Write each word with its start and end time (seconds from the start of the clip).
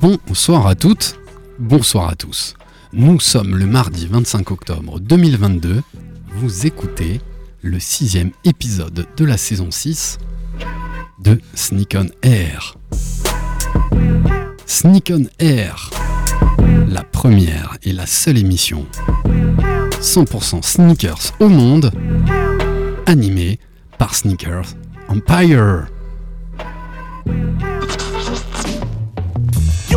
Bonsoir 0.00 0.66
à 0.66 0.74
toutes, 0.74 1.20
bonsoir 1.58 2.08
à 2.08 2.14
tous. 2.14 2.54
Nous 2.94 3.20
sommes 3.20 3.54
le 3.54 3.66
mardi 3.66 4.06
25 4.06 4.50
octobre 4.50 4.98
2022. 4.98 5.82
Vous 6.36 6.66
écoutez 6.66 7.20
le 7.60 7.78
sixième 7.78 8.30
épisode 8.44 9.06
de 9.14 9.24
la 9.26 9.36
saison 9.36 9.70
6 9.70 10.16
de 11.22 11.38
Sneak 11.54 11.98
on 11.98 12.06
Air. 12.22 12.78
Sneak 14.64 15.12
on 15.14 15.26
Air, 15.38 15.90
la 16.88 17.02
première 17.02 17.76
et 17.82 17.92
la 17.92 18.06
seule 18.06 18.38
émission 18.38 18.86
100% 20.00 20.62
sneakers 20.62 21.34
au 21.40 21.48
monde, 21.48 21.92
animée 23.04 23.58
par 23.98 24.14
Sneakers 24.14 24.76
Empire. 25.08 25.88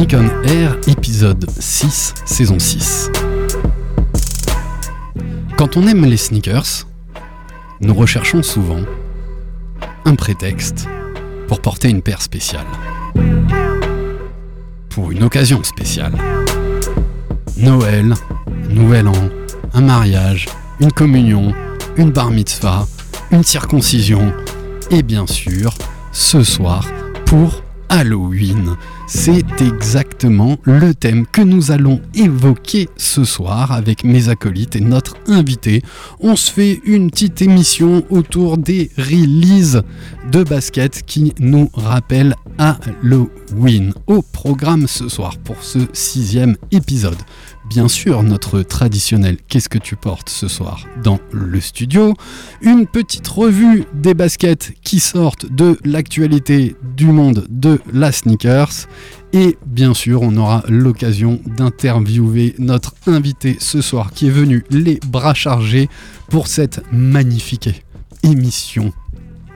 Sneak 0.00 0.14
on 0.14 0.48
Air, 0.48 0.78
épisode 0.86 1.44
6, 1.58 2.14
saison 2.24 2.58
6. 2.58 3.10
Quand 5.58 5.76
on 5.76 5.86
aime 5.86 6.06
les 6.06 6.16
sneakers, 6.16 6.86
nous 7.82 7.92
recherchons 7.92 8.42
souvent 8.42 8.80
un 10.06 10.14
prétexte 10.14 10.88
pour 11.48 11.60
porter 11.60 11.90
une 11.90 12.00
paire 12.00 12.22
spéciale. 12.22 12.64
Pour 14.88 15.10
une 15.10 15.22
occasion 15.22 15.62
spéciale. 15.64 16.14
Noël, 17.58 18.14
Nouvel 18.70 19.06
An, 19.06 19.28
un 19.74 19.82
mariage, 19.82 20.46
une 20.80 20.92
communion, 20.92 21.52
une 21.98 22.10
bar 22.10 22.30
mitzvah, 22.30 22.86
une 23.32 23.44
circoncision 23.44 24.32
et 24.90 25.02
bien 25.02 25.26
sûr, 25.26 25.74
ce 26.10 26.42
soir, 26.42 26.86
pour 27.26 27.62
Halloween. 27.90 28.76
C'est 29.06 29.60
exactement 29.60 30.56
le 30.62 30.94
thème 30.94 31.26
que 31.26 31.42
nous 31.42 31.72
allons 31.72 32.00
évoquer 32.14 32.88
ce 32.96 33.24
soir 33.24 33.72
avec 33.72 34.04
mes 34.04 34.28
acolytes 34.28 34.76
et 34.76 34.80
notre 34.80 35.16
invité. 35.26 35.82
On 36.20 36.36
se 36.36 36.52
fait 36.52 36.80
une 36.84 37.10
petite 37.10 37.42
émission 37.42 38.04
autour 38.08 38.56
des 38.56 38.90
releases 38.96 39.82
de 40.30 40.44
basket 40.44 41.02
qui 41.04 41.34
nous 41.40 41.68
rappellent 41.74 42.36
Halloween. 42.58 43.92
Au 44.06 44.22
programme 44.22 44.86
ce 44.86 45.08
soir 45.08 45.36
pour 45.38 45.62
ce 45.62 45.80
sixième 45.92 46.56
épisode. 46.70 47.18
Bien 47.70 47.86
sûr, 47.86 48.24
notre 48.24 48.62
traditionnel 48.62 49.36
Qu'est-ce 49.46 49.68
que 49.68 49.78
tu 49.78 49.94
portes 49.94 50.28
ce 50.28 50.48
soir 50.48 50.88
dans 51.04 51.20
le 51.30 51.60
studio? 51.60 52.14
Une 52.62 52.84
petite 52.84 53.28
revue 53.28 53.84
des 53.94 54.12
baskets 54.12 54.72
qui 54.82 54.98
sortent 54.98 55.46
de 55.46 55.78
l'actualité 55.84 56.74
du 56.96 57.06
monde 57.06 57.46
de 57.48 57.80
la 57.92 58.10
sneakers. 58.10 58.88
Et 59.32 59.56
bien 59.64 59.94
sûr, 59.94 60.22
on 60.22 60.36
aura 60.36 60.64
l'occasion 60.68 61.40
d'interviewer 61.46 62.56
notre 62.58 62.96
invité 63.06 63.56
ce 63.60 63.80
soir 63.80 64.10
qui 64.10 64.26
est 64.26 64.30
venu 64.30 64.64
les 64.70 64.98
bras 65.06 65.34
chargés 65.34 65.88
pour 66.28 66.48
cette 66.48 66.82
magnifique 66.90 67.84
émission 68.24 68.92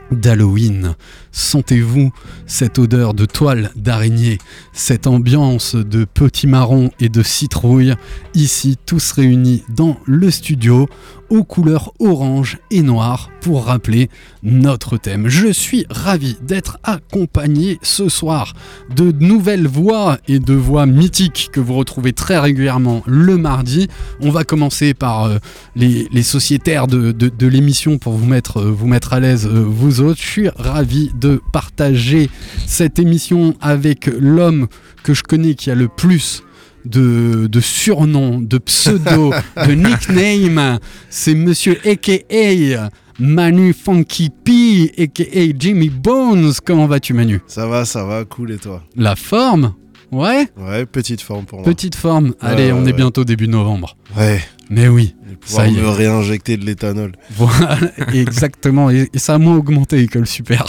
d'Halloween. 0.09 0.95
Sentez-vous 1.35 2.13
cette 2.45 2.79
odeur 2.79 3.13
de 3.13 3.25
toile 3.25 3.71
d'araignée, 3.75 4.37
cette 4.71 5.05
ambiance 5.05 5.75
de 5.75 6.05
petits 6.05 6.47
marrons 6.47 6.91
et 7.01 7.09
de 7.09 7.23
citrouille, 7.23 7.93
ici 8.33 8.77
tous 8.85 9.11
réunis 9.11 9.61
dans 9.67 9.97
le 10.05 10.31
studio 10.31 10.87
aux 11.29 11.43
couleurs 11.43 11.91
orange 11.99 12.59
et 12.71 12.81
noir 12.81 13.31
pour 13.41 13.65
rappeler 13.65 14.09
notre 14.43 14.97
thème. 14.97 15.27
Je 15.27 15.51
suis 15.51 15.85
ravi 15.89 16.37
d'être 16.41 16.77
accompagné 16.83 17.79
ce 17.81 18.09
soir 18.09 18.53
de 18.95 19.11
nouvelles 19.11 19.67
voix 19.67 20.17
et 20.27 20.39
de 20.39 20.53
voix 20.53 20.85
mythiques 20.85 21.49
que 21.51 21.59
vous 21.59 21.73
retrouvez 21.73 22.13
très 22.13 22.39
régulièrement 22.39 23.03
le 23.07 23.37
mardi. 23.37 23.87
On 24.21 24.29
va 24.29 24.43
commencer 24.43 24.93
par 24.93 25.25
euh, 25.25 25.37
les, 25.75 26.23
sociétaires 26.23 26.87
de 26.87 27.47
l'émission 27.47 27.97
pour 27.97 28.13
vous 28.13 28.25
mettre, 28.25 28.57
euh, 28.61 28.71
vous 28.71 28.87
mettre 28.87 29.13
à 29.13 29.19
l'aise, 29.19 29.47
euh, 29.47 29.63
vous 29.67 30.01
autres. 30.01 30.21
Je 30.21 30.27
suis 30.27 30.49
ravi 30.49 31.11
de 31.19 31.24
partager 31.51 32.29
cette 32.65 32.99
émission 32.99 33.55
avec 33.61 34.07
l'homme 34.07 34.67
que 35.03 35.13
je 35.13 35.23
connais 35.23 35.55
qui 35.55 35.71
a 35.71 35.75
le 35.75 35.87
plus 35.87 36.43
de, 36.85 37.47
de 37.47 37.59
surnoms, 37.59 38.39
de 38.39 38.57
pseudo, 38.57 39.33
de 39.67 39.71
nickname. 39.73 40.79
C'est 41.09 41.35
monsieur 41.35 41.79
AKA 41.85 42.89
Manu 43.19 43.73
Funky 43.73 44.29
P, 44.29 44.91
AKA 44.97 45.53
Jimmy 45.57 45.89
Bones. 45.89 46.53
Comment 46.65 46.87
vas-tu 46.87 47.13
Manu? 47.13 47.41
Ça 47.47 47.67
va, 47.67 47.85
ça 47.85 48.03
va, 48.03 48.25
cool 48.25 48.51
et 48.51 48.57
toi? 48.57 48.83
La 48.95 49.15
forme? 49.15 49.73
Ouais? 50.11 50.47
Ouais, 50.57 50.85
petite 50.85 51.21
forme 51.21 51.45
pour 51.45 51.59
moi. 51.59 51.65
Petite 51.65 51.95
forme. 51.95 52.35
Allez, 52.39 52.71
on 52.71 52.83
ouais, 52.83 52.89
est 52.89 52.93
bientôt 52.93 53.23
début 53.25 53.47
novembre. 53.47 53.97
Ouais, 54.17 54.39
Mais 54.69 54.87
oui, 54.87 55.13
pouvoir 55.41 55.65
Ça 55.65 55.67
y 55.69 55.73
me 55.75 55.85
est. 55.87 55.91
réinjecter 55.93 56.55
de 56.57 56.65
l'éthanol. 56.65 57.11
Voilà, 57.35 57.77
exactement. 58.13 58.89
Et, 58.89 59.09
et 59.13 59.19
ça 59.19 59.35
a 59.35 59.37
moins 59.37 59.57
augmenté, 59.57 59.99
école 59.99 60.25
super. 60.25 60.65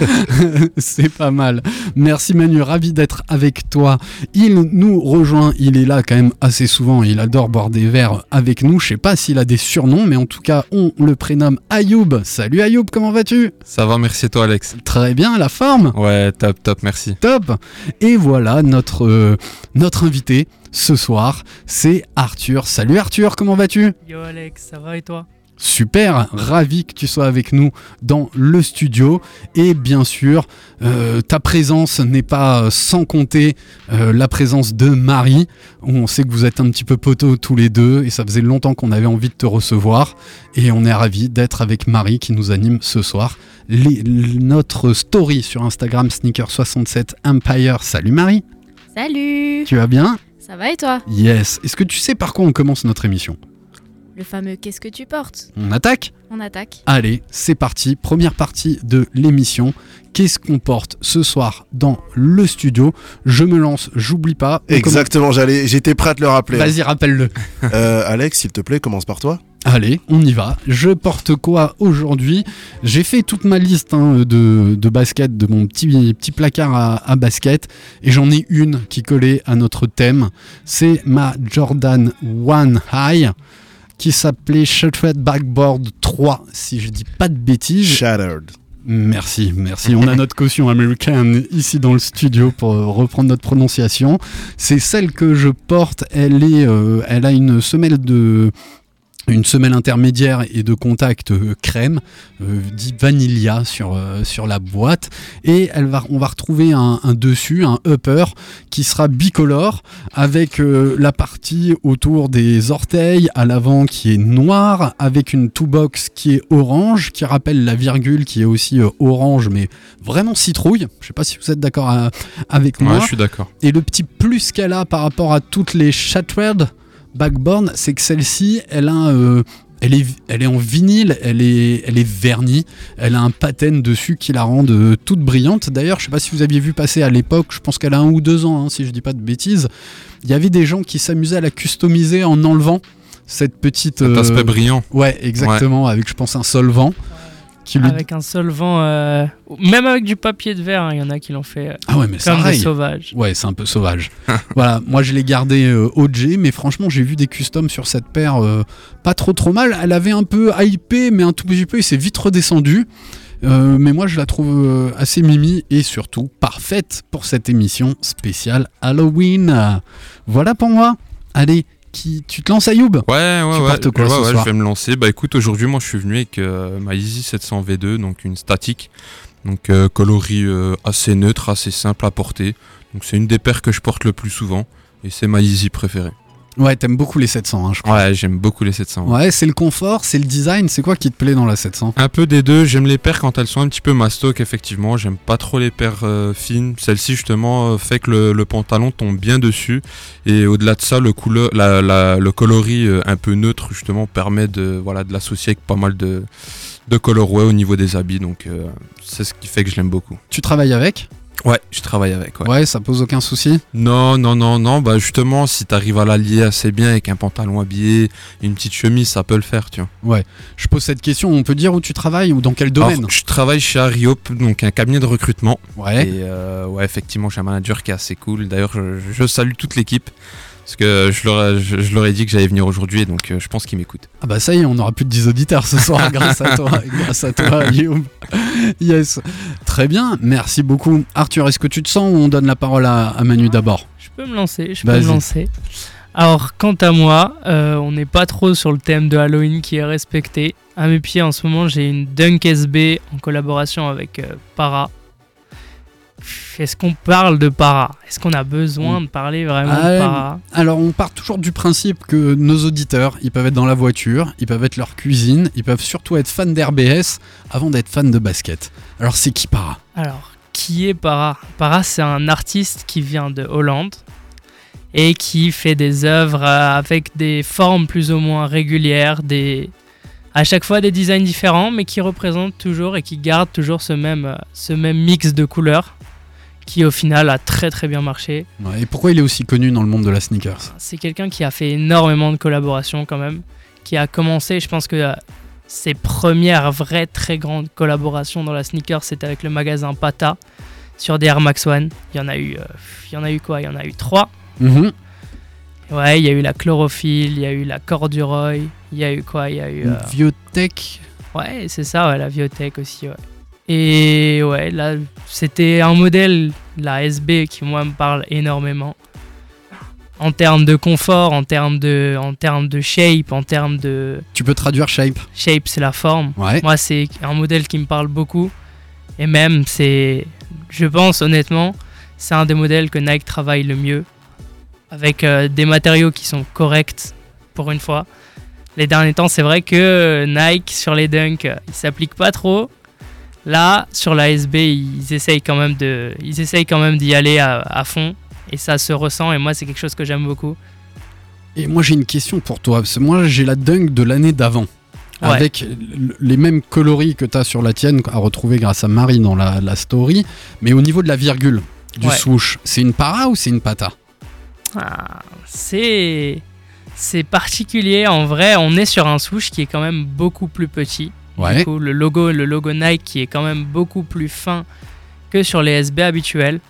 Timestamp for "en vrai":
368.06-368.54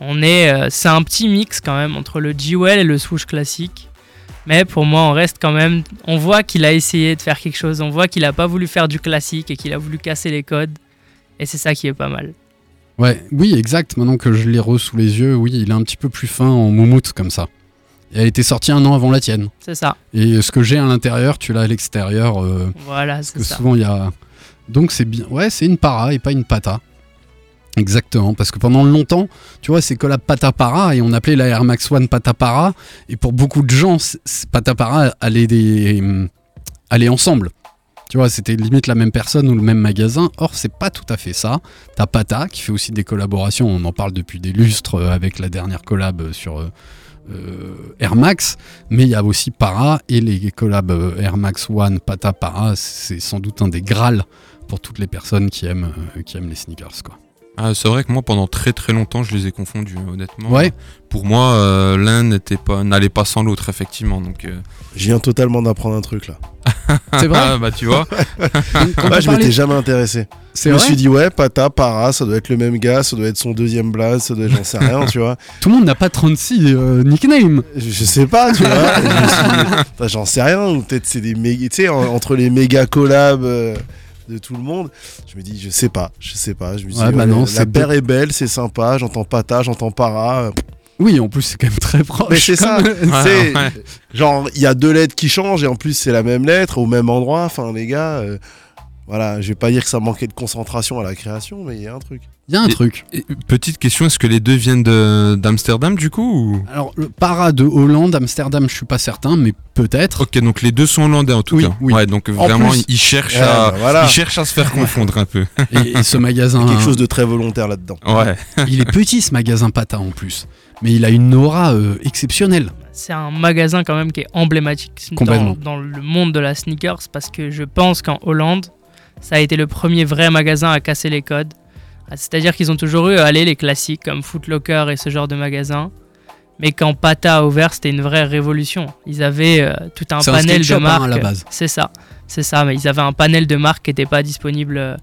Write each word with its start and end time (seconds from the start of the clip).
On 0.00 0.22
est, 0.22 0.52
euh, 0.52 0.66
c'est 0.70 0.88
un 0.88 1.02
petit 1.02 1.28
mix 1.28 1.60
quand 1.60 1.76
même 1.76 1.96
entre 1.96 2.20
le 2.20 2.34
Jewel 2.36 2.78
et 2.78 2.84
le 2.84 2.98
swoosh 2.98 3.26
classique. 3.26 3.88
Mais 4.46 4.64
pour 4.64 4.84
moi, 4.84 5.02
on 5.02 5.12
reste 5.12 5.36
quand 5.40 5.52
même. 5.52 5.82
On 6.06 6.16
voit 6.16 6.42
qu'il 6.42 6.64
a 6.64 6.72
essayé 6.72 7.14
de 7.14 7.22
faire 7.22 7.38
quelque 7.38 7.56
chose. 7.56 7.80
On 7.80 7.90
voit 7.90 8.08
qu'il 8.08 8.24
a 8.24 8.32
pas 8.32 8.46
voulu 8.46 8.66
faire 8.66 8.88
du 8.88 8.98
classique 8.98 9.50
et 9.50 9.56
qu'il 9.56 9.72
a 9.72 9.78
voulu 9.78 9.98
casser 9.98 10.30
les 10.30 10.42
codes. 10.42 10.76
Et 11.38 11.46
c'est 11.46 11.58
ça 11.58 11.74
qui 11.74 11.86
est 11.86 11.94
pas 11.94 12.08
mal. 12.08 12.32
Ouais, 12.98 13.22
oui, 13.30 13.54
exact. 13.54 13.96
Maintenant 13.96 14.16
que 14.16 14.32
je 14.32 14.48
l'ai 14.48 14.58
re 14.58 14.78
sous 14.78 14.96
les 14.96 15.20
yeux, 15.20 15.36
oui, 15.36 15.52
il 15.54 15.70
est 15.70 15.74
un 15.74 15.82
petit 15.82 15.96
peu 15.96 16.08
plus 16.08 16.26
fin 16.26 16.48
en 16.48 16.70
moumoute 16.70 17.12
comme 17.12 17.30
ça. 17.30 17.48
Elle 18.14 18.26
était 18.26 18.42
sortie 18.42 18.72
un 18.72 18.84
an 18.84 18.94
avant 18.94 19.10
la 19.10 19.20
tienne. 19.20 19.48
C'est 19.60 19.74
ça. 19.74 19.96
Et 20.12 20.42
ce 20.42 20.52
que 20.52 20.62
j'ai 20.62 20.78
à 20.78 20.84
l'intérieur, 20.84 21.38
tu 21.38 21.52
l'as 21.52 21.62
à 21.62 21.66
l'extérieur. 21.66 22.42
euh, 22.44 22.72
Voilà, 22.86 23.22
c'est 23.22 23.34
que 23.38 23.42
ça. 23.42 23.56
souvent 23.56 23.74
il 23.74 23.80
y 23.80 23.84
a. 23.84 24.10
Donc 24.68 24.92
c'est 24.92 25.04
bien. 25.04 25.24
Ouais, 25.30 25.50
c'est 25.50 25.66
une 25.66 25.78
para 25.78 26.12
et 26.12 26.18
pas 26.18 26.32
une 26.32 26.44
pata. 26.44 26.80
Exactement, 27.78 28.34
parce 28.34 28.50
que 28.50 28.58
pendant 28.58 28.84
longtemps, 28.84 29.28
tu 29.62 29.70
vois, 29.70 29.80
c'est 29.80 29.96
collab 29.96 30.20
Patapara 30.20 30.94
et 30.94 31.00
on 31.00 31.10
appelait 31.14 31.36
la 31.36 31.46
Air 31.46 31.64
Max 31.64 31.90
One 31.90 32.06
Patapara. 32.06 32.74
Et 33.08 33.16
pour 33.16 33.32
beaucoup 33.32 33.62
de 33.62 33.70
gens, 33.70 33.96
Patapara 34.50 35.14
allait, 35.20 35.46
des, 35.46 36.00
hum, 36.00 36.28
allait 36.90 37.08
ensemble. 37.08 37.48
Tu 38.10 38.18
vois, 38.18 38.28
c'était 38.28 38.56
limite 38.56 38.88
la 38.88 38.94
même 38.94 39.10
personne 39.10 39.48
ou 39.48 39.54
le 39.54 39.62
même 39.62 39.78
magasin. 39.78 40.30
Or, 40.36 40.54
c'est 40.54 40.76
pas 40.76 40.90
tout 40.90 41.06
à 41.08 41.16
fait 41.16 41.32
ça. 41.32 41.60
T'as 41.96 42.04
Pata 42.06 42.46
qui 42.46 42.60
fait 42.60 42.72
aussi 42.72 42.92
des 42.92 43.04
collaborations. 43.04 43.66
On 43.66 43.82
en 43.86 43.92
parle 43.94 44.12
depuis 44.12 44.38
des 44.38 44.52
lustres 44.52 44.96
euh, 44.96 45.10
avec 45.10 45.38
la 45.38 45.48
dernière 45.48 45.80
collab 45.80 46.20
euh, 46.20 46.32
sur 46.34 46.58
euh, 46.58 46.64
euh, 46.64 46.68
Air 47.98 48.16
Max. 48.16 48.56
Mais 48.90 49.04
il 49.04 49.08
y 49.08 49.14
a 49.14 49.22
aussi 49.22 49.50
Para 49.50 50.00
et 50.08 50.20
les 50.20 50.50
collabs 50.50 50.90
euh, 50.90 51.20
Air 51.20 51.36
Max 51.36 51.68
One 51.70 52.00
Pata 52.00 52.32
Para. 52.32 52.74
C'est 52.76 53.20
sans 53.20 53.40
doute 53.40 53.62
un 53.62 53.68
des 53.68 53.82
grâles 53.82 54.24
pour 54.68 54.80
toutes 54.80 54.98
les 54.98 55.06
personnes 55.06 55.50
qui 55.50 55.66
aiment, 55.66 55.92
euh, 56.16 56.22
qui 56.22 56.36
aiment 56.36 56.48
les 56.48 56.54
sneakers. 56.54 57.02
Quoi. 57.04 57.18
Ah, 57.58 57.72
c'est 57.74 57.86
vrai 57.88 58.02
que 58.02 58.10
moi, 58.10 58.22
pendant 58.22 58.46
très 58.46 58.72
très 58.72 58.92
longtemps, 58.94 59.22
je 59.22 59.34
les 59.36 59.46
ai 59.46 59.52
confondus, 59.52 59.96
honnêtement. 60.10 60.50
Ouais. 60.50 60.72
Pour 61.10 61.26
moi, 61.26 61.52
euh, 61.52 61.98
l'un 61.98 62.22
n'était 62.22 62.56
pas, 62.56 62.82
n'allait 62.82 63.10
pas 63.10 63.26
sans 63.26 63.42
l'autre, 63.42 63.68
effectivement. 63.68 64.22
Donc, 64.22 64.46
euh, 64.46 64.58
Je 64.96 65.04
viens 65.08 65.18
totalement 65.18 65.60
d'apprendre 65.60 65.94
un 65.96 66.00
truc 66.00 66.28
là. 66.28 66.38
C'est 67.20 67.26
vrai 67.26 67.38
Ah, 67.42 67.58
bah 67.58 67.70
tu 67.70 67.84
vois. 67.84 68.06
Ouais, 69.10 69.20
je 69.20 69.30
m'étais 69.30 69.52
jamais 69.52 69.74
intéressé. 69.74 70.28
C'est 70.54 70.70
Je 70.70 70.74
me 70.74 70.78
suis 70.78 70.96
dit, 70.96 71.08
ouais, 71.08 71.28
Pata, 71.28 71.68
Para, 71.68 72.12
ça 72.12 72.24
doit 72.24 72.36
être 72.36 72.48
le 72.48 72.56
même 72.56 72.78
gars, 72.78 73.02
ça 73.02 73.16
doit 73.16 73.26
être 73.26 73.36
son 73.36 73.50
deuxième 73.52 73.92
blaze, 73.92 74.22
ça 74.22 74.34
doit 74.34 74.46
être, 74.46 74.56
j'en 74.56 74.64
sais 74.64 74.78
rien, 74.78 75.04
tu 75.04 75.18
vois. 75.18 75.36
Tout 75.60 75.68
le 75.68 75.74
monde 75.76 75.84
n'a 75.84 75.94
pas 75.94 76.08
36 76.08 76.74
euh, 76.74 77.02
nicknames. 77.04 77.62
Je, 77.76 77.90
je 77.90 78.04
sais 78.04 78.26
pas, 78.26 78.52
tu 78.54 78.62
vois. 78.64 78.94
Je 78.96 79.02
me 79.02 79.28
suis 79.28 79.66
dit, 79.66 79.74
enfin, 79.94 80.08
j'en 80.08 80.24
sais 80.24 80.42
rien, 80.42 80.68
ou 80.70 80.80
peut-être 80.82 81.04
c'est 81.06 81.20
des 81.20 81.34
méga. 81.34 81.68
Tu 81.68 81.76
sais, 81.82 81.88
en- 81.90 82.14
entre 82.14 82.34
les 82.34 82.48
méga 82.48 82.86
collabs 82.86 83.44
euh, 83.44 83.74
de 84.28 84.38
tout 84.38 84.54
le 84.54 84.62
monde, 84.62 84.90
je 85.26 85.36
me 85.36 85.42
dis, 85.42 85.60
je 85.60 85.70
sais 85.70 85.88
pas, 85.88 86.12
je 86.18 86.34
sais 86.34 86.54
pas. 86.54 86.76
Je 86.76 86.86
me 86.86 86.92
dis, 86.92 86.98
Ouais, 86.98 87.12
bah 87.12 87.26
non, 87.26 87.44
la 87.54 87.66
paire 87.66 87.92
est 87.92 88.00
belle, 88.00 88.32
c'est 88.32 88.46
sympa, 88.46 88.98
j'entends 88.98 89.24
Pata, 89.24 89.62
j'entends 89.62 89.90
Para. 89.90 90.50
Oui, 90.98 91.18
en 91.18 91.28
plus, 91.28 91.42
c'est 91.42 91.56
quand 91.56 91.68
même 91.68 91.78
très 91.78 92.04
proche. 92.04 92.28
Mais 92.30 92.38
c'est 92.38 92.56
ça, 92.56 92.78
genre 94.14 94.48
il 94.54 94.60
y 94.60 94.66
a 94.66 94.74
deux 94.74 94.92
lettres 94.92 95.14
qui 95.14 95.28
changent 95.28 95.64
et 95.64 95.66
en 95.66 95.74
plus 95.74 95.94
c'est 95.94 96.12
la 96.12 96.22
même 96.22 96.44
lettre 96.46 96.78
au 96.78 96.86
même 96.86 97.08
endroit. 97.10 97.44
Enfin 97.44 97.72
les 97.72 97.86
gars, 97.86 98.18
euh, 98.18 98.38
voilà, 99.06 99.40
je 99.40 99.48
vais 99.48 99.54
pas 99.54 99.70
dire 99.70 99.82
que 99.82 99.88
ça 99.90 100.00
manquait 100.00 100.26
de 100.26 100.32
concentration 100.32 101.00
à 101.00 101.02
la 101.02 101.14
création, 101.14 101.64
mais 101.64 101.76
il 101.76 101.82
y 101.82 101.86
a 101.88 101.94
un 101.94 101.98
truc. 101.98 102.22
Il 102.48 102.54
y 102.54 102.56
a 102.56 102.62
un 102.62 102.66
Et- 102.66 102.72
truc. 102.72 103.04
Et, 103.12 103.24
petite 103.46 103.78
question, 103.78 104.06
est-ce 104.06 104.18
que 104.18 104.26
les 104.26 104.40
deux 104.40 104.54
viennent 104.54 104.82
de- 104.82 105.36
d'Amsterdam 105.36 105.96
du 105.96 106.10
coup 106.10 106.22
ou- 106.54 106.64
Alors, 106.72 106.92
le 106.96 107.08
para 107.08 107.52
de 107.52 107.64
Hollande, 107.64 108.14
Amsterdam, 108.14 108.68
je 108.68 108.74
suis 108.74 108.86
pas 108.86 108.98
certain, 108.98 109.36
mais 109.36 109.52
peut-être. 109.74 110.22
Ok, 110.22 110.38
donc 110.40 110.62
les 110.62 110.72
deux 110.72 110.86
sont 110.86 111.02
hollandais 111.02 111.32
en 111.32 111.42
tout 111.42 111.56
Oui, 111.56 111.64
cas. 111.64 111.76
oui. 111.80 111.92
Ouais, 111.94 112.06
donc 112.06 112.28
vraiment, 112.30 112.70
plus- 112.70 112.84
ils 112.88 112.96
cherchent 112.98 113.34
Ouais, 113.36 113.40
à, 113.42 113.70
bah, 113.70 113.74
voilà. 113.78 114.04
ils 114.04 114.08
cherchent 114.08 114.38
à 114.38 114.44
se 114.44 114.52
faire 114.52 114.72
confondre 114.72 115.18
un 115.18 115.24
peu. 115.24 115.46
Et, 115.72 115.98
et 115.98 116.02
ce 116.02 116.16
magasin, 116.16 116.66
Quelque 116.66 116.82
chose 116.82 116.96
de 116.96 117.06
très 117.06 117.24
volontaire 117.24 117.68
là-dedans. 117.68 117.96
Ouais. 118.06 118.36
il 118.68 118.80
est 118.80 118.90
petit, 118.90 119.20
ce 119.22 119.32
magasin 119.32 119.70
Pata 119.70 119.98
en 120.00 120.10
plus. 120.10 120.46
Mais 120.82 120.92
il 120.92 121.04
a 121.04 121.10
une 121.10 121.32
aura 121.34 121.74
euh, 121.74 121.94
exceptionnelle. 122.02 122.70
C'est 122.92 123.12
un 123.12 123.30
magasin 123.30 123.84
quand 123.84 123.94
même 123.94 124.10
qui 124.10 124.20
est 124.22 124.26
emblématique 124.32 125.10
dans, 125.20 125.54
dans 125.54 125.76
le 125.78 126.02
monde 126.02 126.32
de 126.32 126.40
la 126.40 126.54
sneakers 126.56 126.98
parce 127.12 127.30
que 127.30 127.50
je 127.50 127.62
pense 127.62 128.02
qu'en 128.02 128.18
Hollande, 128.22 128.66
ça 129.22 129.36
a 129.36 129.38
été 129.38 129.56
le 129.56 129.66
premier 129.66 130.04
vrai 130.04 130.28
magasin 130.30 130.70
à 130.70 130.80
casser 130.80 131.08
les 131.08 131.22
codes. 131.22 131.54
Ah, 132.10 132.16
C'est-à-dire 132.16 132.54
qu'ils 132.54 132.70
ont 132.70 132.76
toujours 132.76 133.08
eu 133.08 133.16
allez, 133.16 133.46
les 133.46 133.56
classiques 133.56 134.02
comme 134.04 134.22
Foot 134.22 134.48
Locker 134.48 134.86
et 134.90 134.96
ce 134.98 135.08
genre 135.08 135.28
de 135.28 135.36
magasin. 135.36 135.90
Mais 136.58 136.72
quand 136.72 136.92
Pata 136.92 137.38
a 137.38 137.44
ouvert, 137.44 137.72
c'était 137.72 137.90
une 137.90 138.02
vraie 138.02 138.24
révolution. 138.24 138.86
Ils 139.06 139.22
avaient 139.22 139.60
euh, 139.62 139.72
tout 139.94 140.04
un 140.10 140.20
panel 140.20 140.66
de 140.66 140.72
hein, 140.74 140.76
à 140.76 140.80
marques. 140.80 141.08
la 141.08 141.18
base. 141.18 141.44
C'est 141.48 141.68
ça, 141.68 141.90
c'est 142.26 142.42
ça. 142.42 142.64
Mais 142.64 142.74
ils 142.74 142.86
avaient 142.86 143.00
un 143.00 143.12
panel 143.12 143.46
de 143.46 143.56
marques 143.56 143.84
qui 143.84 143.90
n'était 143.90 144.06
pas 144.06 144.22
disponible 144.22 144.76
euh, 144.76 144.96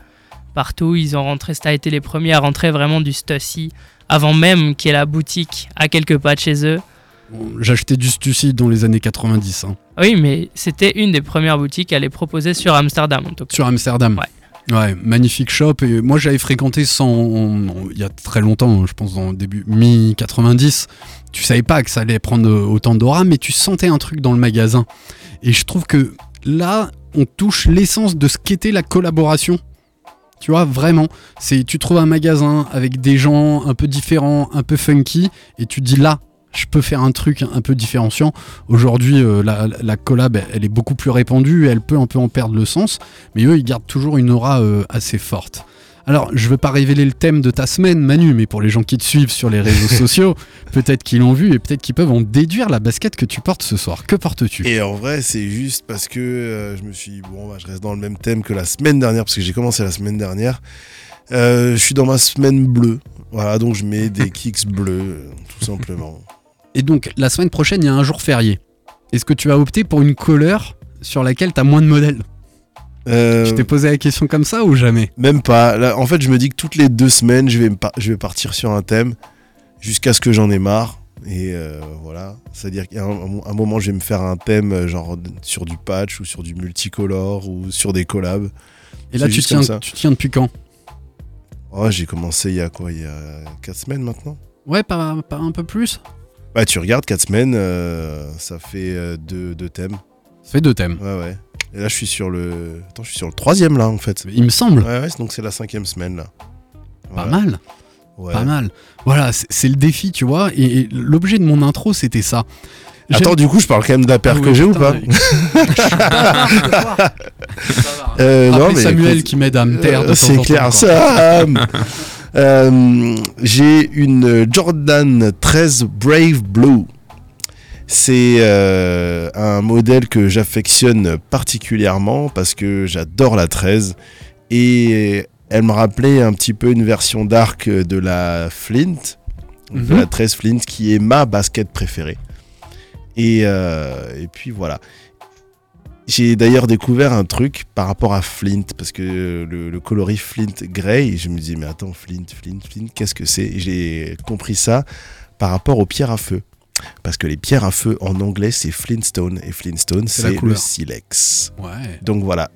partout. 0.54 0.96
Ils 0.96 1.18
ont 1.18 1.24
rentré, 1.24 1.54
ça 1.54 1.70
a 1.70 1.72
été 1.72 1.90
les 1.90 2.02
premiers 2.02 2.34
à 2.34 2.40
rentrer 2.40 2.72
vraiment 2.72 3.02
du 3.02 3.14
Stussy 3.14 3.72
avant 4.10 4.34
même 4.34 4.76
qu'il 4.76 4.90
y 4.90 4.92
ait 4.92 4.98
la 4.98 5.06
boutique 5.06 5.70
à 5.76 5.88
quelques 5.88 6.18
pas 6.18 6.36
de 6.36 6.40
chez 6.40 6.66
eux. 6.66 6.80
Bon, 7.32 7.52
J'achetais 7.60 7.98
du 7.98 8.08
Stussy 8.08 8.54
dans 8.54 8.70
les 8.70 8.86
années 8.86 9.00
90, 9.00 9.66
hein, 9.66 9.76
Oui, 10.00 10.16
mais 10.20 10.50
c'était 10.56 10.92
une 10.96 11.12
des 11.12 11.22
premières 11.22 11.58
boutiques 11.58 11.94
à 11.94 12.00
les 12.00 12.10
proposer 12.10 12.54
sur 12.54 12.74
Amsterdam 12.74 13.24
en 13.26 13.34
tout 13.34 13.46
cas. 13.46 13.56
sur 13.56 13.66
Amsterdam. 13.68 14.18
Ouais. 14.18 14.76
Ouais, 14.76 14.96
magnifique 15.04 15.50
shop. 15.50 15.76
Et 15.82 16.00
moi, 16.02 16.20
j'avais 16.20 16.38
fréquenté 16.38 16.86
sans. 16.86 17.58
Il 17.92 17.98
y 17.98 18.04
a 18.04 18.10
très 18.10 18.40
longtemps, 18.40 18.86
je 18.86 18.94
pense, 18.94 19.16
dans 19.16 19.32
le 19.32 19.36
début 19.36 19.64
mi-90. 19.66 20.86
Tu 21.32 21.44
savais 21.44 21.64
pas 21.64 21.82
que 21.82 21.90
ça 21.90 22.02
allait 22.02 22.20
prendre 22.20 22.50
autant 22.50 22.94
d'aura, 22.94 23.24
mais 23.24 23.38
tu 23.38 23.52
sentais 23.52 23.88
un 23.88 23.98
truc 23.98 24.22
dans 24.22 24.32
le 24.32 24.38
magasin. 24.38 24.86
Et 25.42 25.54
je 25.54 25.66
trouve 25.66 25.86
que 25.88 26.14
là, 26.46 26.92
on 27.16 27.26
touche 27.26 27.66
l'essence 27.66 28.16
de 28.16 28.28
ce 28.28 28.38
qu'était 28.38 28.72
la 28.72 28.84
collaboration. 28.84 29.58
Tu 30.40 30.52
vois, 30.52 30.66
vraiment. 30.66 31.08
C'est, 31.40 31.64
tu 31.64 31.80
trouves 31.80 31.98
un 31.98 32.06
magasin 32.06 32.68
avec 32.72 33.02
des 33.02 33.18
gens 33.18 33.66
un 33.66 33.74
peu 33.74 33.88
différents, 33.88 34.50
un 34.54 34.62
peu 34.64 34.78
funky, 34.78 35.30
et 35.58 35.66
tu 35.66 35.82
dis 35.82 35.96
là, 35.96 36.20
je 36.54 36.66
peux 36.66 36.82
faire 36.82 37.02
un 37.02 37.12
truc 37.12 37.44
un 37.44 37.62
peu 37.62 37.76
différenciant. 37.76 38.34
Aujourd'hui, 38.68 39.22
euh, 39.22 39.44
la, 39.44 39.68
la 39.68 39.98
collab, 39.98 40.40
elle, 40.54 40.66
est 40.66 40.70
beaucoup 40.70 40.96
plus 40.96 41.12
répandue, 41.12 41.68
elle 41.68 41.82
peut 41.82 41.98
un 41.98 42.08
peu 42.08 42.20
en 42.20 42.28
perdre 42.28 42.56
le 42.56 42.66
sens, 42.66 43.00
mais 43.36 43.44
eux, 43.44 43.58
ils 43.58 43.64
gardent 43.64 43.86
toujours 43.86 44.18
une 44.18 44.30
aura 44.30 44.62
euh, 44.62 44.84
assez 44.90 45.18
forte. 45.18 45.66
Alors, 46.08 46.32
je 46.34 46.50
veux 46.50 46.58
pas 46.58 46.72
révéler 46.72 47.06
le 47.06 47.12
thème 47.12 47.42
de 47.42 47.52
ta 47.52 47.68
semaine, 47.68 48.00
Manu, 48.00 48.34
mais 48.34 48.48
pour 48.48 48.64
les 48.64 48.70
gens 48.70 48.82
qui 48.82 48.98
te 48.98 49.04
suivent 49.04 49.30
sur 49.30 49.52
les 49.52 49.62
réseaux 49.62 49.88
sociaux, 49.96 50.34
peut-être 50.72 51.04
qu'ils 51.04 51.20
l'ont 51.20 51.34
vu 51.34 51.54
et 51.54 51.60
peut-être 51.60 51.84
qu'ils 51.84 51.94
peuvent 51.94 52.12
en 52.12 52.22
déduire 52.22 52.68
la 52.70 52.80
basket 52.80 53.16
que 53.16 53.26
tu 53.26 53.42
portes 53.42 53.62
ce 53.62 53.78
soir. 53.78 54.08
Que 54.08 54.16
portes-tu? 54.16 54.68
Et 54.68 54.82
en 54.82 54.96
vrai, 54.96 55.22
c'est 55.22 55.48
juste 55.48 55.84
parce 55.86 56.08
que 56.08 56.20
euh, 56.20 56.78
je 56.78 56.82
me 56.82 56.94
suis 56.94 57.12
dit, 57.12 57.22
bon, 57.22 57.50
bah, 57.50 57.58
je 57.60 57.68
reste 57.68 57.84
dans 57.84 57.94
le 57.94 58.00
même 58.00 58.18
thème 58.18 58.42
que 58.42 58.54
la 58.54 58.66
semaine 58.66 59.00
dernière, 59.00 59.24
parce 59.24 59.36
que 59.36 59.42
j'ai 59.42 59.54
commencé 59.54 59.84
la 59.84 59.92
semaine 59.92 60.18
dernière. 60.18 60.64
Je 61.30 61.76
suis 61.78 61.94
dans 61.94 62.08
ma 62.08 62.18
semaine 62.18 62.66
bleue. 62.66 63.00
Voilà, 63.32 63.60
donc 63.60 63.76
je 63.76 63.86
mets 63.86 64.10
des 64.10 64.32
kicks 64.32 64.66
bleus, 64.66 65.30
tout 65.60 65.66
simplement. 65.66 66.20
Et 66.76 66.82
donc, 66.82 67.12
la 67.18 67.30
semaine 67.30 67.50
prochaine, 67.50 67.82
il 67.84 67.86
y 67.86 67.90
a 67.90 67.94
un 67.94 68.04
jour 68.04 68.22
férié. 68.22 68.60
Est-ce 69.12 69.26
que 69.26 69.34
tu 69.34 69.48
vas 69.48 69.58
opter 69.58 69.84
pour 69.84 70.02
une 70.02 70.16
couleur 70.16 70.78
sur 71.02 71.24
laquelle 71.24 71.54
tu 71.54 71.60
as 71.60 71.64
moins 71.64 71.82
de 71.82 71.88
modèles 71.88 72.20
Euh, 73.08 73.46
Tu 73.48 73.56
t'es 73.56 73.64
posé 73.64 73.90
la 73.90 73.98
question 73.98 74.28
comme 74.28 74.44
ça 74.44 74.64
ou 74.64 74.76
jamais 74.76 75.12
Même 75.18 75.42
pas. 75.42 75.78
Là, 75.78 75.98
en 75.98 76.06
fait, 76.06 76.22
je 76.22 76.30
me 76.30 76.38
dis 76.38 76.50
que 76.50 76.56
toutes 76.56 76.76
les 76.76 76.90
deux 76.90 77.10
semaines, 77.10 77.50
je 77.50 77.58
vais, 77.58 77.70
me 77.70 77.76
par- 77.76 77.92
je 77.98 78.12
vais 78.12 78.18
partir 78.18 78.54
sur 78.54 78.72
un 78.72 78.82
thème 78.84 79.16
jusqu'à 79.80 80.14
ce 80.14 80.22
que 80.22 80.32
j'en 80.32 80.52
ai 80.52 80.60
marre. 80.60 81.02
Et 81.26 81.52
euh, 81.54 81.82
voilà. 82.04 82.38
C'est-à-dire 82.54 82.88
qu'à 82.88 83.04
un, 83.04 83.10
un 83.46 83.54
moment, 83.54 83.80
je 83.80 83.88
vais 83.88 83.96
me 83.96 84.00
faire 84.02 84.22
un 84.22 84.38
thème 84.38 84.72
euh, 84.72 84.88
genre 84.88 85.18
sur 85.42 85.66
du 85.66 85.76
patch 85.76 86.20
ou 86.22 86.26
sur 86.26 86.44
du 86.44 86.54
multicolore 86.56 87.50
ou 87.50 87.72
sur 87.72 87.92
des 87.94 88.06
collabs. 88.06 88.50
Et 89.12 89.18
là, 89.18 89.28
tu 89.28 89.42
tiens, 89.42 89.62
tu 89.80 89.92
tiens 89.94 90.12
depuis 90.12 90.30
quand? 90.30 90.50
Oh, 91.72 91.90
j'ai 91.90 92.06
commencé 92.06 92.50
il 92.50 92.56
y 92.56 92.62
a 92.62 92.70
quoi? 92.70 92.92
Il 92.92 93.02
y 93.02 93.06
a 93.06 93.44
4 93.62 93.76
semaines 93.76 94.02
maintenant? 94.04 94.38
Ouais, 94.66 94.84
pas, 94.84 95.18
pas 95.28 95.38
un 95.38 95.52
peu 95.52 95.64
plus 95.64 96.00
Bah, 96.56 96.66
tu 96.66 96.80
regardes 96.80 97.06
4 97.06 97.22
semaines, 97.28 97.54
euh, 97.56 98.26
ça 98.38 98.58
fait 98.60 98.92
euh, 98.96 99.18
deux, 99.18 99.56
deux 99.56 99.70
thèmes. 99.70 99.98
Ça 100.44 100.54
fait 100.54 100.62
deux 100.62 100.74
thèmes. 100.74 100.98
Ouais, 101.02 101.18
ouais. 101.20 101.38
Et 101.74 101.80
là, 101.82 101.88
je 101.88 101.94
suis 101.94 102.08
sur 102.08 102.30
le. 102.30 102.82
Attends, 102.90 103.04
je 103.04 103.10
suis 103.10 103.18
sur 103.18 103.28
le 103.28 103.34
troisième 103.34 103.78
là, 103.78 103.88
en 103.88 103.98
fait. 104.00 104.26
Il 104.34 104.44
me 104.44 104.50
semble. 104.50 104.82
Ouais, 104.82 105.00
ouais, 105.02 105.08
donc 105.20 105.32
c'est 105.32 105.44
la 105.44 105.52
cinquième 105.52 105.86
semaine 105.86 106.18
là. 106.18 106.26
Pas 107.16 107.26
mal. 107.26 107.60
Ouais. 108.18 108.34
Pas 108.34 108.44
mal. 108.44 108.70
Voilà, 109.06 109.32
c'est 109.32 109.70
le 109.70 109.76
défi, 109.76 110.12
tu 110.12 110.26
vois. 110.26 110.50
Et, 110.56 110.80
et 110.80 110.90
l'objet 110.92 111.38
de 111.38 111.46
mon 111.46 111.62
intro, 111.62 111.94
c'était 111.94 112.22
ça. 112.24 112.44
Attends, 113.12 113.36
du 113.36 113.48
coup, 113.48 113.60
je 113.60 113.66
parle 113.68 113.84
quand 113.86 113.94
même 113.94 114.06
de 114.06 114.10
la 114.10 114.20
paire 114.20 114.40
que 114.42 114.54
j'ai 114.54 114.64
ou 114.64 114.74
pas 114.74 114.94
Euh, 118.20 118.52
Appelez 118.52 118.76
mais 118.76 118.82
Samuel 118.82 119.14
écoute, 119.14 119.24
qui 119.24 119.36
m'aide 119.36 119.56
à 119.56 119.66
me 119.66 119.80
taire 119.80 120.04
C'est 120.16 120.38
clair. 120.42 120.74
Sam 120.74 121.66
Euh, 122.36 123.16
J'ai 123.42 123.90
une 123.92 124.48
Jordan 124.52 125.32
13 125.40 125.84
Brave 125.86 126.42
Blue. 126.44 126.86
C'est 127.88 128.36
euh, 128.40 129.30
un 129.34 129.62
modèle 129.62 130.08
que 130.08 130.28
j'affectionne 130.30 131.18
particulièrement 131.32 132.30
parce 132.30 132.54
que 132.54 132.86
j'adore 132.86 133.36
la 133.36 133.48
13 133.48 133.96
et 134.52 135.26
elle 135.50 135.64
me 135.64 135.72
rappelait 135.72 136.22
un 136.22 136.32
petit 136.34 136.54
peu 136.54 136.72
une 136.72 136.84
version 136.86 137.26
dark 137.26 137.68
de 137.68 137.98
la 137.98 138.50
Flint, 138.52 138.94
de 139.74 139.80
Mhm. 139.80 139.98
la 139.98 140.06
13 140.06 140.36
Flint 140.36 140.60
qui 140.60 140.94
est 140.94 141.00
ma 141.00 141.26
basket 141.26 141.70
préférée. 141.72 142.18
Et, 143.18 143.42
euh, 143.44 144.22
et 144.22 144.28
puis 144.28 144.52
voilà. 144.52 144.80
J'ai 146.10 146.36
d'ailleurs 146.36 146.66
découvert 146.66 147.14
un 147.14 147.24
truc 147.24 147.66
par 147.76 147.86
rapport 147.86 148.16
à 148.16 148.24
Flint, 148.24 148.64
parce 148.76 148.92
que 148.92 149.46
le, 149.48 149.70
le 149.70 149.80
coloris 149.80 150.18
Flint 150.18 150.56
Grey, 150.64 151.16
je 151.18 151.30
me 151.30 151.38
dis, 151.38 151.56
mais 151.56 151.68
attends, 151.68 151.94
Flint, 151.94 152.26
Flint, 152.36 152.58
Flint, 152.68 152.88
qu'est-ce 152.96 153.14
que 153.14 153.26
c'est? 153.26 153.60
J'ai 153.60 154.18
compris 154.26 154.56
ça 154.56 154.86
par 155.38 155.52
rapport 155.52 155.78
aux 155.78 155.86
pierres 155.86 156.10
à 156.10 156.18
feu. 156.18 156.42
Parce 157.04 157.16
que 157.16 157.28
les 157.28 157.38
pierres 157.38 157.64
à 157.64 157.70
feu 157.70 157.96
en 158.02 158.20
anglais, 158.22 158.50
c'est 158.50 158.72
Flintstone, 158.72 159.40
et 159.44 159.52
Flintstone, 159.52 160.08
C'est 160.08 160.42
le 160.42 160.56
silex. 160.56 161.54
Ouais. 161.60 162.00
Donc 162.02 162.24
voilà. 162.24 162.50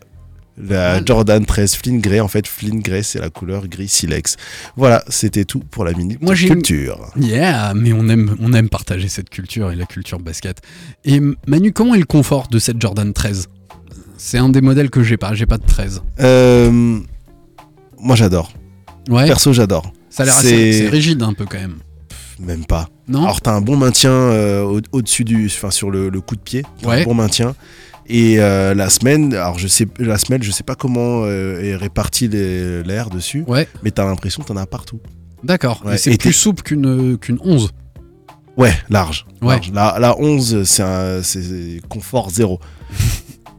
La. 0.58 1.04
Jordan 1.04 1.44
13 1.46 1.76
Flint 1.76 1.98
Grey, 1.98 2.20
en 2.20 2.28
fait, 2.28 2.48
Flint 2.48 2.80
Grey, 2.80 3.02
c'est 3.02 3.20
la 3.20 3.30
couleur 3.32 3.68
gris 3.68 3.88
silex. 3.88 4.36
Voilà, 4.78 5.04
c'était 5.08 5.46
tout 5.46 5.60
pour 5.60 5.84
la 5.84 5.94
minute 5.94 6.22
Moi, 6.22 6.36
culture. 6.36 7.12
Yeah, 7.18 7.74
mais 7.76 7.92
on 7.94 8.08
aime, 8.08 8.36
on 8.40 8.54
aime 8.54 8.70
partager 8.70 9.08
cette 9.10 9.30
culture 9.32 9.72
et 9.72 9.76
la 9.76 9.86
culture 9.86 10.20
basket. 10.20 10.62
Et 11.06 11.20
Manu, 11.48 11.72
comment 11.74 11.96
est 11.96 12.00
le 12.00 12.06
confort 12.06 12.48
de 12.50 12.60
cette 12.60 12.80
Jordan 12.80 13.12
13 13.14 13.48
C'est 14.18 14.38
un 14.38 14.50
des 14.50 14.62
modèles 14.62 14.92
que 14.92 15.02
j'ai 15.02 15.18
pas, 15.18 15.34
j'ai 15.34 15.48
pas 15.48 15.58
de 15.58 15.66
13. 15.66 16.04
Euh, 16.20 17.00
moi, 18.00 18.16
j'adore. 18.16 18.52
Ouais, 19.10 19.26
Perso, 19.26 19.54
j'adore. 19.54 19.92
ça 20.10 20.24
a 20.24 20.26
l'air 20.28 20.38
assez 20.38 20.88
rigide 20.88 21.24
un 21.24 21.34
peu 21.34 21.46
quand 21.46 21.60
même. 21.60 21.78
Même 22.40 22.66
pas. 22.66 22.90
Non? 23.08 23.24
Alors, 23.24 23.42
t'as 23.42 23.54
un 23.54 23.62
bon 23.62 23.76
maintien 23.78 24.12
euh, 24.12 24.62
au- 24.64 24.82
au-dessus 24.92 25.24
du. 25.24 25.46
Enfin, 25.48 25.72
sur 25.72 25.92
le, 25.92 26.10
le 26.10 26.22
coup 26.22 26.36
de 26.36 26.42
pied. 26.42 26.64
Ouais. 26.84 27.02
un 27.02 27.06
bon 27.06 27.14
maintien. 27.14 27.56
Et 28.08 28.40
euh, 28.40 28.74
la 28.74 28.90
semaine, 28.90 29.34
alors 29.34 29.58
je 29.58 29.68
sais, 29.68 29.88
la 30.00 30.18
semelle, 30.18 30.44
je 30.44 30.52
sais 30.52 30.64
pas 30.64 30.76
comment 30.76 31.24
euh, 31.24 31.62
est 31.62 31.76
réparti 31.76 32.28
l'air 32.28 33.10
dessus, 33.10 33.44
Ouais, 33.48 33.68
mais 33.84 33.92
t'as 33.92 34.06
l'impression 34.06 34.44
que 34.44 34.48
t'en 34.48 34.58
as 34.58 34.66
partout. 34.66 35.00
d'accord. 35.44 35.82
Ouais, 35.86 35.98
c'est 35.98 36.18
plus 36.18 36.34
souple 36.34 36.64
qu'une 36.64 37.18
qu'une 37.18 37.38
11. 37.42 37.70
Ouais, 38.58 38.74
large. 38.90 39.26
Ouais. 39.42 39.56
large. 39.56 39.72
La, 39.74 39.98
la 40.00 40.20
11, 40.20 40.64
c'est 40.64 41.82
confort 41.90 42.30
zéro. 42.30 42.60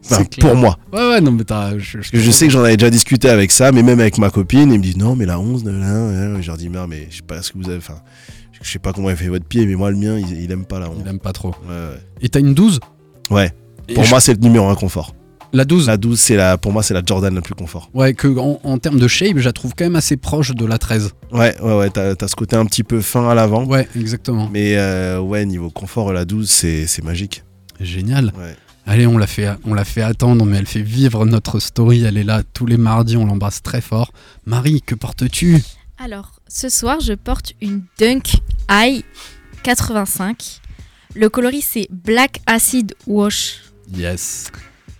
Enfin, 0.07 0.23
pour 0.39 0.55
moi. 0.55 0.77
Ouais, 0.93 0.99
ouais, 1.09 1.19
non, 1.19 1.31
mais 1.31 1.43
t'as. 1.45 1.79
Je, 1.79 1.97
je 1.99 2.29
sais 2.31 2.45
que 2.45 2.53
j'en 2.53 2.63
avais 2.63 2.77
déjà 2.77 2.91
discuté 2.91 3.27
avec 3.27 3.49
ça, 3.51 3.71
mais 3.71 3.81
même 3.81 3.99
avec 3.99 4.19
ma 4.19 4.29
copine, 4.29 4.71
ils 4.71 4.77
me 4.77 4.83
disent 4.83 4.97
non, 4.97 5.15
mais 5.15 5.25
la 5.25 5.39
11, 5.39 5.65
là, 5.65 5.71
là, 5.71 5.87
là. 6.33 6.41
je 6.41 6.45
leur 6.45 6.57
dis, 6.57 6.69
merde, 6.69 6.91
mais 6.91 7.07
je 7.09 7.15
sais 7.15 7.21
pas 7.23 7.41
ce 7.41 7.51
que 7.51 7.57
vous 7.57 7.67
avez. 7.69 7.79
Enfin, 7.79 7.97
je 8.61 8.69
sais 8.69 8.77
pas 8.77 8.93
comment 8.93 9.09
il 9.09 9.15
fait 9.15 9.29
votre 9.29 9.45
pied, 9.45 9.65
mais 9.65 9.73
moi, 9.73 9.89
le 9.89 9.97
mien, 9.97 10.15
il, 10.19 10.43
il 10.43 10.51
aime 10.51 10.63
pas 10.65 10.77
la 10.77 10.91
11. 10.91 10.97
Il 11.03 11.07
aime 11.09 11.17
pas 11.19 11.33
trop. 11.33 11.55
Ouais, 11.67 11.97
Et 12.21 12.29
t'as 12.29 12.39
une 12.39 12.53
12 12.53 12.79
ouais. 13.31 13.51
Pour 13.93 14.03
je- 14.03 14.09
moi, 14.09 14.19
c'est 14.19 14.33
le 14.33 14.39
numéro 14.39 14.67
1 14.67 14.75
confort. 14.75 15.13
La 15.53 15.63
12 15.63 15.87
La 15.87 15.95
12, 15.97 16.19
c'est 16.19 16.35
la, 16.35 16.57
pour 16.57 16.73
moi, 16.73 16.83
c'est 16.83 16.93
la 16.93 17.01
Jordan 17.05 17.33
la 17.33 17.41
plus 17.41 17.53
confort. 17.55 17.89
Ouais, 17.93 18.13
que 18.13 18.27
en, 18.37 18.59
en 18.63 18.77
termes 18.77 18.99
de 18.99 19.07
shape, 19.07 19.37
je 19.37 19.45
la 19.45 19.53
trouve 19.53 19.73
quand 19.77 19.85
même 19.85 19.95
assez 19.95 20.17
proche 20.17 20.51
de 20.53 20.65
la 20.65 20.77
13. 20.77 21.11
Ouais, 21.31 21.55
ouais, 21.61 21.77
ouais. 21.77 21.89
T'as 21.89 22.13
as 22.19 22.27
ce 22.27 22.35
côté 22.35 22.55
un 22.57 22.65
petit 22.65 22.83
peu 22.83 22.99
fin 22.99 23.29
à 23.29 23.35
l'avant. 23.35 23.63
Ouais, 23.65 23.87
exactement. 23.95 24.49
Mais 24.51 24.75
euh, 24.75 25.19
ouais, 25.19 25.45
niveau 25.45 25.69
confort, 25.69 26.11
la 26.11 26.25
12, 26.25 26.49
c'est 26.49 26.87
c'est 26.87 27.03
magique. 27.03 27.43
Génial. 27.79 28.33
Ouais. 28.37 28.55
Allez, 28.87 29.07
on 29.07 29.17
l'a 29.17 29.27
fait, 29.27 29.47
on 29.65 29.73
l'a 29.73 29.85
fait 29.85 30.01
attendre, 30.01 30.45
mais 30.45 30.57
elle 30.57 30.65
fait 30.67 30.81
vivre 30.81 31.25
notre 31.25 31.59
story. 31.59 32.03
Elle 32.03 32.17
est 32.17 32.23
là 32.23 32.43
tous 32.53 32.65
les 32.65 32.77
mardis, 32.77 33.15
on 33.17 33.25
l'embrasse 33.25 33.61
très 33.63 33.81
fort. 33.81 34.11
Marie, 34.45 34.81
que 34.81 34.93
portes-tu? 34.93 35.61
Alors, 35.97 36.41
ce 36.49 36.67
soir, 36.69 36.99
je 36.99 37.13
porte 37.13 37.53
une 37.61 37.83
Dunk 37.97 38.35
High 38.69 39.03
85. 39.63 40.59
Le 41.15 41.29
coloris, 41.29 41.61
c'est 41.61 41.87
Black 41.89 42.41
Acid 42.45 42.93
Wash. 43.07 43.61
Yes. 43.93 44.51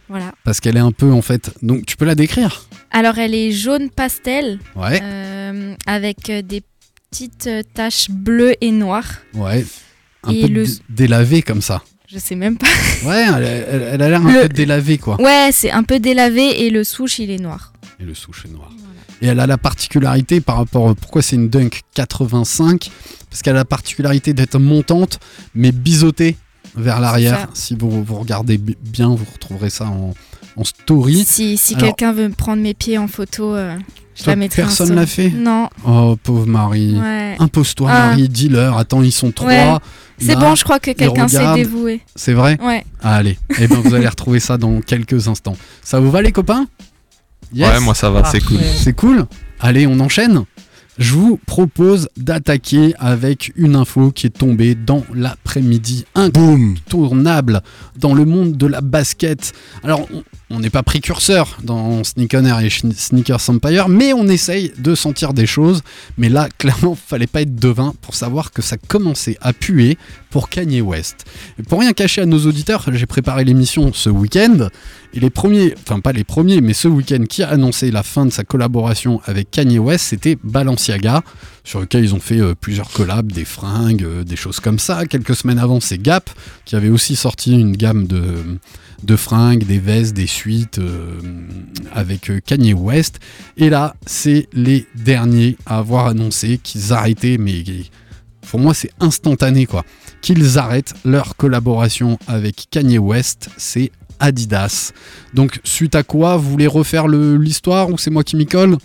Voilà. 0.10 0.34
Parce 0.44 0.60
qu'elle 0.60 0.77
est 0.77 0.82
un 0.82 0.92
peu 0.92 1.12
en 1.12 1.22
fait. 1.22 1.51
Donc 1.62 1.86
tu 1.86 1.98
peux 1.98 2.06
la 2.06 2.15
décrire? 2.15 2.65
Alors, 2.92 3.18
elle 3.18 3.34
est 3.34 3.51
jaune 3.51 3.89
pastel 3.89 4.60
Ouais. 4.75 5.00
euh, 5.04 5.74
avec 5.88 6.30
euh, 6.30 6.42
des 6.42 6.62
petites 7.12 7.48
euh, 7.48 7.62
taches 7.74 8.10
bleues 8.10 8.54
et 8.62 8.72
noires. 8.72 9.10
Ouais. 9.34 9.65
Un 10.24 10.32
Et 10.32 10.42
peu 10.42 10.48
le- 10.48 10.65
dé- 10.65 10.72
délavé 10.89 11.42
comme 11.42 11.62
ça. 11.62 11.84
Je 12.08 12.20
sais 12.20 12.36
même 12.36 12.58
pas. 12.58 12.68
Ouais, 13.04 13.25
elle, 13.36 13.44
elle- 13.44 13.89
elle 13.94 14.01
a 14.01 14.10
l'air 14.10 14.25
un 14.25 14.34
Le- 14.34 14.42
peu 14.44 14.50
délavée 14.50 14.98
quoi. 14.98 15.20
Ouais, 15.22 15.50
c'est 15.51 15.72
un 15.72 15.84
peu 15.84 16.00
délavé 16.00 16.63
et 16.65 16.70
le 16.70 16.84
souche, 16.84 17.20
il 17.20 17.30
est 17.32 17.39
noir. 17.39 17.74
Et 18.00 18.04
le 18.04 18.13
souche 18.13 18.46
est 18.46 18.51
noir. 18.54 18.70
Et 19.22 19.27
elle 19.27 19.39
a 19.39 19.48
la 19.48 19.58
particularité 19.58 20.39
par 20.42 20.58
rapport. 20.58 20.96
Pourquoi 20.96 21.22
c'est 21.22 21.36
une 21.36 21.50
Dunk 21.50 21.82
85 21.96 22.89
Parce 23.30 23.42
qu'elle 23.42 23.56
a 23.56 23.60
la 23.60 23.65
particularité 23.65 24.34
d'être 24.34 24.58
montante, 24.60 25.20
mais 25.56 25.72
biseautée 25.72 26.36
vers 26.75 27.00
l'arrière. 27.00 27.48
Si 27.53 27.75
vous, 27.75 28.03
vous 28.03 28.16
regardez 28.16 28.57
bi- 28.57 28.77
bien, 28.81 29.09
vous 29.09 29.25
retrouverez 29.33 29.70
ça 29.70 29.85
en, 29.85 30.14
en 30.55 30.64
story. 30.64 31.24
Si, 31.27 31.57
si 31.57 31.75
quelqu'un 31.75 32.11
veut 32.14 32.27
me 32.27 32.33
prendre 32.33 32.61
mes 32.61 32.74
pieds 32.74 32.98
en 32.98 33.07
photo, 33.07 33.55
euh, 33.55 33.75
je 34.16 34.24
Toi, 34.24 34.33
la 34.33 34.35
mettrai 34.38 34.61
personne 34.64 34.96
l'a 34.96 35.05
fait 35.05 35.29
Non. 35.29 35.70
Oh, 35.85 36.16
pauvre 36.22 36.46
Marie. 36.46 36.96
Ouais. 37.00 37.35
Impose-toi, 37.40 37.90
Ah. 37.92 38.07
Marie, 38.07 38.29
dis-leur. 38.29 38.77
Attends, 38.77 39.01
ils 39.01 39.11
sont 39.11 39.31
trois. 39.31 39.48
Ouais. 39.50 39.74
C'est 40.18 40.35
bon, 40.38 40.55
je 40.55 40.64
crois 40.64 40.79
que 40.79 40.92
quelqu'un 40.92 41.27
s'est 41.27 41.53
dévoué. 41.55 42.01
C'est 42.16 42.33
vrai 42.33 42.57
Ouais. 42.61 42.85
Ah, 43.03 43.16
Allez, 43.16 43.38
eh 43.59 43.68
ben, 43.68 43.75
vous 43.83 43.94
allez 43.94 44.07
retrouver 44.07 44.40
ça 44.40 44.57
dans 44.57 44.79
quelques 44.81 45.27
instants. 45.27 45.57
Ça 45.83 46.00
vous 46.00 46.09
va, 46.09 46.22
les 46.22 46.31
copains? 46.31 46.68
Yes 47.53 47.70
Ouais, 47.70 47.79
moi 47.81 47.94
ça 47.94 48.09
va, 48.09 48.24
c'est 48.24 48.40
cool. 48.44 48.59
C'est 48.77 48.94
cool. 48.94 49.25
Allez, 49.59 49.85
on 49.88 50.00
enchaîne. 50.00 50.44
Je 50.98 51.14
vous 51.14 51.38
propose 51.46 52.08
d'attaquer 52.16 52.94
avec 53.00 53.51
une 53.58 53.75
info 53.75 54.12
qui 54.12 54.27
est 54.27 54.29
tombée 54.29 54.75
dans 54.75 55.03
l'après-midi 55.14 56.05
incontournable 56.16 57.62
dans 57.98 58.14
le 58.14 58.24
monde 58.24 58.53
de 58.55 58.66
la 58.66 58.79
basket. 58.79 59.51
Alors, 59.84 60.08
on- 60.50 60.60
n'est 60.60 60.70
pas 60.70 60.84
précurseur 60.84 61.58
dans 61.64 62.03
Sneaker 62.03 62.46
Air 62.46 62.60
et 62.60 62.70
Sneakers 62.70 63.50
Empire, 63.50 63.90
mais 63.90 64.14
on 64.14 64.27
essaye 64.27 64.72
de 64.77 64.96
sentir 64.96 65.34
des 65.34 65.46
choses. 65.46 65.81
Mais 66.18 66.29
là, 66.29 66.48
clairement, 66.58 66.96
fallait 66.96 67.27
pas 67.27 67.42
être 67.42 67.55
devin 67.55 67.94
pour 68.01 68.16
savoir 68.16 68.51
que 68.51 68.62
ça 68.62 68.77
commençait 68.77 69.38
à 69.42 69.53
puer 69.53 69.98
pour 70.29 70.50
Kanye 70.50 70.81
West. 70.81 71.25
Et 71.60 71.64
pour 71.64 71.79
rien 71.79 71.94
cacher 71.94 72.22
à 72.22 72.25
nos 72.25 72.46
auditeurs, 72.46 72.84
j'ai 72.92 73.05
préparé 73.05 73.44
l'émission 73.46 73.92
ce 73.94 74.10
week-end. 74.10 74.70
Et 75.14 75.20
les 75.22 75.29
premiers, 75.29 75.74
enfin 75.81 76.00
pas 76.01 76.12
les 76.12 76.25
premiers, 76.25 76.60
mais 76.62 76.74
ce 76.74 76.88
week-end 76.90 77.24
qui 77.29 77.42
a 77.42 77.50
annoncé 77.50 77.90
la 77.90 78.03
fin 78.03 78.25
de 78.25 78.31
sa 78.31 78.44
collaboration 78.44 79.22
avec 79.25 79.50
Kanye 79.50 79.79
West, 79.79 80.05
c'était 80.08 80.38
Balenciaga, 80.44 81.22
sur 81.64 81.79
lequel 81.79 82.03
ils 82.03 82.14
ont 82.14 82.20
fait 82.20 82.40
euh, 82.40 82.53
plusieurs 82.60 82.90
collabs, 82.92 83.31
des 83.31 83.46
fringues, 83.46 84.03
euh, 84.03 84.24
des 84.25 84.36
choses 84.36 84.60
comme 84.60 84.77
ça. 84.77 85.05
Quelques 85.05 85.36
semaines 85.36 85.60
avant, 85.60 85.79
c'est 85.79 85.98
Gap, 86.01 86.29
qui 86.66 86.75
avait 86.75 86.90
aussi 86.90 87.16
sorti 87.16 87.53
une 87.58 87.77
gamme 87.77 88.05
de, 88.08 88.24
de 89.05 89.15
fringues, 89.15 89.65
des 89.65 89.79
vestes, 89.79 90.15
des 90.15 90.27
suites 90.27 90.79
euh, 90.79 91.22
avec 91.94 92.29
euh, 92.29 92.39
Kanye 92.46 92.74
West. 92.74 93.20
Et 93.57 93.70
là, 93.70 93.96
c'est 94.05 94.48
les 94.53 94.85
derniers 94.96 95.57
à 95.65 95.77
avoir 95.77 96.07
annoncé 96.07 96.57
qu'ils 96.57 96.91
arrêtaient, 96.91 97.37
mais 97.37 97.63
pour 98.50 98.59
moi 98.59 98.74
c'est 98.74 98.91
instantané 99.00 99.65
quoi, 99.65 99.83
qu'ils 100.22 100.57
arrêtent 100.57 100.94
leur 101.03 101.35
collaboration 101.35 102.20
avec 102.27 102.68
Kanye 102.70 102.98
West, 102.98 103.50
c'est 103.57 103.91
Adidas. 104.20 104.91
Donc 105.33 105.59
suite 105.63 105.96
à 105.96 106.03
quoi, 106.03 106.37
vous 106.37 106.50
voulez 106.50 106.68
refaire 106.68 107.07
l'histoire 107.07 107.89
ou 107.89 107.98
c'est 107.98 108.11
moi 108.11 108.24
qui 108.24 108.35
m'y 108.35 108.46
colle? 108.46 108.77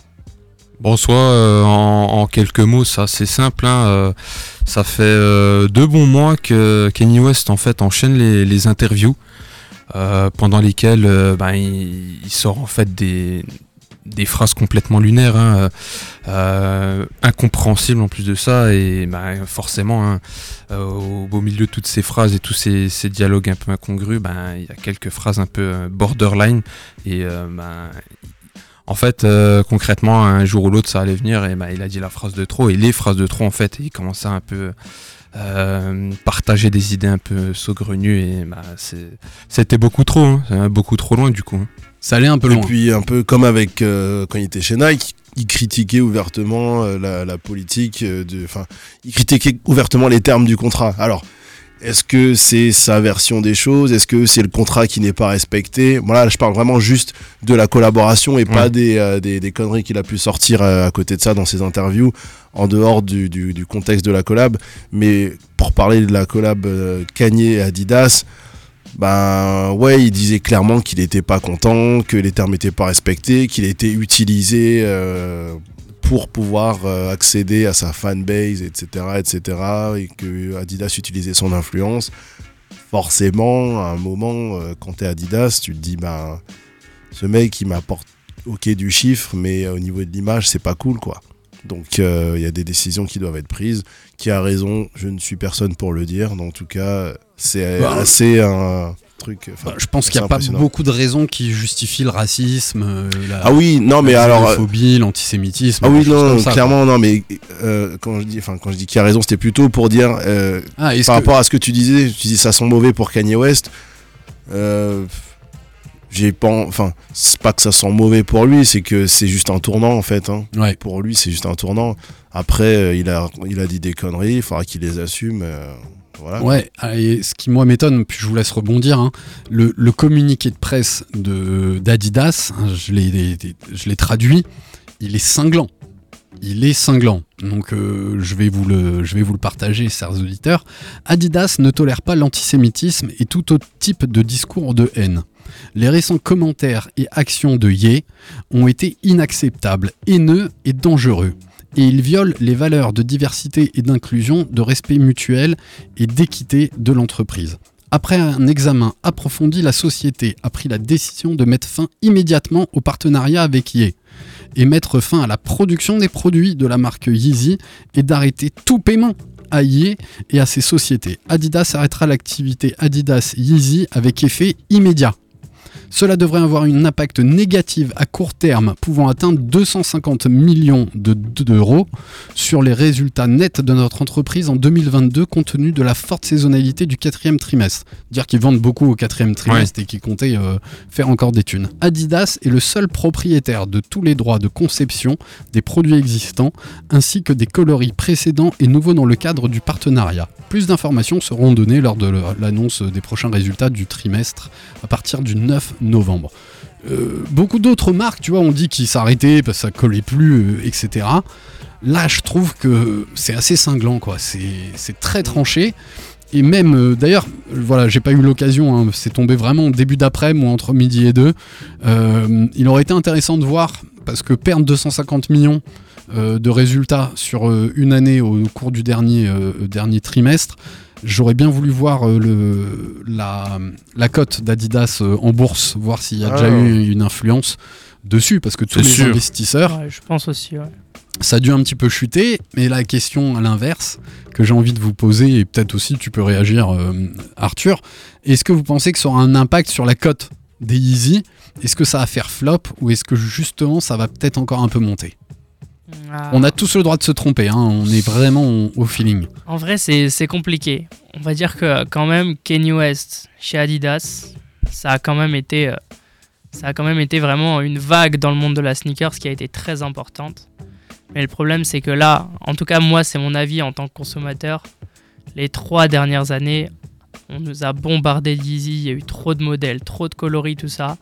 Bon, 0.79 0.97
soit 0.97 1.13
euh, 1.13 1.63
en, 1.63 2.25
quelques 2.25 2.59
mots, 2.59 2.85
ça 2.85 3.05
c'est 3.05 3.27
simple. 3.27 3.67
hein, 3.67 4.13
ça 4.65 4.83
fait 4.83 5.67
deux 5.69 5.87
bons 5.87 6.07
mois 6.07 6.37
que 6.37 6.89
Kanye 6.93 7.19
West 7.19 7.49
en 7.49 7.57
fait 7.57 7.81
enchaîne 7.81 8.17
les, 8.17 8.67
interviews 8.67 9.15
pendant 10.37 10.59
lesquelles 10.59 11.05
euh, 11.05 11.35
ben, 11.35 11.53
il, 11.53 12.29
sort 12.29 12.59
en 12.59 12.65
fait 12.65 12.93
des, 12.93 13.43
phrases 14.25 14.53
complètement 14.53 14.99
lunaires, 14.99 15.35
hein, 15.35 15.69
euh, 16.27 17.05
incompréhensibles 17.21 18.01
en 18.01 18.07
plus 18.07 18.25
de 18.25 18.35
ça, 18.35 18.73
et 18.73 19.05
ben, 19.05 19.45
forcément 19.45 20.07
hein, 20.07 20.19
euh, 20.71 21.27
au 21.31 21.41
milieu 21.41 21.65
de 21.65 21.71
toutes 21.71 21.87
ces 21.87 22.01
phrases 22.01 22.33
et 22.33 22.39
tous 22.39 22.53
ces, 22.53 23.09
dialogues 23.09 23.49
un 23.49 23.55
peu 23.55 23.71
incongrus, 23.71 24.19
ben, 24.19 24.55
il 24.55 24.63
y 24.63 24.71
a 24.71 24.75
quelques 24.75 25.09
phrases 25.09 25.39
un 25.39 25.47
peu 25.47 25.61
euh, 25.61 25.89
borderline 25.89 26.61
et 27.05 27.23
euh, 27.23 27.47
en 28.91 28.95
fait, 28.95 29.23
euh, 29.23 29.63
concrètement, 29.63 30.25
un 30.25 30.43
jour 30.43 30.65
ou 30.65 30.69
l'autre, 30.69 30.89
ça 30.89 30.99
allait 30.99 31.15
venir 31.15 31.45
et 31.45 31.55
il 31.73 31.81
a 31.81 31.87
dit 31.87 32.01
la 32.01 32.09
phrase 32.09 32.33
de 32.33 32.43
trop 32.43 32.69
et 32.69 32.75
les 32.75 32.91
phrases 32.91 33.15
de 33.15 33.25
trop 33.25 33.45
en 33.45 33.51
fait. 33.51 33.79
Et 33.79 33.83
il 33.83 33.89
commençait 33.89 34.27
un 34.27 34.41
peu 34.41 34.73
euh, 35.35 36.11
partager 36.25 36.69
des 36.69 36.93
idées 36.93 37.07
un 37.07 37.17
peu 37.17 37.53
saugrenues 37.53 38.19
et 38.19 38.45
bah, 38.45 38.61
c'est- 38.77 39.17
c'était 39.49 39.77
beaucoup 39.77 40.03
trop, 40.03 40.39
hein. 40.49 40.69
Beaucoup 40.69 40.97
trop 40.97 41.15
loin 41.15 41.29
du 41.31 41.43
coup. 41.43 41.55
hein. 41.57 41.67
Ça 41.99 42.15
allait 42.15 42.27
un 42.27 42.37
peu 42.39 42.51
Et 42.51 42.55
loin. 42.55 42.63
puis 42.65 42.91
un 42.91 43.01
peu 43.01 43.23
comme 43.23 43.43
avec 43.43 43.81
euh, 43.81 44.25
quand 44.27 44.39
il 44.39 44.45
était 44.45 44.61
chez 44.61 44.75
Nike, 44.75 45.15
il 45.35 45.45
critiquait 45.45 46.01
ouvertement 46.01 46.83
euh, 46.83 46.97
la, 46.97 47.25
la 47.25 47.37
politique, 47.37 48.03
de, 48.03 48.43
enfin, 48.43 48.65
il 49.05 49.13
critiquait 49.13 49.59
ouvertement 49.65 50.07
les 50.07 50.19
termes 50.19 50.45
du 50.45 50.57
contrat. 50.57 50.95
Alors, 50.97 51.23
est-ce 51.83 52.03
que 52.03 52.33
c'est 52.35 52.71
sa 52.71 52.99
version 52.99 53.41
des 53.41 53.55
choses? 53.55 53.91
Est-ce 53.91 54.07
que 54.07 54.25
c'est 54.25 54.41
le 54.41 54.47
contrat 54.47 54.87
qui 54.87 54.99
n'est 54.99 55.13
pas 55.13 55.27
respecté? 55.29 55.97
Voilà, 55.97 56.29
je 56.29 56.37
parle 56.37 56.53
vraiment 56.53 56.79
juste 56.79 57.13
de 57.43 57.53
la 57.53 57.67
collaboration 57.67 58.37
et 58.37 58.45
pas 58.45 58.69
des, 58.69 58.97
euh, 58.97 59.19
des, 59.19 59.39
des 59.39 59.51
conneries 59.51 59.83
qu'il 59.83 59.97
a 59.97 60.03
pu 60.03 60.17
sortir 60.17 60.61
euh, 60.61 60.87
à 60.87 60.91
côté 60.91 61.15
de 61.15 61.21
ça 61.21 61.33
dans 61.33 61.45
ses 61.45 61.61
interviews, 61.61 62.13
en 62.53 62.67
dehors 62.67 63.01
du, 63.01 63.29
du, 63.29 63.53
du 63.53 63.65
contexte 63.65 64.05
de 64.05 64.11
la 64.11 64.23
collab. 64.23 64.57
Mais 64.91 65.33
pour 65.57 65.73
parler 65.73 66.01
de 66.01 66.13
la 66.13 66.25
collab 66.25 66.65
euh, 66.65 67.03
Kanye-Adidas, 67.15 68.25
ben 68.97 69.71
ouais, 69.71 70.03
il 70.03 70.11
disait 70.11 70.39
clairement 70.39 70.81
qu'il 70.81 70.99
n'était 70.99 71.21
pas 71.21 71.39
content, 71.39 72.01
que 72.01 72.17
les 72.17 72.31
termes 72.31 72.51
n'étaient 72.51 72.71
pas 72.71 72.85
respectés, 72.85 73.47
qu'il 73.47 73.63
était 73.63 73.91
utilisé 73.91 74.81
euh, 74.83 75.53
pour 76.01 76.27
pouvoir 76.27 76.85
euh, 76.85 77.11
accéder 77.11 77.65
à 77.65 77.73
sa 77.73 77.93
fanbase, 77.93 78.61
etc., 78.61 79.05
etc., 79.17 79.57
et 79.97 80.07
que 80.07 80.55
Adidas 80.55 80.93
utilisait 80.97 81.33
son 81.33 81.53
influence. 81.53 82.11
forcément, 82.89 83.79
à 83.81 83.89
un 83.91 83.97
moment, 83.97 84.59
euh, 84.59 84.73
quand 84.79 84.93
t'es 84.97 85.05
Adidas, 85.05 85.59
tu 85.63 85.73
te 85.73 85.77
dis, 85.77 85.95
ben, 85.97 86.41
ce 87.11 87.25
mec, 87.25 87.59
il 87.61 87.67
m'apporte 87.67 88.07
ok 88.45 88.69
du 88.69 88.91
chiffre, 88.91 89.35
mais 89.35 89.67
au 89.67 89.79
niveau 89.79 90.03
de 90.03 90.11
l'image, 90.11 90.49
c'est 90.49 90.59
pas 90.59 90.75
cool, 90.75 90.99
quoi. 90.99 91.21
Donc 91.63 91.99
euh, 91.99 92.33
il 92.37 92.41
y 92.41 92.45
a 92.47 92.51
des 92.51 92.63
décisions 92.63 93.05
qui 93.05 93.19
doivent 93.19 93.37
être 93.37 93.47
prises. 93.47 93.83
Qui 94.17 94.31
a 94.31 94.41
raison, 94.41 94.89
je 94.95 95.07
ne 95.09 95.19
suis 95.19 95.35
personne 95.35 95.75
pour 95.75 95.93
le 95.93 96.05
dire. 96.07 96.35
Mais 96.35 96.43
en 96.43 96.49
tout 96.51 96.65
cas, 96.65 97.13
c'est 97.37 97.79
Bah, 97.79 97.93
assez 97.97 98.39
un 98.41 98.95
truc. 99.21 99.49
enfin, 99.53 99.69
Bah, 99.71 99.75
je 99.77 99.85
pense 99.85 100.09
qu'il 100.09 100.19
n'y 100.19 100.25
a 100.25 100.27
pas 100.27 100.39
beaucoup 100.51 100.83
de 100.83 100.89
raisons 100.91 101.25
qui 101.27 101.51
justifient 101.51 102.03
le 102.03 102.09
racisme, 102.09 102.83
euh, 102.85 103.09
la, 103.29 103.41
Ah 103.43 103.51
oui, 103.51 103.79
non, 103.79 104.01
mais 104.01 104.13
la 104.13 104.23
alors. 104.23 104.43
euh, 104.47 104.53
xénophobie, 104.55 104.97
l'antisémitisme. 104.99 105.85
Ah 105.85 105.89
oui, 105.89 106.07
non, 106.07 106.39
ça, 106.39 106.51
clairement, 106.51 106.85
non, 106.85 106.97
mais 106.97 107.23
euh, 107.63 107.97
quand 108.01 108.19
je 108.19 108.25
dis, 108.25 108.39
enfin, 108.39 108.57
quand 108.57 108.71
je 108.71 108.77
dis 108.77 108.85
qu'il 108.85 108.99
a 108.99 109.03
raison, 109.03 109.21
c'était 109.21 109.37
plutôt 109.37 109.69
pour 109.69 109.89
dire, 109.89 110.17
euh. 110.25 110.61
Ah, 110.77 110.89
par 110.89 110.93
que- 110.93 111.11
rapport 111.11 111.37
à 111.37 111.43
ce 111.43 111.49
que 111.49 111.57
tu 111.57 111.71
disais, 111.71 112.09
tu 112.09 112.27
dis 112.27 112.37
ça 112.37 112.51
sent 112.51 112.65
mauvais 112.65 112.93
pour 112.93 113.11
Kanye 113.11 113.35
West. 113.35 113.71
J'ai 116.13 116.33
pas, 116.33 116.49
en- 116.49 116.63
enfin, 116.67 116.91
c'est 117.13 117.37
pas 117.39 117.53
que 117.53 117.61
ça 117.61 117.71
sent 117.71 117.89
mauvais 117.89 118.23
pour 118.23 118.45
lui, 118.45 118.65
c'est 118.65 118.81
que 118.81 119.07
c'est 119.07 119.27
juste 119.27 119.49
un 119.49 119.59
tournant 119.59 119.93
en 119.93 120.01
fait. 120.01 120.29
hein. 120.29 120.45
Ouais. 120.57 120.75
Pour 120.75 121.01
lui, 121.01 121.15
c'est 121.15 121.31
juste 121.31 121.45
un 121.45 121.55
tournant. 121.55 121.95
Après, 122.33 122.97
il 122.99 123.09
a, 123.09 123.29
il 123.47 123.59
a 123.61 123.65
dit 123.67 123.79
des 123.79 123.93
conneries, 123.93 124.35
il 124.35 124.41
faudra 124.41 124.65
qu'il 124.65 124.81
les 124.81 124.99
assume. 124.99 125.41
Ouais, 126.41 126.71
ah, 126.77 126.95
et 126.95 127.23
ce 127.23 127.33
qui 127.33 127.49
moi 127.49 127.65
m'étonne, 127.65 128.05
puis 128.05 128.17
je 128.19 128.27
vous 128.27 128.35
laisse 128.35 128.51
rebondir, 128.51 128.99
hein, 128.99 129.11
le, 129.49 129.73
communiqué 129.91 130.51
de 130.51 130.55
presse 130.55 131.03
de 131.13 131.79
d'Adidas, 131.79 132.51
hein, 132.57 132.67
je 132.73 132.93
l'ai 132.93 133.37
je 133.71 133.89
l'ai 133.89 133.95
traduit, 133.95 134.43
il 134.99 135.15
est 135.15 135.19
cinglant. 135.19 135.67
Il 136.43 136.63
est 136.63 136.73
cinglant. 136.73 137.21
Donc 137.39 137.73
euh, 137.73 138.17
je, 138.19 138.35
vais 138.35 138.49
vous 138.49 138.65
le, 138.65 139.03
je 139.03 139.15
vais 139.15 139.21
vous 139.21 139.33
le 139.33 139.39
partager, 139.39 139.89
chers 139.89 140.11
auditeurs. 140.11 140.63
Adidas 141.05 141.57
ne 141.59 141.69
tolère 141.71 142.01
pas 142.01 142.15
l'antisémitisme 142.15 143.09
et 143.19 143.25
tout 143.25 143.51
autre 143.51 143.67
type 143.79 144.05
de 144.09 144.21
discours 144.21 144.73
de 144.73 144.89
haine. 144.95 145.23
Les 145.75 145.89
récents 145.89 146.17
commentaires 146.17 146.89
et 146.97 147.07
actions 147.11 147.57
de 147.57 147.69
Ye 147.69 148.05
ont 148.51 148.67
été 148.67 148.97
inacceptables, 149.03 149.91
haineux 150.07 150.49
et 150.65 150.73
dangereux. 150.73 151.33
Et 151.77 151.83
ils 151.83 152.01
violent 152.01 152.33
les 152.39 152.55
valeurs 152.55 152.93
de 152.93 153.01
diversité 153.01 153.71
et 153.75 153.81
d'inclusion, 153.81 154.47
de 154.51 154.61
respect 154.61 154.97
mutuel 154.97 155.55
et 155.97 156.07
d'équité 156.07 156.71
de 156.77 156.91
l'entreprise. 156.91 157.57
Après 157.93 158.15
un 158.15 158.47
examen 158.47 158.93
approfondi, 159.03 159.61
la 159.61 159.73
société 159.73 160.37
a 160.43 160.49
pris 160.49 160.69
la 160.69 160.77
décision 160.77 161.35
de 161.35 161.43
mettre 161.43 161.67
fin 161.67 161.89
immédiatement 162.01 162.67
au 162.71 162.79
partenariat 162.79 163.43
avec 163.43 163.75
Ye 163.75 163.95
et 164.55 164.65
mettre 164.65 165.01
fin 165.01 165.21
à 165.21 165.27
la 165.27 165.37
production 165.37 165.97
des 165.97 166.07
produits 166.07 166.55
de 166.55 166.67
la 166.67 166.77
marque 166.77 167.07
Yeezy 167.07 167.57
et 167.95 168.03
d'arrêter 168.03 168.49
tout 168.49 168.79
paiement 168.79 169.13
à 169.51 169.63
Ye 169.63 169.97
et 170.29 170.39
à 170.39 170.45
ses 170.45 170.61
sociétés. 170.61 171.19
Adidas 171.27 171.73
arrêtera 171.73 172.07
l'activité 172.07 172.73
Adidas 172.77 173.33
Yeezy 173.37 173.87
avec 173.91 174.23
effet 174.23 174.55
immédiat. 174.69 175.13
Cela 175.93 176.15
devrait 176.15 176.39
avoir 176.41 176.63
un 176.63 176.85
impact 176.85 177.19
négatif 177.19 177.89
à 177.97 178.05
court 178.05 178.33
terme 178.33 178.73
pouvant 178.81 179.07
atteindre 179.09 179.39
250 179.39 180.25
millions 180.25 180.87
de- 180.95 181.13
d'euros 181.13 181.85
sur 182.33 182.63
les 182.63 182.73
résultats 182.73 183.27
nets 183.27 183.61
de 183.61 183.73
notre 183.73 184.01
entreprise 184.01 184.49
en 184.49 184.55
2022 184.55 185.25
compte 185.25 185.47
tenu 185.51 185.71
de 185.73 185.83
la 185.83 185.93
forte 185.93 186.25
saisonnalité 186.25 186.85
du 186.85 186.97
quatrième 186.97 187.37
trimestre. 187.39 187.85
Dire 188.09 188.25
qu'ils 188.25 188.39
vendent 188.39 188.59
beaucoup 188.59 188.89
au 188.89 188.95
quatrième 188.95 189.35
trimestre 189.35 189.79
et 189.81 189.85
qu'ils 189.85 189.99
comptaient 190.01 190.37
euh, 190.37 190.57
faire 190.89 191.09
encore 191.09 191.31
des 191.33 191.43
thunes. 191.43 191.67
Adidas 191.81 192.37
est 192.41 192.49
le 192.49 192.59
seul 192.59 192.87
propriétaire 192.87 193.67
de 193.67 193.81
tous 193.81 194.01
les 194.01 194.15
droits 194.15 194.39
de 194.39 194.47
conception 194.47 195.17
des 195.53 195.61
produits 195.61 195.95
existants 195.95 196.53
ainsi 196.89 197.21
que 197.21 197.33
des 197.33 197.45
coloris 197.45 197.91
précédents 197.91 198.51
et 198.59 198.67
nouveaux 198.67 198.93
dans 198.93 199.05
le 199.05 199.15
cadre 199.15 199.49
du 199.49 199.59
partenariat. 199.59 200.29
Plus 200.49 200.67
d'informations 200.67 201.21
seront 201.21 201.53
données 201.53 201.81
lors 201.81 201.95
de 201.95 202.11
l'annonce 202.39 202.81
des 202.81 203.01
prochains 203.01 203.29
résultats 203.29 203.69
du 203.69 203.85
trimestre 203.85 204.49
à 204.83 204.87
partir 204.87 205.21
du 205.21 205.35
9 205.35 205.73
novembre. 205.81 206.31
Euh, 206.89 207.23
beaucoup 207.29 207.59
d'autres 207.59 207.91
marques, 207.91 208.21
tu 208.21 208.31
vois, 208.31 208.39
ont 208.39 208.51
dit 208.51 208.67
qu'ils 208.67 208.87
s'arrêtaient 208.87 209.43
parce 209.43 209.57
que 209.57 209.61
ça 209.61 209.71
collait 209.71 210.01
plus, 210.01 210.33
euh, 210.33 210.65
etc. 210.65 211.05
Là, 211.83 212.07
je 212.07 212.21
trouve 212.21 212.55
que 212.55 213.05
c'est 213.15 213.33
assez 213.33 213.55
cinglant, 213.55 213.99
quoi. 213.99 214.17
C'est 214.17 214.99
très 214.99 215.23
tranché. 215.23 215.73
Et 216.33 216.43
même, 216.43 216.75
euh, 216.75 216.95
d'ailleurs, 216.95 217.25
voilà, 217.51 217.89
j'ai 217.89 217.99
pas 217.99 218.11
eu 218.11 218.21
l'occasion, 218.21 218.77
hein, 218.77 218.87
c'est 218.93 219.13
tombé 219.13 219.35
vraiment 219.35 219.69
début 219.69 219.97
d'après-midi 219.97 220.45
ou 220.45 220.49
entre 220.49 220.73
midi 220.73 221.07
et 221.07 221.13
deux. 221.13 221.33
Il 222.55 222.67
aurait 222.67 222.83
été 222.83 222.93
intéressant 222.93 223.37
de 223.37 223.45
voir, 223.45 223.73
parce 224.05 224.23
que 224.23 224.33
perdre 224.33 224.65
250 224.65 225.29
millions 225.29 225.61
de 226.13 226.49
résultats 226.49 227.11
sur 227.15 227.49
une 227.75 227.93
année 227.93 228.19
au 228.19 228.43
cours 228.53 228.71
du 228.71 228.83
dernier 228.83 230.01
trimestre, 230.01 230.55
j'aurais 231.03 231.33
bien 231.33 231.49
voulu 231.49 231.69
voir 231.69 232.07
euh, 232.07 232.19
le, 232.19 233.03
la, 233.07 233.59
la 233.95 234.09
cote 234.09 234.41
d'Adidas 234.41 234.99
euh, 235.01 235.17
en 235.21 235.31
bourse, 235.31 235.75
voir 235.77 236.01
s'il 236.01 236.19
y 236.19 236.25
a 236.25 236.29
Ah. 236.33 236.37
déjà 236.37 236.49
eu 236.49 236.89
une 236.91 237.01
influence 237.01 237.57
dessus, 238.03 238.39
parce 238.41 238.55
que 238.55 238.65
tous 238.65 238.79
les 238.79 238.85
sûr. 238.85 239.05
investisseurs 239.07 239.77
Ouais, 239.79 239.89
je 239.89 240.01
pense 240.01 240.27
aussi. 240.27 240.57
ouais. 240.57 240.65
ça 241.19 241.35
a 241.35 241.39
dû 241.39 241.51
un 241.51 241.59
petit 241.61 241.75
peu 241.75 241.87
chuter, 241.89 242.39
mais 242.55 242.67
la 242.69 242.83
question 242.83 243.37
à 243.37 243.41
l'inverse 243.41 243.99
que 244.33 244.43
j'ai 244.43 244.53
envie 244.53 244.73
de 244.73 244.79
vous 244.79 244.93
poser, 244.93 245.39
et 245.39 245.45
peut-être 245.45 245.75
aussi 245.75 245.97
tu 245.97 246.09
peux 246.09 246.23
réagir 246.23 246.69
euh, 246.73 246.93
Arthur, 247.35 247.81
est-ce 248.23 248.43
que 248.43 248.53
vous 248.53 248.63
pensez 248.63 248.91
que 248.91 248.97
ça 248.99 249.09
aura 249.09 249.21
un 249.21 249.35
impact 249.35 249.69
sur 249.69 249.85
la 249.85 249.93
cote 249.95 250.29
des 250.61 250.77
Yeezy? 250.77 251.23
Est-ce 251.61 251.75
que 251.75 251.83
ça 251.83 251.97
va 251.99 252.05
faire 252.07 252.29
flop 252.31 252.59
ou 252.79 252.89
est-ce 252.91 253.03
que 253.03 253.15
justement 253.15 253.81
ça 253.81 253.97
va 253.97 254.07
peut-être 254.07 254.37
encore 254.37 254.63
un 254.63 254.69
peu 254.69 254.79
monter? 254.79 255.15
Ah. 256.11 256.29
On 256.33 256.43
a 256.43 256.51
tous 256.51 256.75
le 256.75 256.83
droit 256.83 256.97
de 256.97 257.03
se 257.03 257.11
tromper, 257.11 257.47
hein, 257.49 257.55
on 257.57 257.85
est 257.85 258.05
vraiment 258.05 258.69
au- 258.75 258.85
feeling. 258.85 259.27
En 259.45 259.57
vrai, 259.57 259.77
c'est 259.77 260.27
compliqué. 260.27 260.87
On 261.15 261.21
va 261.21 261.33
dire 261.33 261.55
que 261.57 261.83
quand 261.85 262.05
même, 262.05 262.35
Kanye 262.43 262.71
West 262.73 263.29
chez 263.39 263.57
Adidas, 263.57 264.33
ça 264.69 264.91
a 264.91 264.99
quand 264.99 265.15
même 265.15 265.35
été, 265.35 265.69
euh, 265.69 265.75
ça 266.51 266.67
a 266.67 266.73
quand 266.73 266.83
même 266.83 266.99
été 266.99 267.19
vraiment 267.19 267.61
une 267.61 267.79
vague 267.79 268.17
dans 268.17 268.29
le 268.31 268.37
monde 268.37 268.55
de 268.55 268.61
la 268.61 268.75
sneakers 268.75 269.15
qui 269.15 269.27
a 269.27 269.31
été 269.31 269.47
très 269.47 269.83
importante. 269.83 270.47
Mais 271.13 271.21
le 271.21 271.27
problème, 271.27 271.63
c'est 271.65 271.81
que 271.81 271.91
là, 271.91 272.29
en 272.41 272.55
tout 272.55 272.65
cas 272.65 272.79
moi, 272.79 273.03
c'est 273.03 273.19
mon 273.19 273.35
avis 273.35 273.61
en 273.61 273.73
tant 273.73 273.87
que 273.87 273.93
consommateur, 273.93 274.63
les 275.35 275.49
trois 275.49 275.87
dernières 275.87 276.31
années, 276.31 276.69
on 277.29 277.39
nous 277.39 277.63
a 277.63 277.73
bombardé 277.73 278.35
de 278.35 278.43
Yeezy, 278.43 278.71
il 278.71 278.83
y 278.83 278.89
a 278.89 278.93
eu 278.93 279.03
trop 279.03 279.33
de 279.33 279.43
modèles, 279.43 279.81
trop 279.81 280.07
de 280.09 280.15
coloris, 280.15 280.55
tout 280.55 280.67
ça. 280.67 280.97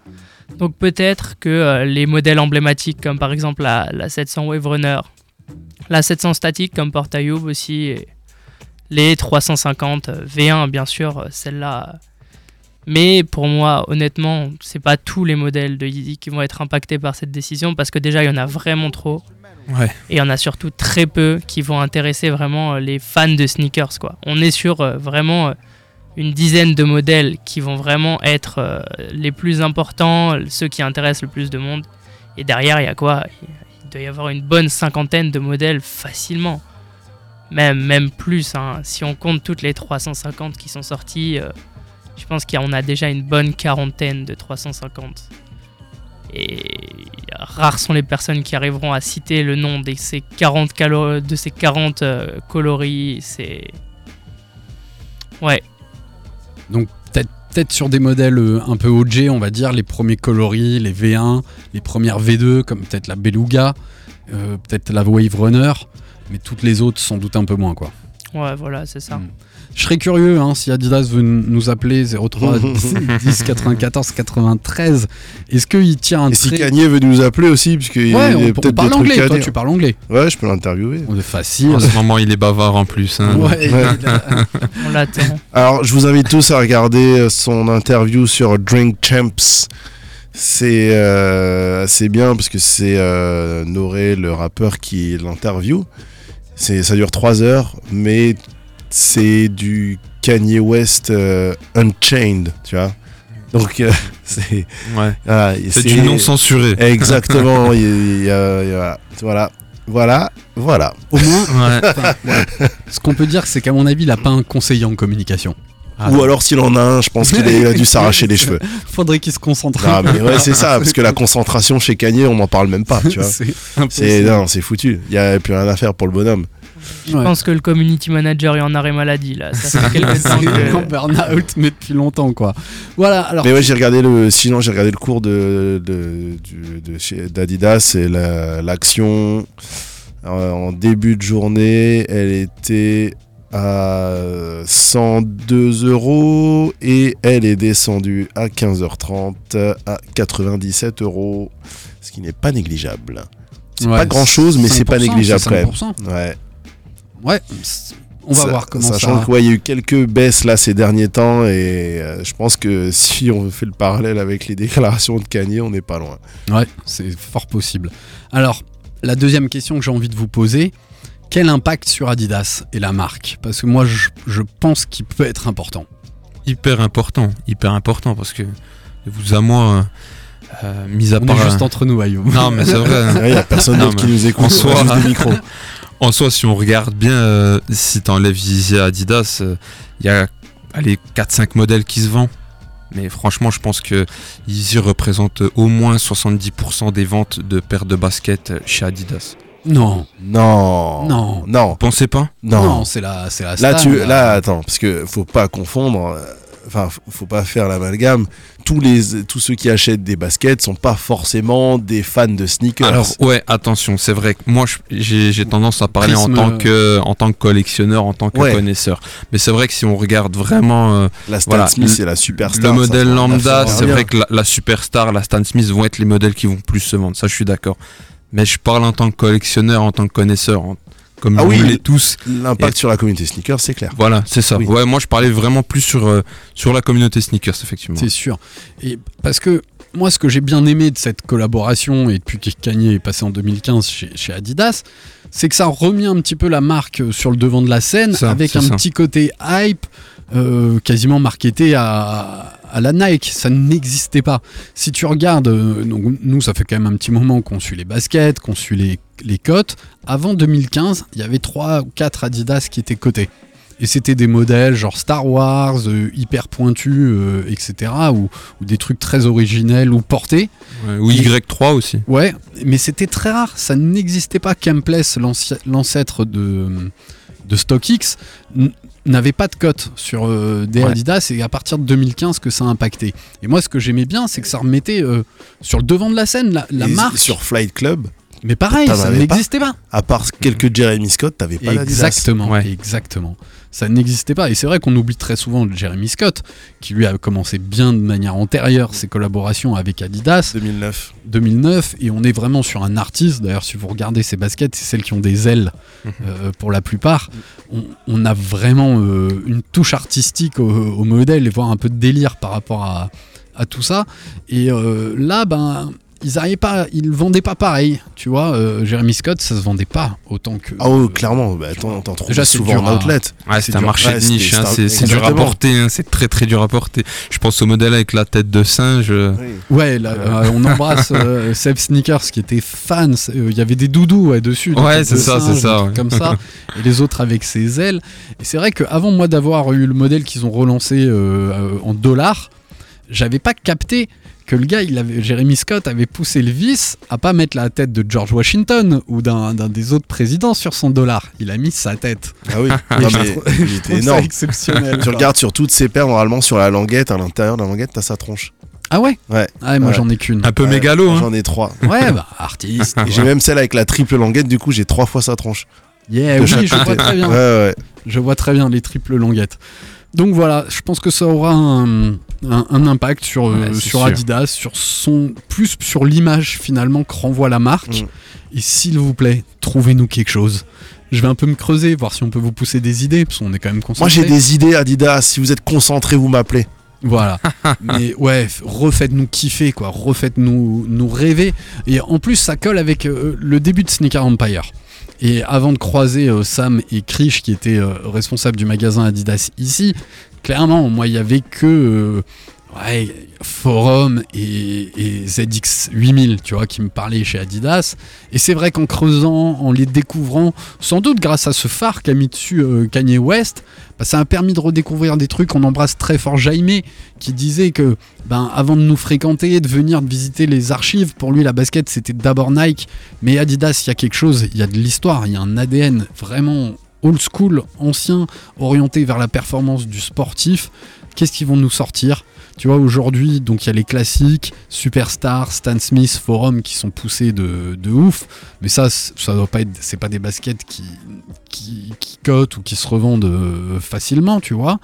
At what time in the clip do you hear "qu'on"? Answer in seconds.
42.45-42.73, 112.99-113.13, 257.41-257.59, 258.39-258.53, 294.79-294.95, 383.39-383.53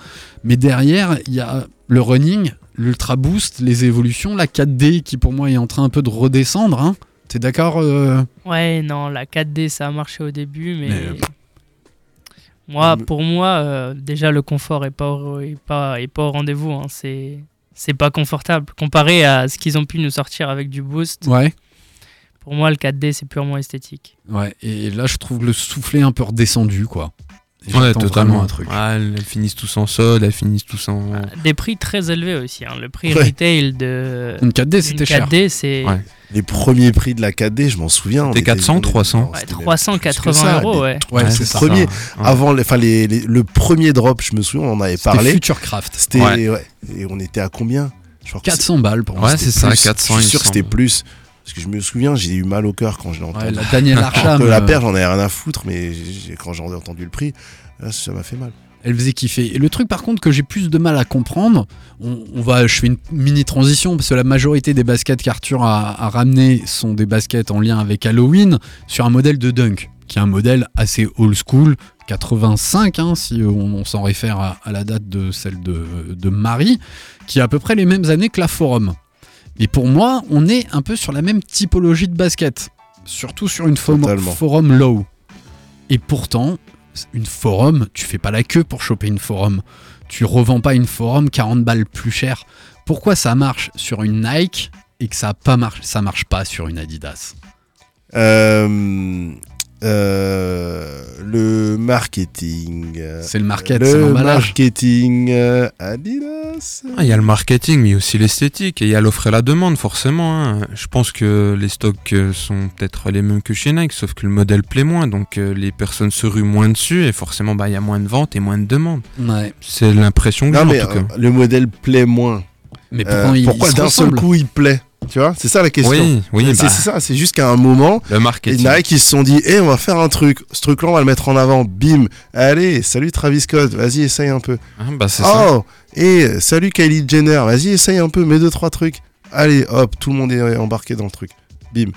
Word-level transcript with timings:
Mais 0.46 0.56
derrière, 0.56 1.18
il 1.28 1.34
y 1.34 1.42
a 1.42 1.68
le 1.88 2.02
running, 2.02 2.52
l'ultra 2.76 3.18
boost, 3.18 3.60
les 3.60 3.84
évolutions, 3.84 4.38
la 4.38 4.48
4D 4.48 5.02
qui 5.02 5.18
pour 5.18 5.34
moi 5.34 5.52
est 5.52 5.58
en 5.58 5.68
train 5.68 5.84
un 5.84 5.90
peu 5.90 6.02
de 6.02 6.10
redescendre. 6.10 6.80
Hein. 6.80 6.96
T'es 7.28 7.40
d'accord 7.40 7.80
euh? 7.82 8.22
Ouais, 8.46 8.82
non, 8.84 9.10
la 9.10 9.26
4D 9.26 9.68
ça 9.68 9.88
a 9.88 9.92
marché 9.92 10.24
au 10.24 10.32
début, 10.32 10.76
mais. 10.76 10.90
Mais- 10.90 11.20
Moi, 12.68 12.98
pour 12.98 13.22
moi, 13.22 13.48
euh, 13.48 13.94
déjà 13.94 14.32
le 14.32 14.42
confort 14.42 14.86
est 14.86 14.92
pas 14.92 15.12
au, 15.12 15.40
est 15.40 15.58
pas, 15.66 16.02
est 16.02 16.08
pas 16.08 16.24
au 16.24 16.32
rendez-vous. 16.32 16.72
hein. 16.72 16.86
C'est, 16.90 17.40
c'est 17.74 17.94
pas 17.94 18.10
confortable. 18.10 18.66
Comparé 18.78 19.24
à 19.24 19.48
ce 19.48 19.58
qu'ils 19.58 19.78
ont 19.78 19.86
pu 19.86 20.00
nous 20.00 20.10
sortir 20.10 20.50
avec 20.50 20.70
du 20.70 20.82
boost, 20.82 21.28
Ouais. 21.28 21.54
pour 22.40 22.54
moi 22.56 22.70
le 22.72 22.76
4D 22.76 23.12
c'est 23.14 23.28
purement 23.28 23.58
esthétique. 23.58 24.18
Ouais. 24.30 24.56
Et 24.62 24.90
là, 24.90 25.06
je 25.06 25.18
trouve 25.18 25.46
le 25.46 25.54
soufflet 25.54 26.02
un 26.02 26.12
peu 26.12 26.24
redescendu, 26.24 26.88
quoi. 26.88 27.12
Ouais, 27.74 27.94
totalement. 27.94 28.44
un 28.44 28.46
truc. 28.46 28.68
Ah, 28.72 28.94
elles, 28.96 29.22
finissent 29.22 29.56
tous 29.56 29.76
en 29.78 29.88
solde, 29.88 30.24
elles 30.24 30.32
finissent 30.32 30.66
tous 30.66 30.88
en. 30.90 31.12
Des 31.44 31.54
prix 31.54 31.78
très 31.78 32.12
élevés 32.12 32.36
aussi. 32.36 32.66
hein. 32.66 32.74
Le 32.80 32.90
prix 32.90 33.14
Ouais. 33.14 33.24
retail 33.26 33.74
de. 33.74 34.36
Une 34.42 34.52
4D, 34.52 34.70
d'une 34.70 34.82
c'était 34.82 35.06
cher. 35.06 35.28
4D, 35.28 35.50
c'est. 35.50 35.84
Ouais. 35.84 36.02
Les 36.32 36.42
premiers 36.42 36.92
prix 36.92 37.14
de 37.16 37.22
la 37.22 37.32
4D, 37.32 37.70
je 37.70 37.78
m'en 37.78 37.88
souviens. 37.90 38.28
C'était 38.28 38.40
était- 38.40 38.52
400, 38.52 38.74
on 38.76 38.78
était- 38.80 38.90
300. 38.90 39.20
non, 39.20 39.26
Ouais, 39.32 39.40
c'était 39.40 39.54
même 39.56 39.62
380 39.64 40.22
plus 40.22 40.30
que 40.32 40.36
ça, 40.46 40.62
euros, 40.62 40.82
ouais. 40.82 41.00
c'est 41.30 41.46
ça. 41.46 41.60
premiers. 41.60 41.82
Ouais. 41.84 41.88
Avant, 42.24 42.52
les- 42.54 42.62
enfin, 42.62 42.78
les, 42.78 43.08
les- 43.08 43.22
le 43.22 43.44
premier 43.44 43.94
drop, 43.94 44.22
je 44.22 44.36
me 44.36 44.42
souviens, 44.42 44.68
on 44.68 44.74
en 44.74 44.82
avait 44.82 44.98
C'était 44.98 45.12
parlé. 45.12 45.32
Futurecraft. 45.32 45.94
C'était, 45.96 46.22
Ouais. 46.22 46.50
ouais. 46.50 46.66
Et 46.98 47.06
on 47.10 47.20
était 47.20 47.42
à 47.42 47.50
combien? 47.50 47.92
Je 48.24 48.30
crois 48.30 48.42
que 48.42 48.46
400 48.46 48.80
balles 48.80 49.04
pour 49.04 49.18
moi. 49.18 49.30
Ouais, 49.30 49.38
c'est 49.38 49.52
ça, 49.52 49.68
plus. 49.70 49.82
400, 49.84 50.16
Je 50.18 50.22
suis 50.22 50.30
sûr 50.32 50.40
que 50.40 50.46
c'était 50.48 50.64
plus. 50.64 51.04
Parce 51.46 51.54
que 51.54 51.62
je 51.62 51.68
me 51.68 51.80
souviens, 51.80 52.16
j'ai 52.16 52.34
eu 52.34 52.44
mal 52.44 52.66
au 52.66 52.74
cœur 52.74 52.98
quand 52.98 53.14
je 53.14 53.20
l'ai 53.20 53.26
Ouais, 53.26 53.36
entendu. 53.36 53.52
la 53.54 53.64
Daniel 53.72 54.00
Archam. 54.00 54.44
la 54.46 54.58
euh, 54.58 54.62
paire, 54.62 54.82
j'en 54.82 54.90
avais 54.90 55.06
rien 55.06 55.20
à 55.20 55.30
foutre, 55.30 55.62
mais 55.66 55.92
quand 56.40 56.52
j'ai 56.54 56.64
entendu 56.64 57.04
le 57.04 57.10
prix, 57.12 57.32
là, 57.80 57.92
ça 57.92 58.12
m'a 58.12 58.24
fait 58.24 58.36
mal. 58.36 58.52
elle 58.84 58.96
faisait 58.96 59.14
kiffer. 59.14 59.56
Et 59.56 59.60
le 59.60 59.70
truc 59.70 59.88
par 59.88 60.02
contre 60.02 60.22
que 60.22 60.32
j'ai 60.32 60.42
plus 60.44 60.70
de 60.72 60.78
mal 60.80 60.98
à 60.98 61.06
comprendre, 61.06 61.68
on, 62.02 62.24
on 62.36 62.42
va, 62.42 62.66
je 62.68 62.80
fais 62.80 62.88
une 62.88 62.98
mini 63.12 63.46
transition 63.46 63.96
parce 63.96 64.10
que 64.10 64.16
la 64.16 64.24
majorité 64.24 64.74
des 64.74 64.84
baskets 64.84 65.22
qu'Arthur 65.22 65.64
a, 65.64 66.04
a 66.04 66.10
ramenées 66.10 66.64
sont 66.66 66.94
des 66.96 67.06
baskets 67.06 67.52
en 67.52 67.60
lien 67.62 67.78
avec 67.80 68.06
Halloween 68.08 68.58
sur 68.88 69.06
un 69.06 69.10
modèle 69.12 69.38
de 69.38 69.52
Dunk, 69.52 69.92
qui 70.08 70.18
est 70.18 70.22
un 70.22 70.26
modèle 70.28 70.68
assez 70.76 71.08
old 71.18 71.36
school, 71.48 71.76
85 72.08 73.00
hein, 73.00 73.14
si 73.16 73.42
on, 73.44 73.50
on 73.76 73.86
s'en 73.86 74.02
réfère 74.04 74.40
à, 74.40 74.58
à 74.64 74.72
la 74.72 74.84
date 74.84 75.08
de 75.10 75.32
celle 75.32 75.60
de, 75.62 75.86
de 76.10 76.30
Marie, 76.30 76.80
qui 77.28 77.40
a 77.40 77.44
à 77.44 77.48
peu 77.48 77.60
près 77.60 77.76
les 77.76 77.86
mêmes 77.86 78.06
années 78.10 78.30
que 78.30 78.40
la 78.40 78.48
Forum. 78.48 78.94
Et 79.60 79.68
pour 79.68 79.88
moi, 79.88 80.22
on 80.30 80.48
est 80.48 80.68
un 80.74 80.82
peu 80.82 80.96
sur 80.96 81.12
la 81.12 81.22
même 81.22 81.42
typologie 81.42 82.08
de 82.08 82.16
basket, 82.16 82.70
surtout 83.06 83.48
sur 83.48 83.68
une 83.68 83.78
forum, 83.78 84.78
low. 84.78 85.06
Et 85.90 85.98
pourtant, 85.98 86.58
une 87.14 87.26
forum, 87.26 87.88
tu 87.94 88.06
fais 88.06 88.18
pas 88.18 88.32
la 88.32 88.44
queue 88.44 88.64
pour 88.64 88.82
choper 88.82 89.08
une 89.08 89.20
forum. 89.20 89.62
Tu 90.08 90.26
revends 90.26 90.62
pas 90.62 90.76
une 90.76 90.86
forum 90.86 91.30
40 91.30 91.64
balles 91.64 91.86
plus 91.86 92.12
cher. 92.12 92.44
Pourquoi 92.86 93.16
ça 93.16 93.34
marche 93.36 93.72
sur 93.76 94.04
une 94.04 94.22
Nike 94.22 94.72
et 95.00 95.08
que 95.08 95.16
ça 95.16 95.34
pas 95.34 95.58
marche, 95.58 95.82
ça 95.82 96.02
marche 96.02 96.26
pas 96.26 96.46
sur 96.46 96.68
une 96.68 96.78
Adidas? 96.78 97.36
Euh, 98.14 99.32
euh, 99.86 101.02
le 101.26 101.78
marketing. 101.78 103.00
C'est 103.22 103.40
le 103.40 103.46
marketing 103.46 105.30
euh, 105.32 105.70
Adidas. 105.80 106.84
Ah, 106.98 107.04
Il 107.04 107.08
y 107.08 107.14
a 107.14 107.18
le 107.18 107.22
marketing, 107.24 107.82
mais 107.82 107.96
aussi 107.96 108.18
l'esthétique. 108.18 108.82
Et 108.82 108.86
il 108.86 108.92
y 108.92 108.96
a 108.96 109.02
l'offre 109.02 109.28
et 109.28 109.32
la 109.32 109.42
demande, 109.42 109.78
forcément. 109.78 110.44
hein. 110.44 110.62
Je 110.74 110.88
pense 110.88 111.12
que 111.12 111.56
les 111.60 111.70
stocks 111.70 112.14
euh, 112.14 112.34
sont 112.34 112.70
peut-être 112.76 113.12
les 113.12 113.22
mêmes 113.22 113.42
que 113.42 113.54
chez 113.54 113.72
Nike, 113.74 113.94
sauf 113.94 114.14
que 114.14 114.26
le 114.26 114.32
modèle 114.32 114.64
plaît 114.64 114.84
moins. 114.84 115.08
Donc 115.08 115.36
les 115.38 115.72
personnes 115.72 116.12
se 116.12 116.28
ruent 116.28 116.44
moins 116.44 116.70
dessus. 116.70 117.06
Et 117.06 117.12
forcément, 117.12 117.56
bah, 117.56 117.70
il 117.70 117.74
y 117.74 117.78
a 117.78 117.82
moins 117.82 118.00
de 118.00 118.08
ventes 118.08 118.36
et 118.36 118.40
moins 118.40 118.58
de 118.58 118.66
demandes. 118.66 119.02
Ouais. 119.20 119.54
C'est 119.62 119.94
l'impression 119.94 120.52
que 120.52 120.58
j'ai 120.58 120.64
en 120.64 120.68
tout 120.68 120.94
cas. 120.94 121.00
euh, 121.00 121.18
le 121.18 121.32
modèle 121.32 121.68
plaît 121.68 122.06
moins. 122.06 122.44
Mais 122.92 123.04
Euh, 123.08 123.34
pourquoi 123.46 123.72
d'un 123.72 123.90
seul 123.90 124.12
coup 124.12 124.36
il 124.36 124.46
plaît? 124.46 124.82
Tu 125.10 125.20
vois, 125.20 125.34
c'est 125.38 125.48
ça 125.48 125.62
la 125.62 125.70
question. 125.70 125.92
Oui, 125.92 126.22
oui, 126.34 126.56
c'est 126.56 126.64
bah, 126.64 126.70
ça, 126.70 127.00
c'est 127.00 127.16
juste 127.16 127.36
qu'à 127.36 127.50
un 127.50 127.56
moment, 127.56 128.02
le 128.10 128.20
marketing. 128.20 128.68
Nike 128.68 128.92
ils 128.92 129.00
se 129.00 129.10
sont 129.10 129.24
dit, 129.24 129.42
eh, 129.46 129.60
on 129.60 129.68
va 129.68 129.78
faire 129.78 129.98
un 130.00 130.10
truc. 130.10 130.40
Ce 130.52 130.62
truc-là, 130.62 130.90
on 130.90 130.94
va 130.94 131.00
le 131.00 131.06
mettre 131.06 131.30
en 131.30 131.36
avant. 131.36 131.66
Bim. 131.66 132.06
Allez, 132.34 132.82
salut 132.82 133.12
Travis 133.12 133.42
Scott. 133.42 133.74
Vas-y, 133.74 134.02
essaye 134.02 134.30
un 134.30 134.40
peu. 134.40 134.58
Ah, 134.80 134.84
bah, 134.98 135.08
c'est 135.08 135.24
ça. 135.24 135.48
Oh, 135.52 135.66
et 135.94 136.40
salut 136.40 136.70
Kylie 136.70 137.06
Jenner. 137.08 137.42
Vas-y, 137.46 137.70
essaye 137.70 137.98
un 137.98 138.10
peu. 138.10 138.26
Mets 138.26 138.40
deux 138.40 138.50
trois 138.50 138.70
trucs. 138.70 139.02
Allez, 139.32 139.66
hop, 139.70 139.96
tout 140.00 140.12
le 140.12 140.18
monde 140.18 140.32
est 140.32 140.58
embarqué 140.58 140.96
dans 140.96 141.06
le 141.06 141.12
truc. 141.12 141.32
Bim. 141.74 141.92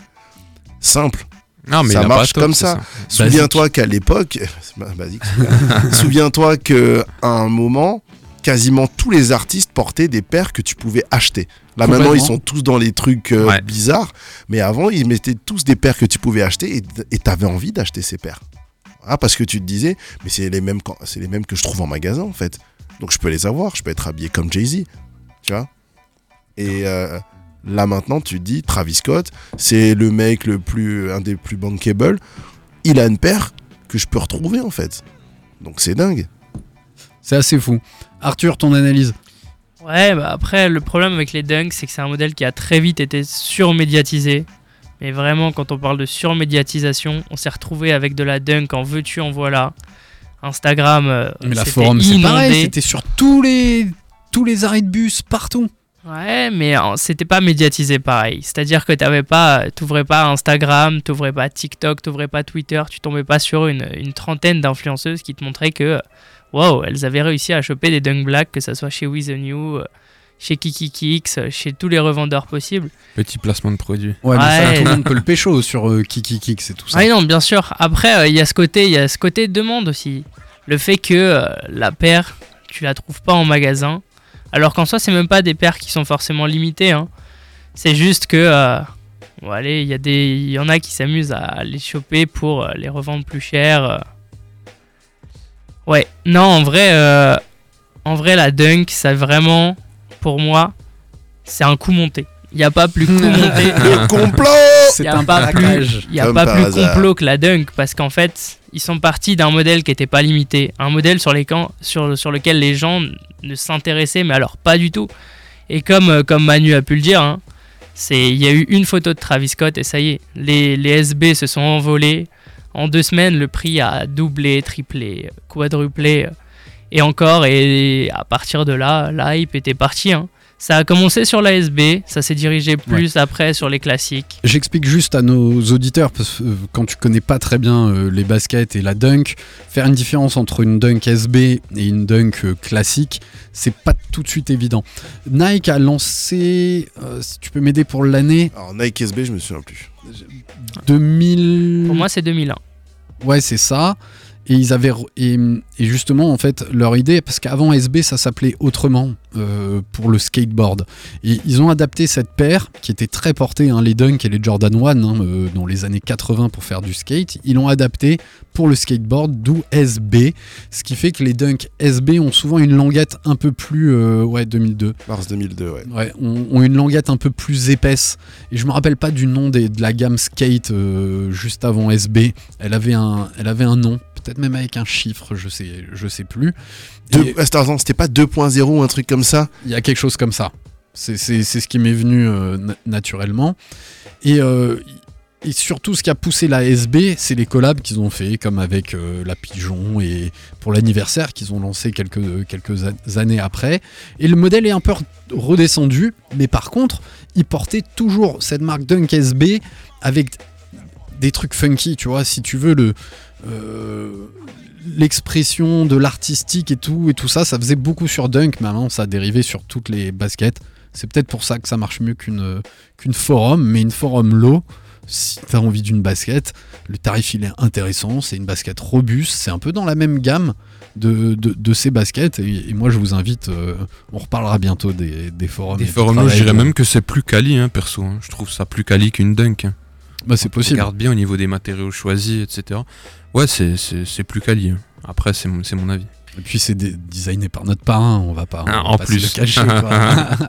Simple. 0.81 1.25
Non, 1.71 1.83
mais 1.83 1.95
ça 1.95 2.07
marche 2.07 2.33
comme 2.33 2.55
c'est 2.55 2.65
ça. 2.65 2.81
Souviens-toi 3.09 3.69
qu'à 3.69 3.87
l'époque, 3.87 4.39
bah, 4.77 4.89
basique, 4.97 5.23
souviens-toi 5.93 6.57
que 6.57 7.05
à 7.21 7.29
un 7.29 7.49
moment, 7.49 8.03
quasiment 8.43 8.87
tous 8.87 9.11
les 9.11 9.33
artistes 9.33 9.71
portaient 9.73 10.09
des 10.09 10.23
paires 10.23 10.53
que 10.53 10.63
tu 10.63 10.75
pouvais 10.75 11.05
acheter. 11.11 11.49
Là 11.79 11.87
maintenant, 11.87 12.13
ils 12.15 12.21
sont 12.21 12.39
tous 12.39 12.63
dans 12.63 12.77
les 12.77 12.93
trucs 12.93 13.33
euh, 13.33 13.47
Ouais. 13.47 13.61
bizarres, 13.63 14.13
mais 14.49 14.61
avant, 14.61 14.91
ils 14.91 15.07
mettaient 15.07 15.35
tous 15.35 15.65
des 15.65 15.77
paires 15.77 15.97
que 15.97 16.07
tu 16.07 16.19
pouvais 16.19 16.43
acheter 16.43 16.83
et 17.11 17.19
t'avais 17.19 17.47
envie 17.47 17.73
d'acheter 17.73 18.03
ces 18.03 18.19
paires. 18.19 18.41
Ah, 19.05 19.17
parce 19.17 19.37
que 19.37 19.45
tu 19.45 19.61
te 19.61 19.65
disais, 19.65 19.97
mais 20.25 20.29
c'est 20.31 20.51
les 20.51 20.61
mêmes, 20.61 20.83
quand- 20.83 20.97
c'est 21.05 21.21
les 21.21 21.29
mêmes 21.29 21.47
que 21.47 21.57
je 21.57 21.63
trouve 21.63 21.81
en 21.81 21.87
magasin 21.87 22.23
en 22.23 22.33
fait. 22.33 22.59
Donc 23.01 23.13
je 23.13 23.19
peux 23.19 23.29
les 23.29 23.47
avoir, 23.47 23.75
je 23.77 23.83
peux 23.83 23.91
être 23.91 24.09
habillé 24.09 24.29
comme 24.29 24.53
Jay 24.53 24.65
Z, 24.65 24.85
tu 25.43 25.53
vois. 25.53 25.69
Et 26.57 26.87
euh, 26.87 27.19
là 27.65 27.87
maintenant, 27.87 28.21
tu 28.21 28.39
te 28.39 28.45
dis, 28.45 28.63
Travis 28.63 28.95
Scott, 28.97 29.31
c'est 29.57 29.95
le 29.95 30.11
mec 30.11 30.47
le 30.47 30.59
plus, 30.59 31.11
un 31.13 31.21
des 31.21 31.37
plus 31.37 31.57
bankable. 31.57 32.19
Il 32.85 32.99
a 32.99 33.07
une 33.07 33.19
paire 33.19 33.53
que 33.87 33.99
je 33.99 34.07
peux 34.07 34.19
retrouver 34.19 34.61
en 34.61 34.71
fait. 34.71 35.03
Donc 35.61 35.81
c'est 35.81 35.95
dingue. 35.95 36.27
C'est 37.23 37.37
assez 37.37 37.59
fou. 37.59 37.79
Arthur, 38.21 38.57
ton 38.57 38.73
analyse? 38.75 39.15
Ouais, 39.85 40.15
bah 40.15 40.31
après, 40.31 40.69
le 40.69 40.81
problème 40.81 41.15
avec 41.15 41.33
les 41.33 41.43
dunks, 41.43 41.73
c'est 41.73 41.87
que 41.87 41.93
c'est 41.93 42.03
un 42.03 42.09
modèle 42.09 42.35
qui 42.35 42.45
a 42.45 42.53
très 42.53 42.81
vite 42.81 43.01
été 43.01 43.23
surmédiatisé. 43.25 44.45
Mais 45.01 45.13
vraiment, 45.13 45.53
quand 45.53 45.71
on 45.71 45.79
parle 45.79 45.99
de 45.99 46.07
surmédiatisation, 46.07 47.23
on 47.31 47.37
s'est 47.37 47.49
retrouvé 47.49 47.93
avec 47.93 48.15
de 48.15 48.25
la 48.25 48.41
dunk 48.41 48.75
en 48.75 48.83
veux-tu, 48.83 49.21
en 49.21 49.31
voilà. 49.31 49.73
Instagram, 50.43 51.07
euh, 51.09 51.31
Mais 51.43 51.55
la 51.55 51.65
c'était 51.65 51.71
forum, 51.71 52.01
c'est 52.01 52.21
pareil. 52.21 52.63
C'était 52.63 52.81
sur 52.81 53.03
tous 53.17 53.43
les, 53.43 53.87
tous 54.33 54.45
les 54.45 54.65
arrêts 54.65 54.83
de 54.83 54.89
bus, 54.89 55.23
partout. 55.23 55.69
Ouais, 56.05 56.51
mais 56.51 56.77
euh, 56.77 56.97
c'était 56.97 57.25
pas 57.25 57.41
médiatisé 57.41 57.99
pareil. 57.99 58.41
C'est-à-dire 58.43 58.85
que 58.85 58.93
t'avais 58.93 59.23
pas, 59.23 59.71
t'ouvrais 59.71 60.05
pas 60.05 60.27
Instagram, 60.27 61.03
t'ouvrais 61.03 61.33
pas 61.33 61.49
TikTok, 61.49 62.03
t'ouvrais 62.03 62.29
pas 62.29 62.45
Twitter, 62.45 62.83
tu 62.91 63.01
tombais 63.01 63.25
pas 63.25 63.39
sur 63.39 63.67
une, 63.67 63.89
une 63.95 64.13
trentaine 64.13 64.61
d'influenceuses 64.61 65.23
qui 65.23 65.35
te 65.35 65.45
montraient 65.45 65.73
que, 65.73 66.01
waouh, 66.53 66.85
elles 66.85 67.05
avaient 67.05 67.23
réussi 67.23 67.53
à 67.53 67.63
choper 67.63 67.91
des 67.91 68.01
Dunk 68.01 68.25
Black, 68.25 68.51
que 68.53 68.61
ça 68.61 68.75
soit 68.75 68.91
chez 68.91 69.07
With 69.07 69.27
the 69.27 69.31
New, 69.39 69.77
euh, 69.79 69.85
chez 70.39 70.57
KikiKix, 70.57 71.23
euh, 71.39 71.51
chez 71.51 71.73
tous 71.73 71.89
les 71.89 71.99
revendeurs 71.99 72.47
possibles. 72.47 72.91
Petit 73.17 73.39
placement 73.39 73.73
de 73.73 73.77
produit. 73.77 74.15
Ouais, 74.23 74.37
mais 74.37 74.43
ça, 74.43 74.71
Ouais. 74.71 74.79
tout 74.79 74.85
le 74.85 74.91
monde 74.91 75.05
peut 75.11 75.15
le 75.15 75.21
pécho 75.23 75.61
sur 75.63 75.89
euh, 75.91 76.03
Kiki 76.03 76.39
Kicks 76.41 76.71
et 76.71 76.75
tout 76.75 76.89
ça. 76.89 76.99
Ah 76.99 77.03
oui, 77.03 77.09
non, 77.09 77.23
bien 77.23 77.41
sûr. 77.41 77.73
Après, 77.79 78.17
euh, 78.19 78.27
il 78.29 78.35
y 78.35 78.41
a 78.41 78.47
ce 78.47 78.55
côté, 78.55 78.85
il 78.85 78.91
y 78.91 78.97
a 78.99 79.09
ce 79.09 79.19
côté 79.19 79.49
demande 79.49 79.89
aussi. 79.89 80.25
Le 80.67 80.79
fait 80.79 80.97
que 80.99 81.15
euh, 81.15 81.47
la 81.69 81.91
paire, 81.93 82.37
tu 82.69 82.85
la 82.85 82.95
trouves 82.95 83.21
pas 83.23 83.33
en 83.35 83.45
magasin, 83.45 84.03
alors 84.53 84.75
qu'en 84.75 84.87
soi, 84.87 84.99
c'est 84.99 85.11
même 85.13 85.29
pas 85.29 85.43
des 85.43 85.55
paires 85.55 85.79
qui 85.79 85.91
sont 85.91 86.05
forcément 86.05 86.47
limitées. 86.47 86.93
hein. 86.93 87.09
C'est 87.75 87.95
juste 87.95 88.27
que, 88.27 88.37
euh, 88.37 88.79
bon, 89.43 89.51
allez, 89.51 89.83
il 89.83 89.89
y 89.89 89.95
a 89.95 89.99
des, 89.99 90.27
il 90.37 90.51
y 90.51 90.59
en 90.59 90.69
a 90.69 90.79
qui 90.79 90.91
s'amusent 90.93 91.33
à 91.33 91.63
les 91.65 91.79
choper 91.79 92.27
pour 92.27 92.67
les 92.77 92.89
revendre 92.89 93.25
plus 93.25 93.41
cher. 93.41 94.05
Ouais, 95.89 96.07
non, 96.27 96.43
en 96.43 96.63
vrai, 96.63 96.91
euh, 96.93 97.35
en 98.05 98.15
vrai, 98.15 98.37
la 98.37 98.51
dunk, 98.51 98.91
ça 98.91 99.15
vraiment, 99.15 99.77
pour 100.21 100.39
moi, 100.39 100.73
c'est 101.45 101.65
un 101.65 101.77
coup 101.77 101.93
monté. 101.93 102.27
Il 102.53 102.59
n'y 102.59 102.65
a 102.65 102.71
pas 102.71 102.89
plus 102.89 103.07
coup 103.07 103.13
monté. 103.13 103.65
Le 103.73 104.07
complot 104.07 104.45
Il 104.99 105.03
n'y 105.03 105.09
a 105.09 105.17
un 105.19 105.25
pas 105.25 105.41
braquage. 105.51 105.87
plus, 106.01 106.07
il 106.11 106.15
y 106.17 106.21
a 106.21 106.33
pas 106.33 106.47
plus 106.47 106.65
complot 106.87 107.15
que 107.15 107.25
la 107.25 107.37
Dunk 107.37 107.67
parce 107.77 107.93
qu'en 107.95 108.09
fait, 108.09 108.59
ils 108.73 108.81
sont 108.81 108.99
partis 108.99 109.37
d'un 109.37 109.51
modèle 109.51 109.83
qui 109.83 109.91
n'était 109.91 110.07
pas 110.07 110.23
limité, 110.23 110.73
un 110.79 110.89
modèle 110.91 111.21
sur, 111.21 111.33
les 111.35 111.45
camps, 111.45 111.73
sur, 111.83 112.17
sur 112.17 112.31
lequel 112.31 112.59
les 112.59 112.75
gens 112.75 113.01
ne 113.43 113.55
s'intéressaient, 113.55 114.25
mais 114.25 114.35
alors 114.35 114.57
pas 114.57 114.79
du 114.79 114.91
tout. 114.91 115.09
Et 115.69 115.83
comme, 115.83 116.09
euh, 116.09 116.23
comme 116.23 116.45
Manu 116.45 116.75
a 116.75 116.81
pu 116.83 116.95
le 116.97 117.03
dire, 117.03 117.21
hein, 117.21 117.39
c'est- 117.95 118.29
il 118.31 118.37
y 118.37 118.47
a 118.47 118.53
eu 118.53 118.63
une 118.71 118.87
photo 118.87 119.13
de 119.13 119.19
Travis 119.19 119.49
Scott 119.49 119.77
et 119.77 119.85
ça 119.85 120.01
y 120.01 120.11
est, 120.13 120.21
les, 120.35 120.77
les 120.79 120.91
SB 121.03 121.35
se 121.35 121.47
sont 121.47 121.61
envolés. 121.61 122.27
En 122.79 122.87
deux 122.87 123.03
semaines, 123.03 123.37
le 123.39 123.49
prix 123.49 123.81
a 123.81 124.07
doublé, 124.07 124.63
triplé, 124.63 125.31
quadruplé 125.49 126.27
euh, 126.27 126.31
et 126.93 127.03
encore. 127.03 127.45
Et 127.45 128.09
à 128.15 128.25
partir 128.25 128.65
de 128.65 128.73
là, 128.73 129.11
la 129.11 129.37
hype 129.37 129.57
était 129.57 129.75
partie. 129.75 130.13
hein. 130.13 130.29
Ça 130.61 130.79
a 130.79 130.83
commencé 130.85 131.25
sur 131.25 131.41
la 131.41 131.53
SB, 131.55 132.03
ça 132.05 132.21
s'est 132.21 132.35
dirigé 132.35 132.77
plus 132.77 133.17
après 133.17 133.55
sur 133.55 133.69
les 133.69 133.79
classiques. 133.79 134.41
J'explique 134.43 134.87
juste 134.89 135.15
à 135.15 135.23
nos 135.23 135.61
auditeurs, 135.73 136.11
parce 136.11 136.39
que 136.39 136.43
euh, 136.45 136.55
quand 136.73 136.85
tu 136.85 136.97
connais 136.97 137.21
pas 137.21 137.39
très 137.39 137.59
bien 137.59 137.89
euh, 137.89 138.11
les 138.11 138.25
baskets 138.25 138.75
et 138.75 138.83
la 138.83 138.95
dunk, 138.95 139.35
faire 139.69 139.87
une 139.87 139.95
différence 139.95 140.37
entre 140.37 140.61
une 140.65 140.81
dunk 140.81 141.07
SB 141.07 141.37
et 141.77 141.87
une 141.87 142.07
dunk 142.07 142.55
classique, 142.61 143.21
c'est 143.53 143.73
pas 143.75 143.95
tout 144.13 144.25
de 144.25 144.29
suite 144.29 144.51
évident. 144.51 144.83
Nike 145.31 145.69
a 145.69 145.79
lancé, 145.79 146.89
euh, 147.05 147.21
si 147.23 147.39
tu 147.39 147.51
peux 147.51 147.61
m'aider 147.61 147.85
pour 147.85 148.05
l'année, 148.05 148.51
Alors 148.57 148.75
Nike 148.75 149.01
SB, 149.01 149.27
je 149.27 149.33
me 149.33 149.39
souviens 149.39 149.63
plus. 149.63 149.91
2000. 150.89 151.85
Pour 151.87 151.95
moi, 151.95 152.09
c'est 152.09 152.23
2001. 152.23 152.57
Ouais, 153.25 153.41
c'est 153.41 153.57
ça. 153.57 153.97
Et 154.49 154.55
ils 154.55 154.73
avaient 154.73 154.93
et, 155.17 155.35
et 155.79 155.85
justement 155.85 156.33
en 156.33 156.39
fait 156.39 156.65
leur 156.73 156.97
idée 156.97 157.21
parce 157.21 157.39
qu'avant 157.41 157.73
SB 157.73 158.03
ça 158.03 158.17
s'appelait 158.17 158.55
autrement 158.61 159.13
euh, 159.37 159.83
pour 159.93 160.11
le 160.11 160.19
skateboard 160.19 160.87
et 161.23 161.39
ils 161.45 161.61
ont 161.61 161.69
adapté 161.69 162.07
cette 162.07 162.31
paire 162.31 162.71
qui 162.81 162.91
était 162.91 163.07
très 163.07 163.35
portée 163.35 163.69
hein, 163.69 163.83
les 163.83 163.93
Dunk 163.95 164.25
et 164.25 164.31
les 164.31 164.39
Jordan 164.43 164.75
1 164.75 165.05
hein, 165.05 165.15
euh, 165.21 165.49
dans 165.55 165.67
les 165.67 165.85
années 165.85 166.01
80 166.01 166.49
pour 166.49 166.65
faire 166.65 166.81
du 166.81 166.95
skate 166.95 167.37
ils 167.45 167.55
l'ont 167.57 167.69
adapté 167.69 168.17
pour 168.55 168.69
le 168.69 168.75
skateboard 168.75 169.43
d'où 169.43 169.63
SB 169.71 170.33
ce 170.71 170.83
qui 170.83 170.97
fait 170.97 171.13
que 171.13 171.23
les 171.23 171.35
Dunk 171.35 171.69
SB 171.79 172.19
ont 172.19 172.33
souvent 172.33 172.59
une 172.59 172.75
languette 172.75 173.19
un 173.27 173.37
peu 173.37 173.53
plus 173.53 173.93
euh, 173.93 174.25
ouais 174.25 174.47
2002 174.47 174.95
Mars 175.09 175.29
2002, 175.29 175.69
ouais. 175.71 175.85
Ouais, 175.95 176.13
ont, 176.21 176.47
ont 176.51 176.63
une 176.63 176.75
languette 176.75 177.11
un 177.11 177.17
peu 177.19 177.31
plus 177.31 177.69
épaisse. 177.71 178.17
Et 178.51 178.57
je 178.57 178.65
me 178.67 178.71
rappelle 178.73 178.97
pas 178.97 179.11
du 179.11 179.27
nom 179.27 179.49
des- 179.51 179.69
de 179.69 179.81
la 179.83 179.93
gamme 179.93 180.17
Skate 180.19 180.73
juste 181.31 181.65
avant 181.65 181.91
SB. 181.91 182.35
Elle 182.59 182.75
avait 182.75 182.95
un, 182.95 183.29
elle 183.39 183.49
avait 183.49 183.65
un 183.65 183.77
nom, 183.77 183.99
peut-être 184.29 184.39
même 184.39 184.55
avec 184.55 184.77
un 184.77 184.85
chiffre, 184.85 185.35
je 185.35 185.49
sais, 185.49 185.85
je 185.93 186.07
sais 186.09 186.25
plus. 186.25 186.53
Deux- 187.13 187.25
Et 187.25 187.35
Attends, 187.39 187.61
attends, 187.63 187.79
c'était 187.79 187.95
pas 187.95 188.09
2.0 188.09 188.61
ou 188.63 188.83
un 188.83 188.87
truc 188.87 189.07
comme 189.07 189.25
ça? 189.25 189.49
Il 189.65 189.71
y 189.73 189.75
a 189.75 189.81
quelque 189.81 189.97
chose 189.99 190.17
comme 190.17 190.33
ça. 190.33 190.53
C'est 190.95 191.17
c'est- 191.17 191.43
c'est 191.43 191.61
ce 191.61 191.69
qui 191.69 191.79
m'est 191.79 191.93
venu 191.93 192.29
euh, 192.29 192.57
na- 192.59 192.77
naturellement. 192.87 193.57
Et, 194.23 194.41
euh, 194.41 194.77
et 195.45 195.53
surtout, 195.53 195.95
ce 195.95 196.03
qui 196.03 196.11
a 196.11 196.15
poussé 196.17 196.49
la 196.49 196.65
SB, 196.65 197.15
c'est 197.17 197.37
les 197.37 197.47
collabs 197.47 197.81
qu'ils 197.81 198.01
ont 198.01 198.11
fait, 198.11 198.37
comme 198.39 198.59
avec 198.59 198.93
euh, 198.95 199.23
la 199.25 199.37
Pigeon 199.37 200.01
et 200.01 200.33
pour 200.61 200.73
l'anniversaire 200.73 201.33
qu'ils 201.33 201.53
ont 201.55 201.61
lancé 201.61 201.93
quelques, 201.93 202.45
quelques 202.49 202.85
années 203.17 203.39
après. 203.39 203.81
Et 204.19 204.27
le 204.29 204.35
modèle 204.37 204.67
est 204.67 204.73
un 204.73 204.81
peu 204.81 204.91
re- 204.93 205.03
redescendu, 205.31 206.13
mais 206.37 206.49
par 206.49 206.71
contre, 206.73 207.01
il 207.37 207.45
portait 207.45 207.85
toujours 207.95 208.43
cette 208.43 208.63
marque 208.63 208.83
Dunk 208.85 209.13
SB 209.15 209.61
avec 210.03 210.37
des 211.21 211.31
trucs 211.31 211.55
funky, 211.55 211.97
tu 211.97 212.09
vois. 212.09 212.25
Si 212.25 212.43
tu 212.43 212.57
veux, 212.57 212.75
le. 212.75 212.95
Euh, 213.47 214.11
l'expression 214.97 215.87
de 215.87 215.97
l'artistique 215.97 216.71
et 216.71 216.77
tout 216.77 217.09
et 217.11 217.15
tout 217.15 217.29
ça 217.29 217.45
ça 217.45 217.59
faisait 217.59 217.77
beaucoup 217.77 218.09
sur 218.09 218.29
Dunk 218.29 218.57
mais 218.61 218.67
maintenant 218.69 218.89
ça 218.89 219.03
a 219.03 219.07
dérivé 219.07 219.43
sur 219.43 219.63
toutes 219.65 219.89
les 219.89 220.13
baskets 220.13 220.61
c'est 220.93 221.07
peut-être 221.13 221.27
pour 221.29 221.45
ça 221.45 221.59
que 221.59 221.69
ça 221.69 221.77
marche 221.77 222.01
mieux 222.01 222.15
qu'une 222.15 222.63
qu'une 222.97 223.13
forum 223.15 223.63
mais 223.65 223.81
une 223.83 223.91
forum 223.91 224.35
low 224.35 224.65
si 225.07 225.39
t'as 225.49 225.59
envie 225.59 225.83
d'une 225.83 226.03
basket 226.03 226.53
le 226.89 226.99
tarif 226.99 227.35
il 227.35 227.45
est 227.45 227.53
intéressant 227.59 228.21
c'est 228.21 228.37
une 228.37 228.45
basket 228.47 228.79
robuste 228.81 229.33
c'est 229.33 229.51
un 229.51 229.59
peu 229.59 229.73
dans 229.73 229.85
la 229.85 229.95
même 229.95 230.19
gamme 230.21 230.55
de, 230.97 231.35
de, 231.35 231.55
de 231.57 231.73
ces 231.75 231.91
baskets 231.91 232.39
et, 232.41 232.71
et 232.71 232.75
moi 232.75 232.91
je 232.91 232.99
vous 232.99 233.15
invite 233.15 233.49
euh, 233.49 233.75
on 234.13 234.19
reparlera 234.19 234.59
bientôt 234.59 234.93
des, 234.93 235.31
des 235.31 235.49
forums 235.49 235.79
Des 235.79 235.87
forums, 235.87 236.29
je 236.29 236.35
dirais 236.35 236.53
même 236.53 236.75
que 236.75 236.83
c'est 236.85 237.01
plus 237.03 237.23
quali, 237.23 237.57
hein, 237.57 237.69
perso. 237.69 238.03
hein. 238.03 238.19
Je 238.21 238.29
trouve 238.31 238.51
ça 238.51 238.67
plus 238.67 238.85
quali 238.85 239.13
qu'une 239.13 239.35
dunk. 239.35 239.65
hein. 239.67 239.75
Bah, 240.29 240.37
c'est 240.37 240.49
possible 240.51 240.79
Regarde 240.81 240.97
bien 240.97 241.11
au 241.11 241.15
niveau 241.15 241.37
des 241.37 241.47
matériaux 241.49 241.91
choisis, 241.91 242.43
etc. 242.45 242.81
Ouais, 243.35 243.47
c'est- 243.47 243.77
c'est 243.77 244.05
c'est 244.05 244.25
plus 244.25 244.41
quali. 244.41 244.71
hein. 244.71 244.79
Après, 245.05 245.33
c'est 245.33 245.49
mon, 245.49 245.63
c'est 245.65 245.77
mon 245.77 245.89
avis. 245.89 246.07
et 246.37 246.41
puis 246.41 246.59
c'est 246.61 246.77
designé 246.77 247.49
par 247.49 247.65
notre 247.65 247.83
parrain 247.83 248.19
on 248.19 248.33
va 248.33 248.47
pas, 248.47 248.63
on 248.65 248.71
Ah, 248.71 248.73
va 248.73 248.85
en 248.91 248.97
pas 248.99 249.07
se 249.07 249.11
plus. 249.13 249.23
le 249.23 249.41
cacher 249.41 249.61
quoi. 249.65 249.91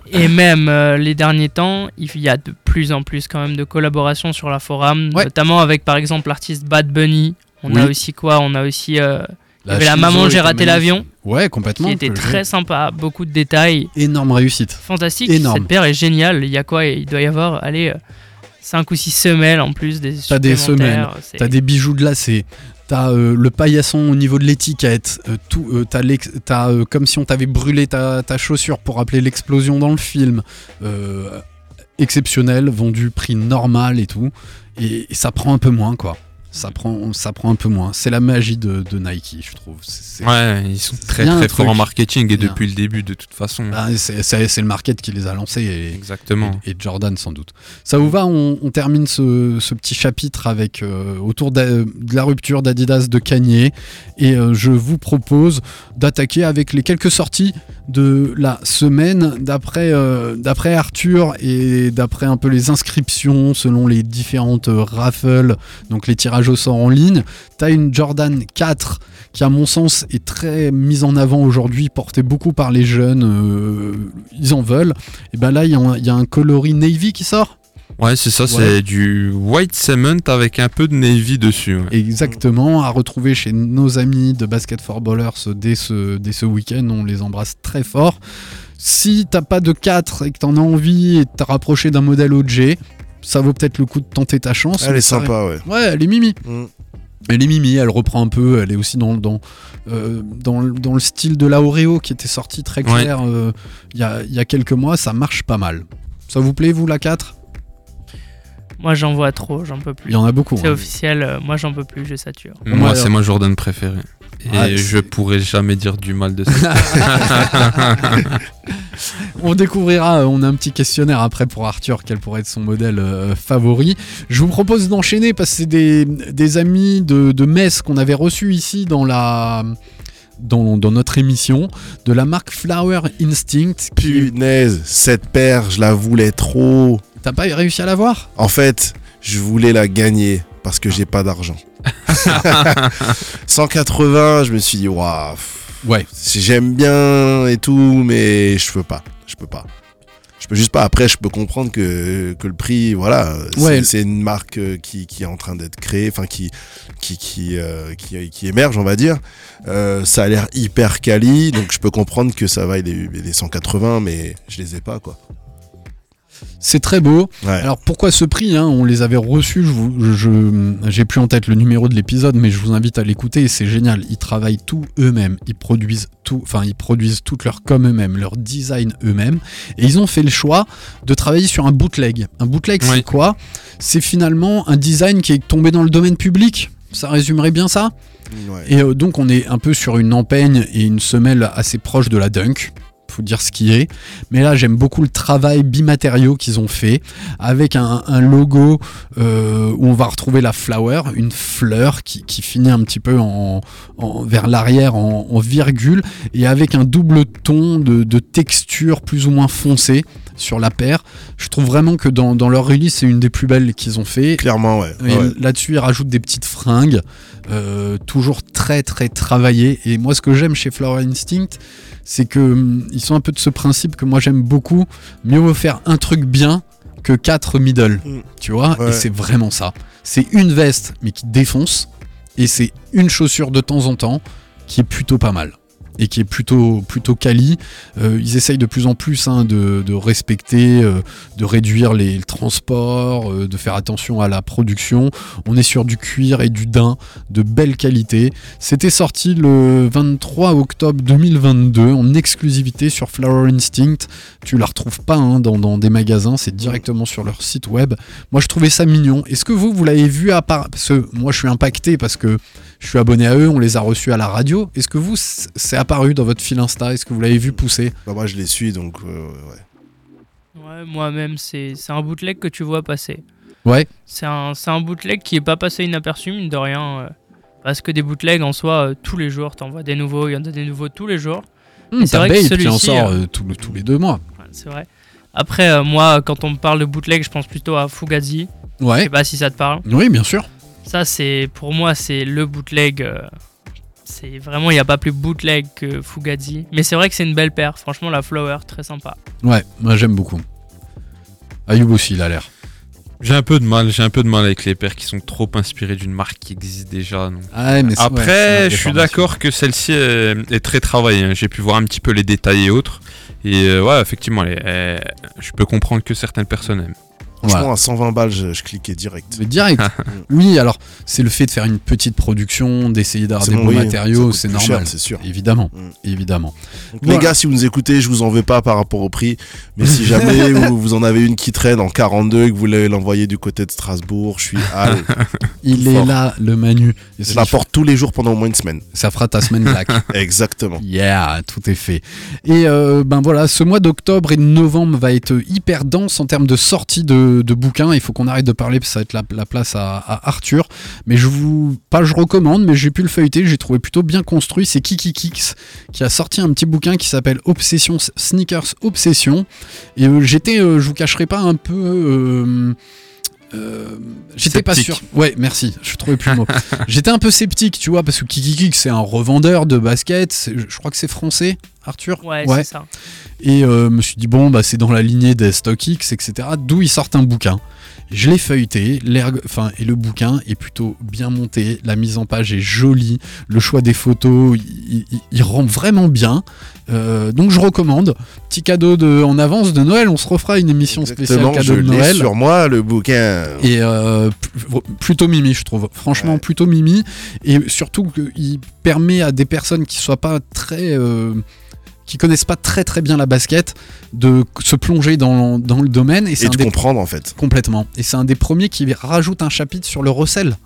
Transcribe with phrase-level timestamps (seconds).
[0.11, 3.55] Et même euh, les derniers temps, il y a de plus en plus quand même
[3.55, 5.23] de collaborations sur la forum, Ouais.
[5.23, 7.33] notamment avec par exemple l'artiste Bad Bunny.
[7.63, 7.81] On Oui.
[7.81, 8.39] a aussi quoi?
[8.39, 9.23] On a aussi euh,
[9.65, 13.25] il y avait la maman j'ai raté l'avion ouais complètement qui était très sympa, beaucoup
[13.25, 15.29] de détails, énorme réussite fantastique.
[15.31, 15.57] Énorme.
[15.57, 16.43] Cette paire est géniale.
[16.43, 16.85] Il y a quoi?
[16.85, 17.93] Il doit y avoir allez
[18.61, 20.49] 5 ou 6 semelles en plus des T'as des.
[21.21, 22.45] C'est- T'as des bijoux de lacets,
[22.87, 26.01] t'as euh, le paillasson au niveau de l'étiquette, euh, tout, euh, t'as
[26.45, 29.97] t'as, euh, comme si on t'avait brûlé ta, ta chaussure pour rappeler l'explosion dans le
[29.97, 30.41] film.
[31.97, 34.29] Exceptionnel, vendu prix normal et tout.
[34.79, 36.17] Et, et ça prend un peu moins, quoi.
[36.51, 37.91] Ça prend, ça prend un peu moins.
[37.93, 39.75] C'est la magie de, de Nike, je trouve.
[40.27, 42.47] Ouais, ils sont très très forts en marketing et Bien.
[42.49, 43.65] depuis le début, de toute façon.
[43.73, 46.51] Ah, c'est le market qui les a lancés et, Exactement.
[46.65, 47.53] et, et Jordan sans doute.
[47.83, 52.23] Ça vous va on, on termine ce, ce petit chapitre avec euh, autour de la
[52.23, 53.71] rupture d'Adidas de Kanye
[54.17, 55.61] et euh, je vous propose
[55.97, 57.53] d'attaquer avec les quelques sorties
[57.87, 64.03] de la semaine d'après euh, d'après Arthur et d'après un peu les inscriptions selon les
[64.03, 65.55] différentes raffles
[65.89, 67.23] donc les tirages au sort en ligne.
[67.57, 68.99] T'as une Jordan 4
[69.33, 73.23] qui à mon sens est très mise en avant aujourd'hui, portée beaucoup par les jeunes,
[73.23, 73.93] euh,
[74.39, 74.93] ils en veulent.
[75.33, 77.57] Et ben là il y, a un- il y a un coloris navy qui sort.
[77.99, 81.75] Ouais, c'est ça, c'est du white cement avec un peu de navy dessus.
[81.75, 81.87] ouais.
[81.91, 86.87] Exactement, à retrouver chez nos amis de Basket for Ballers dès ce, dès ce week-end,
[86.89, 88.19] on les embrasse très fort.
[88.77, 91.99] Si t'as pas de 4 et que t'en as envie et de te rapprocher d'un
[92.01, 92.77] modèle OG,
[93.21, 94.85] ça vaut peut-être le coup de tenter ta chance.
[94.87, 95.59] Elle est sympa, ouais.
[95.67, 96.33] Ouais, elle est mimi.
[96.45, 96.65] Mm.
[97.27, 99.39] Elle est mimi, elle reprend un peu, elle est aussi dans, dans,
[99.91, 103.01] euh, dans, le- dans le style de la Oreo qui était sorti très Ouais.
[103.03, 103.51] clair euh,
[103.93, 105.83] il y, a, il y a quelques mois, ça marche pas mal.
[106.27, 107.35] Ça vous plaît, vous, la 4
[108.79, 110.11] Moi j'en vois trop, j'en peux Il plus.
[110.13, 110.55] y en a beaucoup.
[110.57, 110.71] C'est hein.
[110.71, 112.53] officiel, euh, moi j'en peux plus, je sature.
[112.65, 114.01] Moi, Ouais, c'est ma Jordan préférée.
[114.45, 116.73] Et Ouais, je pourrais jamais dire du mal de ça.
[119.43, 122.59] On découvrira, euh, on a un petit questionnaire après pour Arthur, quel pourrait être son
[122.59, 123.95] modèle euh, favori.
[124.29, 128.13] Je vous propose d'enchaîner parce que c'est des, des amis de, de Metz qu'on avait
[128.13, 129.63] reçus ici dans la...
[130.39, 131.67] Dans, dans notre émission
[132.05, 133.73] de la marque Flower Instinct.
[133.97, 134.29] Qui...
[134.29, 137.01] Punaise, cette paire, je la voulais trop.
[137.21, 138.29] T'as pas réussi à la voir?
[138.37, 141.57] En fait, je voulais la gagner parce que j'ai pas d'argent.
[143.47, 145.35] 180, je me suis dit, waouh,
[145.87, 146.05] Ouais.
[146.35, 149.03] j'aime bien et tout, mais je peux pas.
[149.27, 149.65] Je peux pas.
[150.39, 150.83] Je peux juste pas.
[150.83, 153.83] Après, je peux comprendre que, que le prix, voilà, c'est- Ouais.
[153.83, 156.49] c'est une marque euh, qui, qui est en train d'être créée, enfin qui
[157.01, 159.17] qui qui, euh, qui qui émerge, on va dire.
[159.67, 163.33] Euh, ça a l'air hyper quali, donc je peux comprendre que ça vaille les, les
[163.33, 165.17] 180, mais je les ai pas quoi.
[166.59, 167.29] C'est très beau.
[167.43, 167.51] Ouais.
[167.51, 168.65] Alors pourquoi ce prix hein?
[168.65, 169.63] On les avait reçus.
[169.63, 173.47] Je j'ai plus en tête le numéro de l'épisode, mais je vous invite à l'écouter.
[173.47, 174.03] C'est génial.
[174.09, 175.37] Ils travaillent tout eux-mêmes.
[175.47, 176.41] Ils produisent tout.
[176.43, 179.39] Enfin, ils produisent toute leur com eux-mêmes, leur design eux-mêmes.
[179.77, 180.65] Et ils ont fait le choix
[181.05, 182.27] de travailler sur un bootleg.
[182.39, 183.37] Un bootleg, c'est quoi?
[183.79, 186.71] C'est finalement un design qui est tombé dans le domaine public.
[186.91, 187.91] Ça résumerait bien ça?
[188.47, 188.63] Ouais.
[188.67, 192.09] et euh, donc on est un peu sur une empeigne et une semelle assez proche
[192.09, 192.73] de la Dunk.
[193.19, 193.89] Faut dire ce qui est.
[194.31, 197.01] Mais là j'aime beaucoup le travail bimatériaux qu'ils ont fait
[197.37, 198.79] avec un, un logo
[199.17, 203.19] euh, où on va retrouver la flower, une fleur qui, qui finit un petit peu
[203.19, 203.59] en,
[203.97, 206.01] en- vers l'arrière en, en virgule
[206.33, 210.05] et avec un double ton de, de texture plus ou moins foncée
[210.37, 211.03] sur la paire.
[211.35, 214.05] Je trouve vraiment que dans, dans leur release c'est une des plus belles qu'ils ont
[214.05, 214.37] fait.
[214.37, 214.93] Clairement, ouais.
[215.41, 217.01] là-dessus, ils rajoutent des petites fringues,
[217.51, 219.77] euh, toujours très très travaillées.
[219.83, 221.47] Et moi, ce que j'aime chez Flower Instinct,
[222.03, 224.85] c'est que hum, ils sont un peu de ce principe que moi j'aime beaucoup.
[225.23, 226.63] Mieux vaut faire un truc bien
[227.03, 228.19] que quatre middle, Mm.
[228.39, 228.77] tu vois?
[228.79, 228.89] Ouais.
[228.89, 229.73] Et c'est vraiment ça.
[230.03, 231.89] C'est une veste, mais qui défonce,
[232.37, 234.21] et c'est une chaussure de temps en temps
[234.67, 235.53] qui est plutôt pas mal.
[236.01, 237.57] Et qui est plutôt plutôt quali.
[237.99, 241.01] Euh, ils essayent de plus en plus hein, de, de respecter, euh,
[241.37, 245.11] de réduire les, le transport, euh, de faire attention à la production.
[245.45, 246.97] On est sur du cuir et du daim
[247.29, 248.31] de belle qualité.
[248.59, 254.07] C'était sorti le 23 octobre 2022 en exclusivité sur Flower Instinct.
[254.45, 257.93] Tu la retrouves pas hein, dans, dans des magasins, c'est directement sur leur site web.
[258.31, 259.23] Moi, je trouvais ça mignon.
[259.25, 262.17] Est-ce que vous, vous l'avez vu à part Parce que moi, je suis impacté parce
[262.17, 262.37] que
[262.79, 264.69] je suis abonné à eux, on les a reçus à la radio.
[264.75, 266.93] Est-ce que vous, c'est apparu dans votre fil Insta?
[266.93, 267.93] Est-ce que vous l'avez vu pousser?
[268.07, 270.61] Bah, moi, je les suis, donc euh, ouais.
[270.63, 273.23] Ouais, moi-même, c'est c'est un bootleg que tu vois passer.
[273.65, 273.87] Ouais.
[274.05, 276.99] C'est un, c'est un bootleg qui est pas passé inaperçu, mine de rien.
[277.01, 277.09] euh,
[277.63, 280.33] parce que des bootlegs en soi, euh, tous les jours, t'en vois des nouveaux, il
[280.33, 281.41] y en a des nouveaux tous les jours.
[281.91, 284.19] Hum, c'est vrai que qui en sort tous, tous les deux mois.
[284.39, 284.85] Ouais, c'est vrai.
[285.33, 288.47] Après, euh, moi, quand on me parle de bootleg, je pense plutôt à Fugazi.
[288.79, 289.03] Je Ouais.
[289.03, 289.81] sais pas si ça te parle.
[289.85, 290.43] Oui, bien sûr.
[290.89, 293.03] Ça, c'est pour moi, c'est le bootleg.
[293.03, 293.21] euh,
[294.05, 296.65] c'est vraiment, il n'y a pas plus bootleg que Fugazi.
[296.71, 297.77] Mais c'est vrai que c'est une belle paire.
[297.77, 299.15] Franchement, la Flower, très sympa.
[299.43, 300.41] Ouais, moi j'aime beaucoup.
[301.67, 302.41] Ayoub aussi, il a l'air.
[303.21, 305.19] J'ai un peu de mal, j'ai un peu de mal avec les paires qui sont
[305.19, 307.29] trop inspirées d'une marque qui existe déjà.
[307.29, 307.41] donc.
[307.53, 310.79] Ah ouais, mais c'est- ouais, c'est Après, je suis d'accord que celle-ci est, est très
[310.79, 311.23] travaillée.
[311.25, 311.33] hein.
[311.35, 313.01] J'ai pu voir un petit peu les détails et autres.
[313.45, 316.95] Et euh, ouais, effectivement, elle est- elle- je peux comprendre que certaines personnes aiment.
[317.39, 317.73] Franchement, Voilà.
[317.73, 319.37] à 120 balles, je, je cliquais direct.
[319.39, 319.81] Mais direct.
[320.29, 323.69] oui, alors c'est le fait de faire une petite production, d'essayer d'avoir des bon, bons
[323.69, 324.83] oui, matériaux, c'est normal.
[324.85, 325.19] c'est sûr.
[325.23, 325.79] Évidemment, Mm.
[326.03, 326.53] évidemment.
[326.93, 327.19] Donc, Voilà.
[327.19, 329.37] Les gars, si vous nous écoutez, je vous en veux pas par rapport au prix.
[329.77, 332.59] Mais si jamais vous, vous en avez une qui traîne en 42 et que vous
[332.59, 334.91] voulez l'envoyer du côté de Strasbourg, je suis à.
[335.63, 336.05] Il est fort.
[336.05, 336.89] là, le Manu.
[337.19, 338.81] Et je ça, l'apporte tous les jours pendant au moins une semaine.
[338.93, 339.87] ça fera ta semaine black.
[340.13, 340.79] Exactement.
[340.83, 342.01] Yeah, tout est fait.
[342.45, 346.25] Et euh, ben voilà, ce mois d'octobre et de novembre va être hyper dense en
[346.25, 347.93] termes de sortie de, de bouquins.
[347.93, 350.19] Il faut qu'on arrête de parler parce que ça va être la, la place à,
[350.23, 350.67] Arthur.
[351.05, 354.23] Mais je vous, pas je recommande, mais j'ai pu le feuilleter, j'ai trouvé plutôt bien
[354.23, 354.65] construit.
[354.65, 355.55] C'est Kiki Kix
[355.91, 359.45] qui a sorti un petit bouquin qui s'appelle Obsession Sneakers Obsession.
[359.97, 362.75] Et euh, j'étais, euh, je vous cacherai pas un peu.
[363.53, 363.97] Euh,
[364.35, 365.01] J'étais pas sûr.
[365.13, 365.75] Ouais, merci.
[365.81, 366.47] Je trouvais plus le mot.
[366.87, 370.31] J'étais un peu sceptique, tu vois, parce que Kiki Kix c'est un revendeur de basket.
[370.33, 372.23] c'est- Je crois que c'est français, Arthur?
[372.25, 372.85] Ouais, c'est ça.
[373.41, 376.47] Et euh, me suis dit, bon, bah, c'est dans la lignée des StockX, etc.
[376.59, 377.59] D'où ils sortent un bouquin.
[378.11, 382.25] Je l'ai feuilleté, l'erg- enfin, et le bouquin est plutôt bien monté, la mise en
[382.25, 386.43] page est jolie, le choix des photos, il, il- il rend vraiment bien.
[386.91, 388.15] Euh, donc je recommande.
[388.49, 391.73] Petit cadeau de, en avance de Noël, on se refera une émission spéciale cadeau je
[391.75, 392.15] de Noël.
[392.15, 393.43] sur moi, le bouquin.
[393.61, 394.31] Et euh,
[394.99, 395.87] plutôt mimi, je trouve.
[395.93, 396.39] Franchement, Ouais.
[396.39, 397.03] plutôt mimi.
[397.43, 400.93] Et surtout qu'il permet à des personnes qui soient pas très.
[400.97, 401.33] euh,
[402.09, 403.75] qui connaissent pas très très bien la basket
[404.13, 406.27] de se plonger dans, dans le domaine.
[406.27, 407.35] Et, de des- comprendre en fait.
[407.37, 407.85] Complètement.
[407.97, 410.57] Et c'est un des premiers qui rajoute un chapitre sur le recel.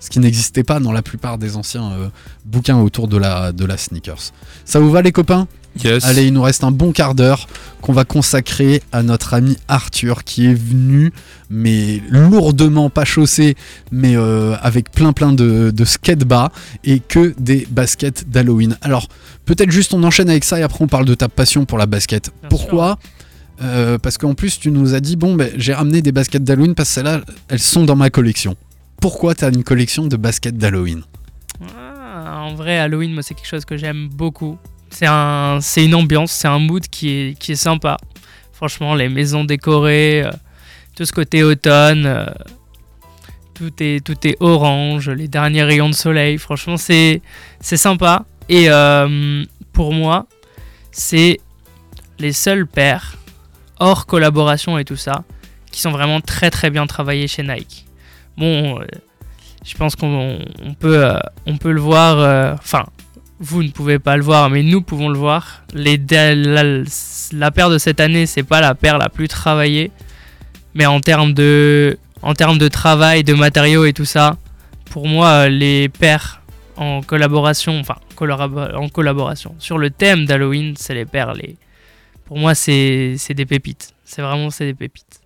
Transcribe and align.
Ce 0.00 0.08
qui 0.08 0.18
n'existait 0.18 0.64
pas 0.64 0.80
dans 0.80 0.92
la 0.92 1.02
plupart 1.02 1.36
des 1.36 1.56
anciens 1.56 1.90
euh, 1.92 2.08
bouquins 2.46 2.78
autour 2.78 3.06
de 3.06 3.18
la, 3.18 3.52
de 3.52 3.66
la 3.66 3.76
sneakers. 3.76 4.32
Ça 4.64 4.80
vous 4.80 4.90
va 4.90 5.02
les 5.02 5.12
copains? 5.12 5.46
Yes. 5.84 6.04
Allez, 6.04 6.26
il 6.26 6.32
nous 6.32 6.42
reste 6.42 6.64
un 6.64 6.70
bon 6.70 6.92
quart 6.92 7.14
d'heure 7.14 7.46
qu'on 7.80 7.92
va 7.92 8.04
consacrer 8.04 8.82
à 8.92 9.02
notre 9.02 9.34
ami 9.34 9.56
Arthur 9.68 10.24
qui 10.24 10.46
est 10.46 10.54
venu, 10.54 11.12
mais 11.50 12.02
lourdement 12.08 12.90
pas 12.90 13.04
chaussé, 13.04 13.56
mais 13.92 14.16
euh, 14.16 14.56
avec 14.62 14.90
plein 14.90 15.12
plein 15.12 15.32
de, 15.32 15.70
de 15.70 15.84
skate 15.84 16.24
bas 16.24 16.50
et 16.84 17.00
que 17.00 17.34
des 17.38 17.66
baskets 17.70 18.28
d'Halloween. 18.28 18.76
Alors, 18.82 19.06
peut-être 19.44 19.70
juste 19.70 19.94
on 19.94 20.02
enchaîne 20.02 20.30
avec 20.30 20.44
ça 20.44 20.58
et 20.58 20.62
après 20.62 20.82
on 20.82 20.88
parle 20.88 21.04
de 21.04 21.14
ta 21.14 21.28
passion 21.28 21.64
pour 21.64 21.78
la 21.78 21.86
basket. 21.86 22.30
Bien 22.40 22.48
Pourquoi? 22.48 22.98
Euh, 23.62 23.98
Parce 23.98 24.18
qu'en 24.18 24.34
plus, 24.34 24.58
tu 24.58 24.70
nous 24.70 24.94
as 24.94 25.00
dit, 25.00 25.16
bon, 25.16 25.34
ben, 25.34 25.50
j'ai 25.56 25.74
ramené 25.74 26.00
des 26.02 26.12
baskets 26.12 26.44
d'Halloween 26.44 26.74
parce 26.74 26.88
que 26.90 26.94
celles-là, 26.96 27.22
elles 27.48 27.58
sont 27.58 27.84
dans 27.84 27.96
ma 27.96 28.10
collection. 28.10 28.56
Pourquoi 29.00 29.34
tu 29.34 29.44
as 29.44 29.48
une 29.48 29.64
collection 29.64 30.06
de 30.06 30.16
baskets 30.16 30.56
d'Halloween? 30.56 31.02
Ah, 31.76 32.42
en 32.42 32.54
vrai, 32.54 32.78
Halloween, 32.78 33.12
moi, 33.14 33.22
c'est 33.22 33.34
quelque 33.34 33.48
chose 33.48 33.64
que 33.64 33.76
j'aime 33.76 34.08
beaucoup. 34.08 34.58
C'est 34.90 35.06
un, 35.06 35.60
une 35.76 35.94
ambiance, 35.94 36.32
c'est 36.32 36.48
un 36.48 36.58
mood 36.58 36.86
qui 36.88 37.10
est, 37.10 37.38
qui 37.38 37.52
est 37.52 37.56
sympa. 37.56 37.96
Franchement, 38.52 38.94
les 38.94 39.08
maisons 39.08 39.44
décorées, 39.44 40.22
euh, 40.24 40.30
tout 40.96 41.04
ce 41.04 41.12
côté 41.12 41.44
automne, 41.44 42.06
euh, 42.06 42.26
tout, 43.54 43.72
est, 43.80 44.04
tout 44.04 44.16
est 44.26 44.36
orange, 44.40 45.08
les 45.10 45.28
derniers 45.28 45.62
rayons 45.62 45.88
de 45.88 45.94
soleil. 45.94 46.38
Franchement, 46.38 46.76
c'est 46.76 47.22
sympa. 47.60 48.24
Et 48.48 48.68
euh, 48.68 49.44
pour 49.72 49.92
moi, 49.92 50.26
c'est 50.90 51.38
les 52.18 52.32
seuls 52.32 52.66
paires, 52.66 53.16
hors 53.78 54.06
collaboration 54.06 54.78
et 54.78 54.84
tout 54.84 54.96
ça, 54.96 55.22
qui 55.70 55.80
sont 55.80 55.92
vraiment 55.92 56.20
très 56.20 56.50
très 56.50 56.70
bien 56.70 56.86
travaillés 56.86 57.28
chez 57.28 57.44
Nike. 57.44 57.84
Bon, 58.36 58.80
je 59.64 59.76
pense 59.76 59.94
qu'on 59.94 60.40
on 60.64 60.74
peut, 60.74 61.12
on 61.46 61.58
peut 61.58 61.70
le 61.70 61.80
voir. 61.80 62.54
Enfin, 62.54 62.86
vous 63.40 63.62
ne 63.62 63.70
pouvez 63.70 63.98
pas 63.98 64.16
le 64.16 64.22
voir, 64.22 64.50
mais 64.50 64.62
nous 64.62 64.82
pouvons 64.82 65.08
le 65.08 65.18
voir. 65.18 65.62
La, 65.72 67.50
paire 67.50 67.70
de 67.70 67.78
cette 67.78 68.00
année, 68.00 68.26
c'est 68.26 68.42
pas 68.42 68.60
la 68.60 68.74
paire 68.74 68.98
la 68.98 69.08
plus 69.08 69.28
travaillée, 69.28 69.90
mais 70.74 70.86
en 70.86 71.00
termes 71.00 71.32
de, 71.34 71.98
en 72.22 72.34
termes 72.34 72.58
de 72.58 72.68
travail, 72.68 73.22
de 73.24 73.34
matériaux 73.34 73.84
et 73.84 73.92
tout 73.92 74.04
ça, 74.04 74.36
pour 74.90 75.06
moi, 75.06 75.28
euh, 75.28 75.48
les 75.48 75.88
paires 75.88 76.42
en 76.76 77.02
collaboration, 77.02 77.78
enfin 77.78 77.96
en 78.20 78.88
collaboration 78.88 79.54
sur 79.58 79.78
le 79.78 79.90
thème 79.90 80.26
d'Halloween, 80.26 80.74
c'est 80.76 80.94
les 80.94 81.04
paires. 81.04 81.34
Pour 82.24 82.38
moi, 82.38 82.54
c'est 82.54 83.16
des 83.30 83.46
pépites. 83.46 83.94
C'est 84.04 84.22
vraiment 84.22 84.48
des 84.58 84.74
pépites. 84.74 85.17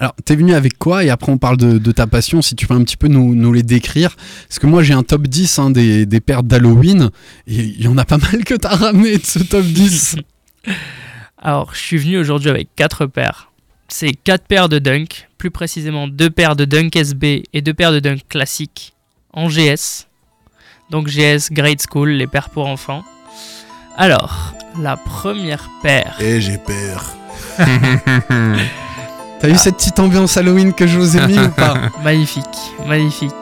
Alors, 0.00 0.14
t'es 0.24 0.34
venu 0.34 0.54
avec 0.54 0.78
quoi 0.78 1.04
Et 1.04 1.10
après, 1.10 1.30
on 1.30 1.36
parle 1.36 1.58
de, 1.58 1.76
de 1.76 1.92
ta 1.92 2.06
passion, 2.06 2.40
si 2.40 2.56
tu 2.56 2.66
peux 2.66 2.72
un 2.72 2.82
petit 2.82 2.96
peu 2.96 3.06
nous, 3.06 3.34
nous 3.34 3.52
les 3.52 3.62
décrire. 3.62 4.16
Parce 4.48 4.58
que 4.58 4.66
moi, 4.66 4.82
j'ai 4.82 4.94
un 4.94 5.02
top 5.02 5.26
10 5.26 5.58
hein, 5.58 5.70
des, 5.70 6.06
des 6.06 6.20
paires 6.20 6.42
d'Halloween. 6.42 7.10
Et 7.46 7.56
il 7.56 7.82
y 7.82 7.86
en 7.86 7.98
a 7.98 8.06
pas 8.06 8.16
mal 8.16 8.42
que 8.44 8.54
t'as 8.54 8.74
ramené 8.74 9.18
de 9.18 9.24
ce 9.24 9.40
top 9.40 9.64
10. 9.64 10.16
Alors, 11.38 11.74
je 11.74 11.80
suis 11.80 11.98
venu 11.98 12.18
aujourd'hui 12.18 12.48
avec 12.48 12.68
quatre 12.74 13.04
paires. 13.04 13.52
C'est 13.88 14.12
quatre 14.12 14.46
paires 14.46 14.70
de 14.70 14.78
Dunk, 14.78 15.28
plus 15.36 15.50
précisément 15.50 16.08
deux 16.08 16.30
paires 16.30 16.56
de 16.56 16.64
Dunk 16.64 16.96
SB 16.96 17.44
et 17.52 17.60
deux 17.60 17.74
paires 17.74 17.92
de 17.92 18.00
Dunk 18.00 18.20
classiques 18.28 18.94
en 19.34 19.48
GS. 19.48 20.06
Donc 20.90 21.08
GS 21.08 21.50
Grade 21.50 21.80
School, 21.90 22.10
les 22.10 22.26
paires 22.26 22.50
pour 22.50 22.66
enfants. 22.66 23.04
Alors, 23.96 24.54
la 24.80 24.96
première 24.96 25.68
paire. 25.82 26.16
Et 26.20 26.40
j'ai 26.40 26.58
peur. 26.58 27.16
T'as 29.40 29.48
eu 29.48 29.56
cette 29.56 29.76
petite 29.76 29.98
ambiance 29.98 30.36
Halloween 30.36 30.74
que 30.74 30.86
je 30.86 30.98
vous 30.98 31.16
ai 31.16 31.26
mis 31.26 31.38
ou 31.38 31.48
pas 31.50 31.74
Magnifique, 32.04 32.44
magnifique. 32.86 33.32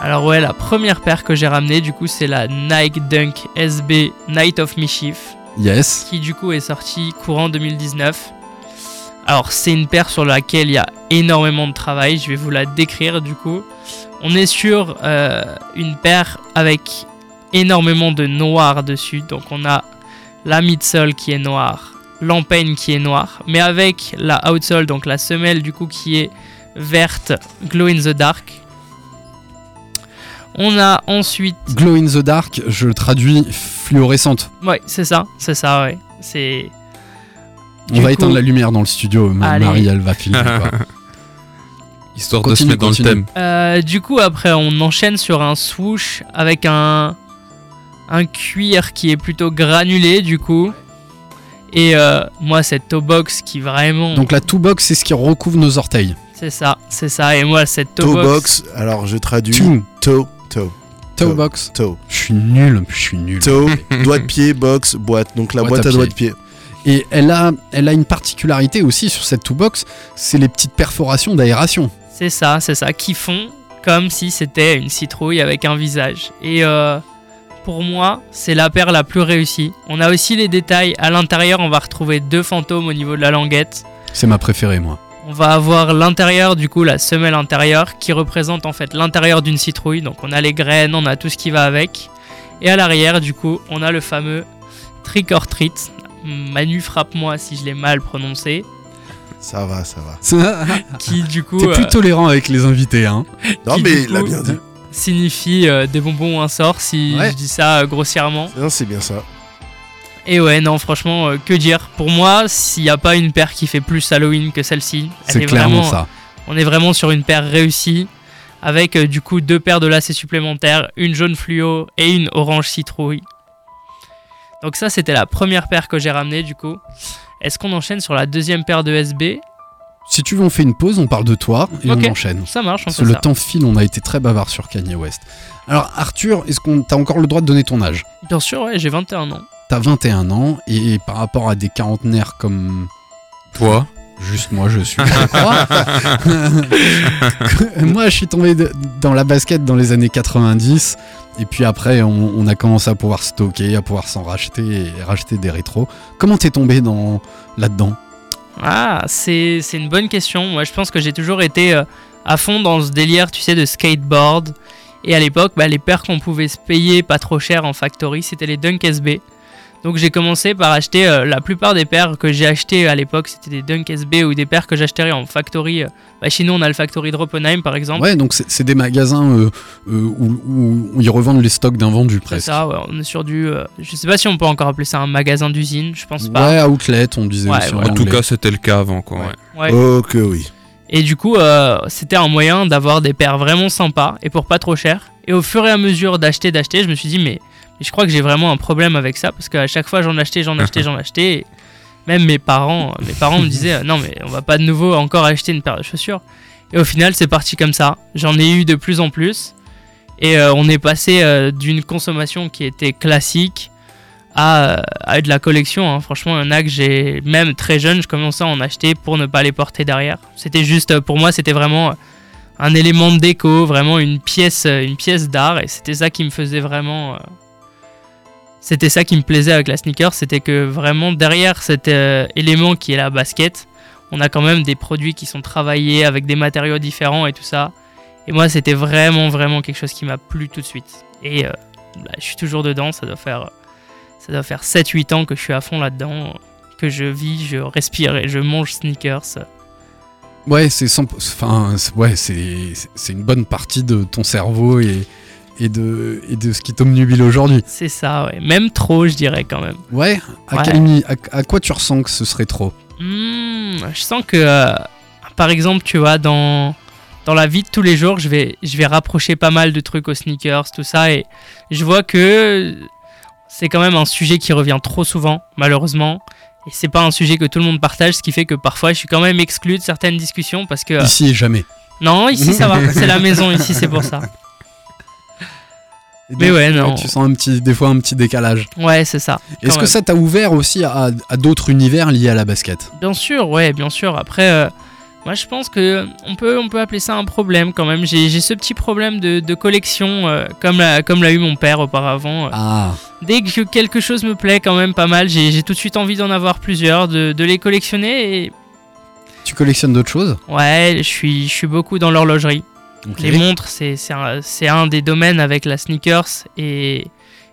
Alors 0.00 0.24
ouais, 0.24 0.40
la 0.40 0.52
première 0.52 1.00
paire 1.00 1.22
que 1.24 1.34
j'ai 1.34 1.46
ramenée, 1.46 1.80
du 1.80 1.92
coup, 1.92 2.06
c'est 2.06 2.26
la 2.26 2.48
Nike 2.48 3.06
Dunk 3.08 3.46
SB 3.54 4.12
Night 4.28 4.58
of 4.58 4.76
Mischief. 4.76 5.36
Yes. 5.58 6.06
qui 6.08 6.20
du 6.20 6.34
coup 6.34 6.52
est 6.52 6.60
sorti 6.60 7.12
courant 7.24 7.48
2019. 7.48 8.32
Alors 9.26 9.52
c'est 9.52 9.72
une 9.72 9.86
paire 9.86 10.08
sur 10.08 10.24
laquelle 10.24 10.68
il 10.68 10.74
y 10.74 10.78
a 10.78 10.86
énormément 11.10 11.68
de 11.68 11.72
travail, 11.72 12.18
je 12.18 12.28
vais 12.28 12.36
vous 12.36 12.50
la 12.50 12.66
décrire 12.66 13.20
du 13.20 13.34
coup. 13.34 13.62
On 14.22 14.34
est 14.34 14.46
sur 14.46 14.96
euh, 15.02 15.42
une 15.74 15.96
paire 15.96 16.38
avec 16.54 17.06
énormément 17.52 18.12
de 18.12 18.26
noir 18.26 18.82
dessus, 18.82 19.20
donc 19.20 19.42
on 19.50 19.64
a 19.64 19.84
la 20.44 20.62
midsole 20.62 21.14
qui 21.14 21.32
est 21.32 21.38
noire, 21.38 21.92
l'empeigne 22.20 22.74
qui 22.74 22.92
est 22.92 22.98
noire, 22.98 23.42
mais 23.46 23.60
avec 23.60 24.14
la 24.18 24.52
outsole, 24.52 24.86
donc 24.86 25.06
la 25.06 25.18
semelle 25.18 25.62
du 25.62 25.72
coup 25.72 25.86
qui 25.86 26.16
est 26.18 26.30
verte, 26.76 27.32
glow 27.68 27.86
in 27.88 27.96
the 28.00 28.08
dark. 28.16 28.52
On 30.56 30.76
a 30.78 31.00
ensuite 31.06 31.56
Glow 31.74 31.94
in 31.94 32.06
the 32.06 32.18
dark, 32.24 32.60
je 32.66 32.86
le 32.88 32.94
traduis 32.94 33.46
fluorescente. 33.50 34.50
Ouais, 34.62 34.80
c'est 34.86 35.04
ça, 35.04 35.24
c'est 35.38 35.54
ça, 35.54 35.82
ouais. 35.84 35.98
C'est. 36.20 36.70
On 37.90 37.94
Du 37.94 38.00
va 38.00 38.08
coup- 38.08 38.12
éteindre 38.14 38.34
la 38.34 38.40
lumière 38.40 38.72
dans 38.72 38.80
le 38.80 38.86
studio. 38.86 39.32
Allez. 39.42 39.64
Marie, 39.64 39.86
elle 39.86 40.00
va 40.00 40.14
filmer. 40.14 40.42
quoi. 40.42 40.70
Histoire 42.16 42.42
de 42.42 42.54
se 42.54 42.64
Continue, 42.64 42.70
mettre 42.70 42.80
dans 42.82 42.90
le 42.90 42.94
thème. 42.96 43.26
Euh, 43.36 43.80
du 43.80 44.00
coup, 44.00 44.18
après, 44.18 44.52
on 44.52 44.80
enchaîne 44.80 45.16
sur 45.16 45.40
un 45.40 45.54
swoosh 45.54 46.22
avec 46.34 46.66
un. 46.66 47.16
Un 48.12 48.24
cuir 48.26 48.92
qui 48.92 49.10
est 49.12 49.16
plutôt 49.16 49.52
granulé, 49.52 50.20
du 50.20 50.38
coup. 50.40 50.72
Et 51.72 51.94
euh, 51.94 52.24
moi, 52.40 52.62
cette 52.62 52.88
toe 52.88 53.00
box 53.00 53.42
qui 53.42 53.60
vraiment. 53.60 54.14
Donc 54.14 54.32
la 54.32 54.40
two 54.40 54.58
box, 54.58 54.84
c'est 54.84 54.94
ce 54.94 55.04
qui 55.04 55.14
recouvre 55.14 55.58
nos 55.58 55.78
orteils. 55.78 56.14
C'est 56.34 56.50
ça, 56.50 56.78
c'est 56.88 57.08
ça. 57.08 57.36
Et 57.36 57.44
moi, 57.44 57.66
cette 57.66 57.94
toe, 57.94 58.04
Toe 58.06 58.14
box. 58.14 58.62
box, 58.62 58.64
alors 58.74 59.06
je 59.06 59.16
traduis. 59.18 59.54
Toe, 59.54 59.82
toe. 60.00 60.26
Toe 60.48 60.70
Toe. 61.16 61.34
box. 61.34 61.70
Toe. 61.74 61.96
Je 62.08 62.16
suis 62.16 62.34
nul, 62.34 62.82
je 62.88 62.98
suis 62.98 63.18
nul. 63.18 63.40
Toe, 63.40 63.68
doigt 64.04 64.18
de 64.18 64.24
pied, 64.24 64.54
box, 64.54 64.94
boîte. 64.96 65.36
Donc 65.36 65.54
la 65.54 65.62
Boîte 65.62 65.82
boîte, 65.82 65.86
à 65.86 65.88
à, 65.90 65.92
doigt 65.92 66.06
de 66.06 66.14
pied. 66.14 66.32
Et 66.86 67.06
elle 67.10 67.30
a, 67.30 67.52
elle 67.72 67.88
a 67.88 67.92
une 67.92 68.06
particularité 68.06 68.82
aussi 68.82 69.10
sur 69.10 69.24
cette 69.24 69.44
two 69.44 69.54
box, 69.54 69.84
c'est 70.16 70.38
les 70.38 70.48
petites 70.48 70.72
perforations 70.72 71.34
d'aération. 71.34 71.90
C'est 72.12 72.30
ça, 72.30 72.58
c'est 72.60 72.74
ça. 72.74 72.92
Qui 72.92 73.14
font 73.14 73.48
comme 73.84 74.10
si 74.10 74.30
c'était 74.30 74.76
une 74.76 74.88
citrouille 74.88 75.40
avec 75.40 75.64
un 75.64 75.76
visage. 75.76 76.32
Et 76.42 76.64
euh, 76.64 76.98
pour 77.64 77.82
moi, 77.82 78.22
c'est 78.30 78.54
la 78.54 78.70
paire 78.70 78.92
la 78.92 79.04
plus 79.04 79.20
réussie. 79.20 79.72
On 79.88 80.00
a 80.00 80.10
aussi 80.10 80.36
les 80.36 80.48
détails. 80.48 80.94
À 80.98 81.10
l'intérieur, 81.10 81.60
on 81.60 81.68
va 81.68 81.78
retrouver 81.78 82.20
deux 82.20 82.42
fantômes 82.42 82.86
au 82.88 82.92
niveau 82.92 83.16
de 83.16 83.20
la 83.20 83.30
languette. 83.30 83.84
C'est 84.12 84.26
ma 84.26 84.38
préférée, 84.38 84.80
moi. 84.80 84.98
On 85.26 85.32
va 85.32 85.52
avoir 85.52 85.92
l'intérieur, 85.92 86.56
du 86.56 86.68
coup, 86.68 86.82
la 86.82 86.98
semelle 86.98 87.34
intérieure 87.34 87.98
qui 87.98 88.12
représente 88.12 88.66
en 88.66 88.72
fait 88.72 88.94
l'intérieur 88.94 89.42
d'une 89.42 89.58
citrouille. 89.58 90.02
Donc 90.02 90.24
on 90.24 90.32
a 90.32 90.40
les 90.40 90.52
graines, 90.54 90.94
on 90.94 91.06
a 91.06 91.16
tout 91.16 91.28
ce 91.28 91.36
qui 91.36 91.50
va 91.50 91.64
avec. 91.64 92.10
Et 92.62 92.70
à 92.70 92.76
l'arrière, 92.76 93.20
du 93.20 93.34
coup, 93.34 93.60
on 93.70 93.82
a 93.82 93.92
le 93.92 94.00
fameux 94.00 94.44
trick 95.04 95.30
or 95.30 95.46
treat. 95.46 95.92
Manu 96.24 96.80
frappe-moi 96.80 97.38
si 97.38 97.56
je 97.56 97.64
l'ai 97.64 97.74
mal 97.74 98.00
prononcé. 98.00 98.64
Ça 99.40 99.64
va, 99.64 99.84
ça 99.84 100.00
va. 100.00 100.66
Qui 100.98 101.22
du 101.22 101.42
coup 101.42 101.58
T'es 101.58 101.68
plus 101.72 101.84
euh, 101.84 101.88
tolérant 101.88 102.26
avec 102.26 102.48
les 102.48 102.64
invités, 102.66 103.06
hein. 103.06 103.24
Non, 103.66 103.76
Qui, 103.76 103.82
mais 103.82 104.02
il 104.02 104.12
l'a 104.12 104.20
coup, 104.20 104.26
bien 104.26 104.42
dit. 104.42 104.56
Signifie 104.90 105.68
euh, 105.68 105.86
des 105.86 106.00
bonbons 106.00 106.38
ou 106.38 106.40
un 106.40 106.48
sort 106.48 106.80
si 106.80 107.14
Ouais. 107.18 107.30
je 107.30 107.36
dis 107.36 107.48
ça 107.48 107.78
euh, 107.80 107.86
grossièrement. 107.86 108.50
Non, 108.56 108.68
c'est 108.68 108.86
bien 108.86 109.00
ça. 109.00 109.22
Et 110.26 110.40
ouais, 110.40 110.60
non, 110.60 110.78
franchement, 110.78 111.28
euh, 111.28 111.36
que 111.44 111.54
dire 111.54 111.88
Pour 111.96 112.10
moi, 112.10 112.44
s'il 112.46 112.82
n'y 112.82 112.90
a 112.90 112.98
pas 112.98 113.16
une 113.16 113.32
paire 113.32 113.52
qui 113.52 113.66
fait 113.66 113.80
plus 113.80 114.10
Halloween 114.12 114.52
que 114.52 114.62
celle-ci, 114.62 115.10
elle 115.26 115.32
C'est 115.32 115.42
est 115.42 115.46
clairement 115.46 115.82
vraiment- 115.82 115.90
ça. 115.90 116.06
On 116.48 116.56
est 116.56 116.64
vraiment 116.64 116.92
sur 116.92 117.10
une 117.10 117.22
paire 117.22 117.44
réussie, 117.48 118.06
avec 118.62 118.96
du 118.98 119.20
coup 119.22 119.40
deux 119.40 119.60
paires 119.60 119.80
de 119.80 119.86
lacets 119.86 120.12
supplémentaires, 120.12 120.88
une 120.96 121.14
jaune 121.14 121.36
fluo 121.36 121.86
et 121.96 122.12
une 122.12 122.28
orange 122.32 122.68
citrouille. 122.68 123.22
Donc 124.62 124.76
ça, 124.76 124.90
c'était 124.90 125.14
la 125.14 125.24
première 125.26 125.68
paire 125.68 125.88
que 125.88 125.98
j'ai 125.98 126.10
ramenée 126.10 126.42
du 126.42 126.54
coup. 126.54 126.76
Est-ce 127.40 127.58
qu'on 127.58 127.72
enchaîne 127.72 128.00
sur 128.00 128.12
la 128.14 128.26
deuxième 128.26 128.64
paire 128.64 128.84
de 128.84 128.92
SB 128.92 129.40
Si 130.10 130.22
tu 130.24 130.34
veux, 130.34 130.42
on 130.42 130.50
fait 130.50 130.64
une 130.64 130.74
pause, 130.74 130.98
on 130.98 131.06
parle 131.06 131.22
de 131.24 131.36
toi 131.36 131.68
et 131.84 131.90
on 131.90 132.02
enchaîne. 132.10 132.42
Ça 132.46 132.62
marche, 132.62 132.82
on 132.82 132.84
Parce 132.86 132.96
fait 132.96 133.02
que 133.04 133.08
le 133.08 133.14
ça. 133.14 133.20
temps 133.20 133.34
file, 133.34 133.64
on 133.64 133.76
a 133.76 133.84
été 133.84 134.00
très 134.00 134.18
bavard 134.18 134.48
sur 134.48 134.68
Kanye 134.68 134.96
West. 134.96 135.22
Alors 135.68 135.90
Arthur, 135.96 136.42
est-ce 136.48 136.58
qu'on 136.58 136.82
t'as 136.82 136.96
encore 136.96 137.18
le 137.20 137.28
droit 137.28 137.40
de 137.40 137.46
donner 137.46 137.62
ton 137.62 137.80
âge? 137.80 138.04
Bien 138.28 138.40
sûr, 138.40 138.62
ouais, 138.62 138.78
j'ai 138.78 138.88
21 138.88 139.30
ans. 139.30 139.40
T'as 139.68 139.78
21 139.78 140.30
ans 140.32 140.58
et 140.66 140.98
par 141.06 141.16
rapport 141.16 141.48
à 141.48 141.54
des 141.54 141.68
quarantenaires 141.68 142.34
comme 142.38 142.88
Toi? 143.54 143.86
Juste 144.20 144.50
moi, 144.52 144.68
je 144.68 144.80
suis, 144.80 145.00
je 145.02 145.26
crois. 145.28 145.66
moi, 147.86 148.08
je 148.08 148.16
suis 148.16 148.26
tombé 148.26 148.54
de- 148.54 148.70
dans 149.00 149.14
la 149.14 149.24
basket 149.24 149.64
dans 149.64 149.76
les 149.76 149.92
années 149.92 150.08
90 150.10 150.96
et 151.38 151.46
puis 151.46 151.64
après, 151.64 152.02
on, 152.02 152.32
on 152.36 152.46
a 152.46 152.54
commencé 152.54 152.90
à 152.90 152.94
pouvoir 152.94 153.22
stocker, 153.22 153.76
à 153.76 153.82
pouvoir 153.82 154.08
s'en 154.08 154.22
racheter 154.22 154.92
et 154.98 155.02
racheter 155.04 155.38
des 155.38 155.50
rétros. 155.50 155.88
Comment 156.18 156.36
t'es 156.36 156.50
tombé 156.50 156.80
dans 156.82 157.22
là-dedans? 157.56 157.92
Ah, 158.62 159.04
c'est 159.06 159.60
une 159.72 159.88
bonne 159.88 160.08
question. 160.08 160.44
Moi, 160.46 160.64
je 160.64 160.72
pense 160.72 160.90
que 160.90 161.00
j'ai 161.00 161.12
toujours 161.12 161.42
été 161.42 161.74
euh, 161.74 161.84
à 162.24 162.36
fond 162.36 162.60
dans 162.60 162.80
ce 162.80 162.90
délire, 162.90 163.30
tu 163.30 163.40
sais, 163.40 163.54
de 163.54 163.64
skateboard. 163.64 164.54
Et 165.04 165.14
à 165.14 165.20
l'époque, 165.20 165.52
bah, 165.56 165.66
les 165.66 165.78
paires 165.78 166.02
qu'on 166.02 166.18
pouvait 166.18 166.48
se 166.48 166.58
payer 166.58 167.02
pas 167.02 167.18
trop 167.18 167.38
cher 167.38 167.64
en 167.64 167.72
factory, 167.72 168.22
c'était 168.22 168.46
les 168.46 168.58
Dunk 168.58 168.84
SB. 168.84 169.20
Donc 169.82 169.96
j'ai 169.96 170.10
commencé 170.10 170.54
par 170.54 170.72
acheter 170.72 171.08
euh, 171.08 171.24
la 171.24 171.40
plupart 171.40 171.72
des 171.72 171.86
paires 171.86 172.18
que 172.18 172.30
j'ai 172.32 172.46
achetées 172.46 172.86
à 172.86 172.94
l'époque, 172.94 173.28
c'était 173.28 173.48
des 173.50 173.62
Dunk 173.62 173.88
SB 173.90 174.24
ou 174.24 174.34
des 174.34 174.44
paires 174.44 174.66
que 174.66 174.76
j'achèterais 174.76 175.10
en 175.12 175.24
factory. 175.24 175.82
euh, 175.84 175.88
Bah, 176.20 176.28
chez 176.28 176.44
nous, 176.44 176.52
on 176.52 176.60
a 176.60 176.68
le 176.68 176.74
factory 176.74 177.10
de 177.10 177.16
Oppenheim 177.16 177.62
par 177.62 177.74
exemple. 177.76 178.02
Ouais, 178.02 178.14
donc 178.14 178.34
c'est 178.34 178.44
c'est 178.50 178.62
des 178.64 178.74
magasins 178.74 179.24
euh, 179.30 179.50
euh, 179.88 180.02
où, 180.18 180.38
où- 180.46 180.90
où 180.94 181.00
ils 181.00 181.08
revendent 181.08 181.42
les 181.42 181.48
stocks 181.48 181.78
d'invendus 181.78 182.16
C'est 182.16 182.20
presque. 182.24 182.46
ça, 182.46 182.66
ouais, 182.68 182.76
on 182.90 182.98
est 183.00 183.04
sur 183.04 183.24
du. 183.24 183.46
euh, 183.48 183.64
je 183.78 183.96
sais 183.96 184.06
pas 184.06 184.18
si 184.18 184.28
on 184.28 184.36
peut 184.36 184.44
encore 184.44 184.68
appeler 184.68 184.84
ça 184.84 185.00
un 185.00 185.06
magasin 185.06 185.48
d'usine, 185.48 185.94
je 185.94 186.04
pense 186.06 186.28
pas. 186.28 186.50
Ouais, 186.50 186.62
outlet, 186.70 187.06
on 187.16 187.24
disait 187.24 187.48
Ouais, 187.48 187.56
aussi 187.56 187.74
ouais. 187.74 187.86
en 187.88 187.90
En 187.90 187.94
tout 187.94 188.04
cas, 188.04 188.22
c'était 188.22 188.50
le 188.50 188.58
cas 188.58 188.80
avant, 188.80 189.00
quoi. 189.00 189.18
ouais. 189.56 189.60
Ouais. 189.60 189.70
Oh 189.72 190.02
que 190.02 190.18
oui. 190.18 190.50
Et 190.90 191.02
du 191.02 191.16
coup, 191.16 191.36
euh, 191.36 191.78
c'était 191.88 192.16
un 192.16 192.28
moyen 192.28 192.66
d'avoir 192.66 193.00
des 193.00 193.12
paires 193.14 193.38
vraiment 193.38 193.68
sympas 193.70 194.16
et 194.22 194.28
pour 194.28 194.44
pas 194.44 194.58
trop 194.58 194.76
cher. 194.76 195.10
Et 195.26 195.32
au 195.32 195.40
fur 195.40 195.64
et 195.66 195.70
à 195.70 195.76
mesure 195.78 196.18
d'acheter, 196.18 196.50
d'acheter, 196.50 196.82
je 196.82 196.88
me 196.88 196.94
suis 196.96 197.08
dit, 197.08 197.18
mais, 197.20 197.40
mais 197.80 197.84
je 197.86 197.90
crois 197.90 198.04
que 198.04 198.12
j'ai 198.12 198.20
vraiment 198.20 198.52
un 198.52 198.56
problème 198.58 198.94
avec 198.94 199.16
ça 199.16 199.32
parce 199.32 199.48
qu'à 199.48 199.66
chaque 199.66 199.88
fois 199.88 200.02
j'en 200.02 200.16
achetais, 200.18 200.42
j'en 200.44 200.58
achetais, 200.58 200.82
j'en 200.82 200.94
achetais. 200.94 201.32
Et 201.32 201.46
même 202.06 202.24
mes 202.24 202.38
parents, 202.38 202.94
mes 203.06 203.14
parents 203.14 203.40
me 203.40 203.48
disaient, 203.56 203.74
euh, 203.74 203.82
non, 203.82 203.98
mais 203.98 204.14
on 204.24 204.28
va 204.28 204.42
pas 204.42 204.58
de 204.58 204.62
nouveau 204.62 204.94
encore 204.94 205.24
acheter 205.24 205.52
une 205.52 205.62
paire 205.62 205.76
de 205.78 205.82
chaussures. 205.82 206.20
Et 206.72 206.78
au 206.78 206.84
final, 206.84 207.14
c'est 207.14 207.26
parti 207.26 207.56
comme 207.56 207.72
ça. 207.72 207.96
J'en 208.14 208.38
ai 208.38 208.50
eu 208.52 208.64
de 208.64 208.76
plus 208.76 209.00
en 209.00 209.10
plus. 209.10 209.54
Et 210.20 210.38
euh, 210.38 210.52
on 210.54 210.68
est 210.68 210.78
passé 210.78 211.22
euh, 211.22 211.50
d'une 211.50 211.82
consommation 211.82 212.48
qui 212.50 212.64
était 212.64 212.92
classique 212.92 213.70
à, 214.34 214.82
à 215.00 215.20
de 215.20 215.28
la 215.28 215.38
collection. 215.38 215.90
hein. 215.92 216.00
Franchement, 216.00 216.38
il 216.40 216.44
y 216.44 216.48
en 216.48 216.50
a 216.52 216.62
que 216.62 216.68
j'ai, 216.68 217.20
même 217.24 217.54
très 217.54 217.80
jeune, 217.80 218.02
je 218.02 218.06
commençais 218.06 218.44
à 218.44 218.46
en 218.46 218.60
acheter 218.60 218.94
pour 218.94 219.18
ne 219.18 219.26
pas 219.26 219.42
les 219.42 219.50
porter 219.52 219.84
derrière. 219.84 220.18
C'était 220.36 220.62
juste, 220.64 220.90
euh, 220.92 221.00
pour 221.00 221.18
moi, 221.18 221.32
c'était 221.32 221.52
vraiment 221.52 221.94
un 222.58 222.74
élément 222.74 223.10
de 223.10 223.18
déco, 223.18 223.64
vraiment 223.66 223.98
une 223.98 224.20
pièce, 224.20 224.66
euh, 224.66 224.82
une 224.84 224.96
pièce 224.96 225.28
d'art, 225.30 225.60
et 225.60 225.66
c'était 225.66 225.94
ça 225.94 226.10
qui 226.10 226.22
me 226.22 226.30
faisait 226.30 226.60
vraiment. 226.60 227.14
euh, 227.14 227.18
C'était 228.60 228.90
ça 228.90 229.04
qui 229.04 229.16
me 229.16 229.22
plaisait 229.22 229.52
avec 229.52 229.68
la 229.68 229.76
sneaker, 229.76 230.12
c'était 230.12 230.40
que 230.40 230.64
vraiment 230.64 231.12
derrière 231.12 231.62
cet 231.62 231.88
euh, 231.88 232.26
élément 232.36 232.76
qui 232.76 232.92
est 232.92 232.96
la 232.96 233.08
basket, 233.08 233.66
on 234.12 234.20
a 234.20 234.28
quand 234.28 234.42
même 234.42 234.62
des 234.62 234.74
produits 234.74 235.14
qui 235.14 235.24
sont 235.24 235.40
travaillés 235.40 236.04
avec 236.04 236.26
des 236.26 236.36
matériaux 236.36 236.78
différents 236.78 237.26
et 237.26 237.32
tout 237.32 237.42
ça. 237.42 237.72
Et 238.26 238.32
moi, 238.32 238.48
c'était 238.48 238.74
vraiment, 238.74 239.28
vraiment 239.28 239.62
quelque 239.62 239.76
chose 239.76 239.92
qui 239.92 240.04
m'a 240.04 240.18
plu 240.18 240.48
tout 240.48 240.60
de 240.60 240.66
suite. 240.66 241.04
Et 241.22 241.46
euh, 241.46 241.52
bah, 241.96 242.10
je 242.18 242.22
suis 242.22 242.36
toujours 242.36 242.62
dedans, 242.62 242.92
ça 242.92 243.06
doit 243.06 243.16
faire, 243.16 243.50
ça 244.18 244.32
doit 244.32 244.42
faire 244.42 244.62
7-8 244.62 245.14
ans 245.14 245.24
que 245.24 245.34
je 245.34 245.40
suis 245.40 245.52
à 245.54 245.60
fond 245.60 245.80
là-dedans, 245.80 246.34
que 246.78 246.88
je 246.88 247.04
vis, 247.04 247.46
je 247.46 247.56
respire 247.56 248.16
et 248.16 248.28
je 248.28 248.38
mange 248.38 248.74
sneakers. 248.74 249.38
Ouais, 250.46 250.68
c'est 250.70 250.86
enfin, 250.98 251.76
ouais, 251.96 252.16
c'est 252.16 253.12
une 253.12 253.22
bonne 253.22 253.44
partie 253.44 253.82
de 253.84 254.04
ton 254.04 254.24
cerveau 254.24 254.80
et, 254.80 255.06
et 255.60 255.68
de 255.68 256.22
et 256.28 256.36
de 256.36 256.52
ce 256.52 256.60
qui 256.62 256.72
t'omnubile 256.74 257.22
aujourd'hui. 257.22 257.62
C'est 257.66 257.88
ça, 257.88 258.26
ouais. 258.26 258.40
Même 258.40 258.70
trop, 258.70 259.06
je 259.06 259.14
dirais 259.14 259.44
quand 259.44 259.60
même. 259.60 259.76
Ouais. 259.92 260.20
À, 260.48 260.56
Ouais. 260.56 260.62
quel 260.64 260.82
ni- 260.82 261.04
à, 261.04 261.14
à 261.36 261.42
quoi 261.42 261.60
tu 261.60 261.72
ressens 261.72 262.02
que 262.02 262.10
ce 262.10 262.24
serait 262.24 262.46
trop? 262.46 262.72
Hmm, 262.98 263.76
je 263.94 264.00
sens 264.00 264.22
que, 264.26 264.36
euh, 264.36 264.74
par 265.36 265.50
exemple, 265.50 265.82
tu 265.84 265.98
vois, 265.98 266.18
dans, 266.18 266.74
dans 267.24 267.34
la 267.34 267.46
vie 267.46 267.62
de 267.62 267.68
tous 267.68 267.82
les 267.82 267.96
jours, 267.96 268.18
je 268.18 268.28
vais, 268.28 268.56
je 268.62 268.76
vais 268.76 268.86
rapprocher 268.86 269.36
pas 269.36 269.50
mal 269.50 269.72
de 269.72 269.80
trucs 269.80 270.08
aux 270.08 270.14
sneakers, 270.14 270.70
tout 270.70 270.82
ça, 270.82 271.10
et 271.12 271.24
je 271.70 271.84
vois 271.84 272.02
que 272.02 272.76
c'est 273.48 273.68
quand 273.68 273.80
même 273.80 273.96
un 273.96 274.04
sujet 274.04 274.38
qui 274.38 274.52
revient 274.52 274.78
trop 274.82 275.04
souvent, 275.04 275.40
malheureusement. 275.56 276.20
Et 276.66 276.70
c'est 276.72 276.88
pas 276.88 277.02
un 277.04 277.10
sujet 277.10 277.38
que 277.38 277.46
tout 277.46 277.58
le 277.58 277.64
monde 277.64 277.80
partage, 277.80 278.14
ce 278.14 278.22
qui 278.22 278.32
fait 278.32 278.44
que 278.44 278.54
parfois 278.54 278.92
je 278.92 278.98
suis 278.98 279.08
quand 279.08 279.20
même 279.22 279.40
exclu 279.40 279.78
de 279.78 279.82
certaines 279.82 280.18
discussions 280.18 280.66
parce 280.66 280.84
que. 280.84 280.92
euh, 280.94 281.02
Ici 281.04 281.34
jamais. 281.34 281.64
Non, 282.02 282.28
ici 282.28 282.52
ça 282.52 282.68
va, 282.68 282.78
c'est 282.92 283.06
la 283.06 283.18
maison 283.18 283.50
ici, 283.50 283.72
c'est 283.72 283.88
pour 283.88 284.04
ça. 284.04 284.20
Et 286.30 286.34
Mais 286.38 286.50
ouais, 286.50 286.70
non. 286.70 286.94
Tu 286.94 287.08
sens 287.08 287.28
un 287.28 287.32
petit, 287.32 287.60
des 287.60 287.74
fois 287.74 287.88
un 287.88 287.98
petit 287.98 288.14
décalage. 288.14 288.66
Ouais, 288.76 289.04
c'est 289.04 289.18
ça. 289.18 289.40
Est-ce 289.62 289.78
que 289.78 289.86
ça 289.86 290.00
t'a 290.02 290.14
ouvert 290.14 290.52
aussi 290.52 290.84
à, 290.84 291.10
à 291.28 291.36
d'autres 291.36 291.70
univers 291.70 292.10
liés 292.12 292.28
à 292.28 292.34
la 292.34 292.44
basket? 292.44 292.90
Bien 293.00 293.12
sûr, 293.14 293.48
ouais, 293.48 293.72
bien 293.72 293.90
sûr. 293.90 294.16
Après, 294.16 294.48
euh, 294.48 294.68
moi 295.24 295.34
je 295.34 295.44
pense 295.46 295.68
que 295.68 296.06
on 296.26 296.36
peut, 296.36 296.56
on 296.58 296.68
peut 296.68 296.80
appeler 296.80 297.00
ça 297.00 297.16
un 297.16 297.24
problème 297.24 297.72
quand 297.72 297.84
même. 297.84 298.04
J'ai 298.06 298.40
ce 298.40 298.54
petit 298.54 298.74
problème 298.74 299.18
de, 299.18 299.40
de 299.40 299.54
collection, 299.54 300.28
euh, 300.28 300.46
comme 300.60 300.78
l'a 300.78 301.02
comme 301.02 301.22
l'a 301.22 301.32
eu 301.32 301.38
mon 301.38 301.56
père 301.56 301.80
auparavant. 301.80 302.46
Euh, 302.46 302.50
Ah, 302.52 302.94
Dès 303.22 303.42
que 303.42 303.62
quelque 303.62 304.00
chose 304.00 304.22
me 304.24 304.34
plaît 304.34 304.60
quand 304.60 304.76
même 304.76 304.94
pas 304.94 305.06
mal, 305.08 305.28
j'ai 305.28 305.50
j'ai 305.52 305.62
tout 305.62 305.72
de 305.74 305.78
suite 305.78 305.96
envie 305.96 306.16
d'en 306.16 306.30
avoir 306.30 306.58
plusieurs, 306.60 307.08
de, 307.08 307.32
de 307.32 307.44
les 307.44 307.58
collectionner. 307.58 308.44
Et 308.44 308.52
tu 309.44 309.54
collectionnes 309.54 309.92
d'autres 309.92 310.10
choses? 310.10 310.36
Ouais, 310.48 310.94
je 310.98 311.02
suis, 311.02 311.48
je 311.48 311.52
suis 311.52 311.66
beaucoup 311.66 311.98
dans 311.98 312.10
l'horlogerie. 312.10 312.62
Les 313.18 313.32
montres, 313.32 313.66
c'est 313.68 314.68
un, 314.68 314.86
des 314.86 315.02
domaines 315.02 315.40
avec 315.40 315.64
la 315.64 315.76
sneakers 315.78 316.44
et, 316.56 317.06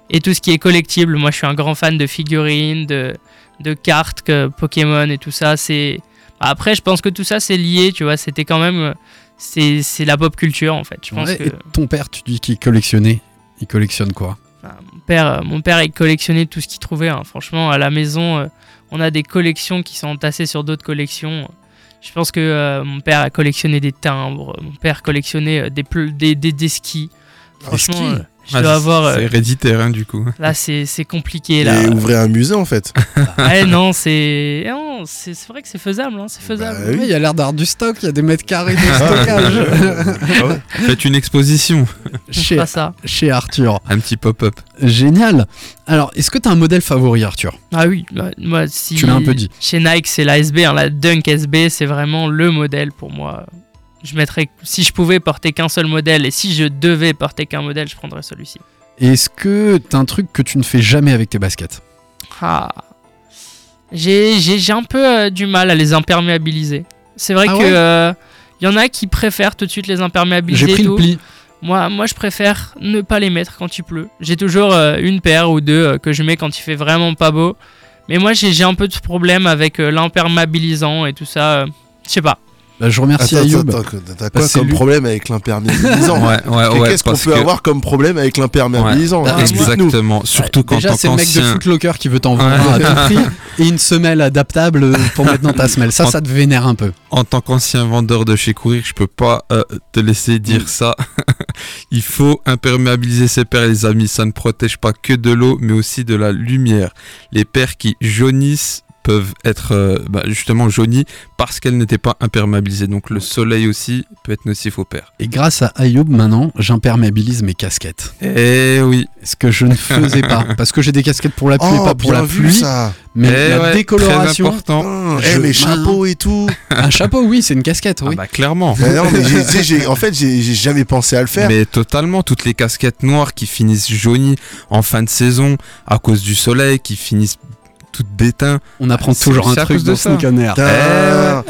et 0.10 0.20
tout 0.22 0.34
ce 0.34 0.42
qui 0.42 0.52
est 0.52 0.58
collectible. 0.58 1.16
Moi, 1.16 1.32
je 1.32 1.38
suis 1.38 1.48
un 1.48 1.54
grand 1.54 1.76
fan 1.76 1.98
de 1.98 2.06
figurines, 2.08 2.86
de, 2.86 3.16
de 3.62 3.74
cartes, 3.74 4.22
que 4.24 4.48
Pokémon 4.48 5.10
et 5.10 5.18
tout 5.18 5.32
ça. 5.32 5.56
C'est 5.58 6.00
Après, 6.40 6.76
je 6.76 6.82
pense 6.82 7.02
que 7.02 7.10
tout 7.10 7.24
ça, 7.24 7.40
c'est 7.40 7.58
lié, 7.58 7.92
tu 7.94 8.04
vois. 8.04 8.18
C'était 8.18 8.46
quand 8.46 8.60
même. 8.60 8.94
C'est 9.38 10.06
la 10.06 10.18
pop 10.18 10.36
culture, 10.36 10.74
en 10.76 10.84
fait. 10.84 11.00
Je 11.06 11.14
pense 11.14 11.30
Ouais, 11.30 11.38
que 11.38 11.44
Et 11.44 11.52
ton 11.72 11.88
père, 11.88 12.10
tu 12.10 12.22
dis 12.26 12.40
qu'il 12.40 12.58
collectionnait. 12.58 13.22
Il 13.62 13.68
collectionne 13.68 14.12
quoi? 14.14 14.38
Mon 14.64 15.00
père, 15.06 15.28
euh, 15.28 15.42
mon 15.44 15.62
père, 15.62 15.82
il 15.82 15.92
collectionnait 15.92 16.46
tout 16.46 16.60
ce 16.60 16.68
qu'il 16.68 16.80
trouvait. 16.80 17.08
hein. 17.08 17.22
Franchement, 17.24 17.70
à 17.72 17.78
la 17.78 17.90
maison, 17.90 18.38
euh, 18.40 18.48
on 18.92 19.00
a 19.00 19.12
des 19.12 19.24
collections 19.24 19.82
qui 19.82 19.96
sont 19.98 20.08
entassées 20.08 20.46
sur 20.46 20.64
d'autres 20.66 20.84
collections. 20.84 21.50
Je 22.02 22.12
pense 22.12 22.32
que 22.32 22.40
euh, 22.40 22.84
mon 22.84 23.02
père 23.02 23.22
a 23.22 23.30
collectionné 23.30 23.80
des 23.80 23.92
timbres, 23.92 24.56
mon 24.62 24.72
père 24.72 25.02
collectionnait 25.02 25.62
euh, 25.62 25.70
des, 25.70 26.36
des, 26.36 26.52
des 26.52 26.70
skis. 26.70 27.10
Franchement, 27.60 27.96
skis? 27.96 28.04
euh, 28.06 28.20
je 28.50 28.56
Ah, 28.58 28.62
dois 28.62 28.72
c'est- 28.72 28.76
avoir. 28.78 29.04
euh, 29.06 29.16
C'est 29.18 29.24
héréditaire, 29.24 29.80
hein, 29.82 29.90
du 29.90 30.06
coup. 30.06 30.26
là, 30.40 30.54
c'est 30.54 30.86
c'est 30.86 31.06
compliqué. 31.06 31.64
Là. 31.64 31.84
Et 31.84 31.88
ouvrir 31.88 32.20
un 32.20 32.28
musée 32.28 32.56
en 32.56 32.66
fait. 32.66 32.94
Ouais, 33.38 33.66
non, 33.66 33.94
c'est 33.94 34.66
c'est 35.06 35.48
vrai 35.48 35.62
que 35.62 35.68
c'est 35.68 35.78
faisable. 35.78 36.20
hein, 36.20 36.26
c'est 36.28 36.42
faisable. 36.42 36.78
Bah 36.80 36.86
oui. 36.92 36.98
Ouais, 36.98 37.04
Il 37.06 37.10
y 37.10 37.14
a 37.14 37.20
l'air 37.20 37.34
d'avoir 37.34 37.54
du 37.54 37.66
stock, 37.66 37.98
il 38.02 38.06
y 38.08 38.10
a 38.10 38.12
des 38.12 38.22
mètres 38.24 38.46
carrés 38.46 38.74
de 38.76 38.80
Ah 38.92 38.96
stockage 38.96 40.60
Faites 40.70 41.06
une 41.06 41.16
exposition, 41.16 41.86
chez, 42.32 42.56
Pas 42.56 42.66
ça. 42.66 42.94
chez 43.06 43.32
Arthur. 43.32 43.80
un 43.90 44.00
petit 44.00 44.18
pop-up. 44.18 44.56
Génial. 44.82 45.46
Alors, 45.86 46.12
est-ce 46.16 46.30
que 46.32 46.38
tu 46.38 46.48
as 46.50 46.52
un 46.52 46.56
modèle 46.56 46.82
favori, 46.82 47.24
Arthur? 47.24 47.58
Ah 47.74 47.88
oui, 47.88 48.06
bah, 48.12 48.32
moi, 48.38 48.66
si. 48.68 48.96
Tu 48.96 49.06
l'as 49.06 49.14
un 49.16 49.22
peu 49.24 49.34
dit. 49.34 49.50
Chez 49.60 49.80
Nike, 49.80 50.08
c'est 50.08 50.24
la 50.24 50.38
SB, 50.40 50.66
hein, 50.66 50.74
la 50.74 50.90
Dunk 50.90 51.28
SB, 51.28 51.70
c'est 51.70 51.86
vraiment 51.86 52.28
le 52.28 52.52
modèle 52.52 52.92
pour 52.92 53.12
moi. 53.12 53.46
Je 54.04 54.16
mettrais, 54.16 54.50
si 54.64 54.84
je 54.84 54.94
pouvais 54.94 55.20
porter 55.20 55.52
qu'un 55.54 55.70
seul 55.70 55.88
modèle 55.88 56.26
et 56.26 56.32
si 56.32 56.54
je 56.54 56.66
devais 56.66 57.14
porter 57.14 57.46
qu'un 57.46 57.62
modèle, 57.62 57.88
je 57.88 57.96
prendrais 57.96 58.22
celui-ci. 58.22 58.60
Est-ce 59.00 59.30
que 59.30 59.78
t'as 59.78 59.98
un 59.98 60.06
truc 60.06 60.32
que 60.32 60.42
tu 60.42 60.58
ne 60.58 60.64
fais 60.64 60.82
jamais 60.82 61.12
avec 61.12 61.30
tes 61.30 61.40
baskets? 61.40 61.82
Ah. 62.42 62.70
J'ai 63.92 64.40
j'ai- 64.40 64.60
j'ai 64.60 64.74
un 64.74 64.84
peu 64.84 65.04
euh, 65.06 65.30
du 65.30 65.46
mal 65.46 65.70
à 65.72 65.76
les 65.76 65.94
imperméabiliser. 65.94 66.86
C'est 67.16 67.34
vrai 67.34 67.48
Ah 67.50 67.54
que 67.54 67.58
ouais? 67.58 67.72
euh, 67.74 68.14
y 68.62 68.68
en 68.68 68.76
a 68.76 68.90
qui 68.90 69.08
préfèrent 69.08 69.56
tout 69.56 69.66
de 69.66 69.72
suite 69.72 69.88
les 69.88 70.02
imperméabiliser. 70.02 70.68
J'ai 70.68 70.74
pris 70.74 70.84
le 70.84 70.96
pli. 70.96 71.18
Moi, 71.62 71.90
moi, 71.90 72.06
je 72.06 72.14
préfère 72.14 72.76
ne 72.80 73.02
pas 73.02 73.20
les 73.20 73.32
mettre 73.32 73.58
quand 73.58 73.78
il 73.78 73.84
pleut. 73.84 74.10
J'ai 74.20 74.36
toujours 74.36 74.74
euh, 74.74 74.98
une 75.00 75.22
paire 75.22 75.50
ou 75.50 75.60
deux 75.62 75.98
que 75.98 76.14
je 76.14 76.22
mets 76.22 76.38
quand 76.38 76.56
il 76.58 76.62
fait 76.62 76.76
vraiment 76.76 77.14
pas 77.16 77.32
beau. 77.32 77.56
Mais 78.10 78.18
moi, 78.20 78.34
j'ai 78.34 78.54
j'ai 78.54 78.64
un 78.64 78.76
peu 78.76 78.88
de 78.88 78.98
problème 79.00 79.48
avec 79.48 79.80
l'imperméabilisant 79.80 81.06
et 81.06 81.14
tout 81.14 81.26
ça. 81.26 81.66
je 82.06 82.12
sais 82.12 82.22
pas. 82.22 82.40
Bah, 82.80 82.90
je 82.92 83.02
remercie 83.02 83.36
Attends, 83.36 83.46
Ayoub. 83.48 83.64
t'as 83.64 83.82
quoi 83.82 84.00
Bah, 84.34 84.42
c'est 84.48 84.60
comme 84.60 84.68
lui. 84.68 84.74
problème 84.76 85.06
avec 85.06 85.30
l'imperméabilisant 85.30 86.20
Ouais, 86.28 86.38
ouais, 86.48 86.66
Et 86.76 86.80
ouais. 86.80 86.90
Qu'est-ce 86.90 87.04
qu'on 87.04 87.14
peut 87.16 87.32
que- 87.32 87.40
avoir 87.40 87.62
comme 87.64 87.82
problème 87.82 88.18
avec 88.20 88.38
l'imperméabilisant 88.38 89.24
Bah. 89.24 89.38
Exactement. 89.40 90.24
Surtout 90.26 90.64
quand 90.64 90.76
Déjà, 90.76 90.96
c'est 90.96 91.08
le 91.08 91.16
mec 91.16 91.34
de. 91.34 91.42
Footlocker 91.42 91.94
qui 91.98 92.08
veut 92.08 92.20
t'en 92.20 92.36
vendre 92.36 92.54
Ouais. 92.56 92.84
un 92.86 92.88
à 92.88 92.96
tout 92.96 92.96
prix 93.16 93.18
et 93.60 93.68
une 93.68 93.80
semelle 93.80 94.22
adaptable 94.22 94.96
pour 95.16 95.26
mettre 95.26 95.42
dans 95.42 95.54
ta 95.54 95.68
semelle. 95.68 95.92
Ça, 95.92 96.06
ça 96.06 96.22
te 96.22 96.30
vénère 96.30 96.68
un 96.68 96.76
peu. 96.76 96.92
En 97.10 97.24
tant 97.24 97.42
qu'ancien 97.42 97.86
vendeur 97.86 98.26
de 98.26 98.36
chez 98.36 98.54
Courir, 98.54 98.84
je 98.86 98.94
peux 98.94 99.08
pas 99.08 99.44
euh, 99.52 99.64
te 99.92 100.00
laisser 100.00 100.38
dire 100.40 100.62
Mm. 100.62 100.68
ça. 100.68 100.96
Il 101.92 102.04
faut 102.04 102.42
imperméabiliser 102.46 103.28
ses 103.28 103.46
paires, 103.46 103.68
les 103.68 103.86
amis. 103.86 104.08
Ça 104.08 104.24
ne 104.26 104.32
protège 104.32 104.78
pas 104.78 104.94
que 104.94 105.14
de 105.14 105.32
l'eau, 105.32 105.58
mais 105.60 105.74
aussi 105.74 106.04
de 106.06 106.14
la 106.16 106.32
lumière. 106.32 106.92
Les 107.32 107.46
paires 107.46 107.78
qui 107.78 107.96
jaunissent 108.02 108.84
peuvent 109.08 109.34
être 109.46 109.72
euh, 109.74 110.00
bah, 110.10 110.24
justement 110.26 110.68
jaunies 110.68 111.06
parce 111.38 111.62
qu'elles 111.62 111.78
n'étaient 111.78 111.98
pas 111.98 112.18
imperméabilisées. 112.20 112.88
Donc 112.88 113.10
le 113.10 113.22
soleil 113.22 113.66
aussi 113.66 114.04
peut 114.26 114.34
être 114.34 114.46
nocif 114.46 114.80
aux 114.80 114.84
paires. 114.84 115.14
Et 115.20 115.30
grâce 115.30 115.62
à 115.62 115.68
Ayoub, 115.78 116.04
maintenant, 116.10 116.52
j'imperméabilise 116.60 117.42
mes 117.42 117.54
casquettes. 117.54 118.14
Eh 118.22 118.82
oui. 118.84 119.06
Ce 119.24 119.38
que 119.38 119.50
je 119.50 119.66
ne 119.66 119.76
faisais 119.76 120.22
pas. 120.24 120.46
Parce 120.58 120.74
que 120.74 120.82
j'ai 120.82 120.92
des 120.92 121.04
casquettes 121.04 121.36
pour 121.36 121.50
la 121.50 121.58
pluie 121.58 121.70
et 121.70 121.78
Oh, 121.80 121.86
pas 121.86 121.96
pour 121.96 122.12
bien 122.12 122.20
la 122.20 122.26
vu 122.28 122.42
pluie. 122.42 122.54
ça 122.54 122.94
Mais 123.16 123.30
Eh 123.30 123.50
la 123.50 123.62
ouais, 123.62 123.74
décoloration. 123.76 124.46
Très 124.46 124.56
important. 124.58 124.82
Putain, 124.82 125.20
Je- 125.22 125.38
Eh, 125.38 125.40
mes 125.40 125.54
chapeaux 125.54 126.06
et 126.06 126.16
tout 126.16 126.50
Un 126.70 126.90
chapeau, 126.90 127.22
oui, 127.24 127.42
c'est 127.42 127.54
une 127.54 127.64
casquette, 127.64 128.02
oui. 128.02 128.10
Ah 128.12 128.16
bah 128.18 128.28
clairement. 128.28 128.76
Mais 128.78 128.94
non, 128.94 129.04
mais 129.10 129.86
en 129.88 129.96
fait, 129.96 130.14
j'ai 130.14 130.42
jamais 130.54 130.84
pensé 130.84 131.16
à 131.16 131.22
le 131.22 131.28
faire. 131.28 131.48
Mais 131.48 131.64
totalement, 131.66 132.24
toutes 132.24 132.44
les 132.44 132.54
casquettes 132.54 133.04
noires 133.04 133.34
qui 133.34 133.48
finissent 133.48 133.90
jaunies 133.90 134.36
en 134.70 134.82
fin 134.82 135.02
de 135.02 135.10
saison 135.10 135.56
à 135.86 135.98
cause 135.98 136.22
du 136.24 136.36
soleil, 136.36 136.80
qui 136.80 136.98
finissent 136.98 137.38
toutes 137.98 138.16
d'éteint. 138.16 138.60
On 138.80 138.90
apprend 138.90 139.14
toujours 139.14 139.50
un 139.50 139.56
truc 139.56 139.84
de. 139.84 139.96
Sneak 139.96 140.24
on 140.26 140.38
Air. 140.38 140.54
Putain. 140.54 141.44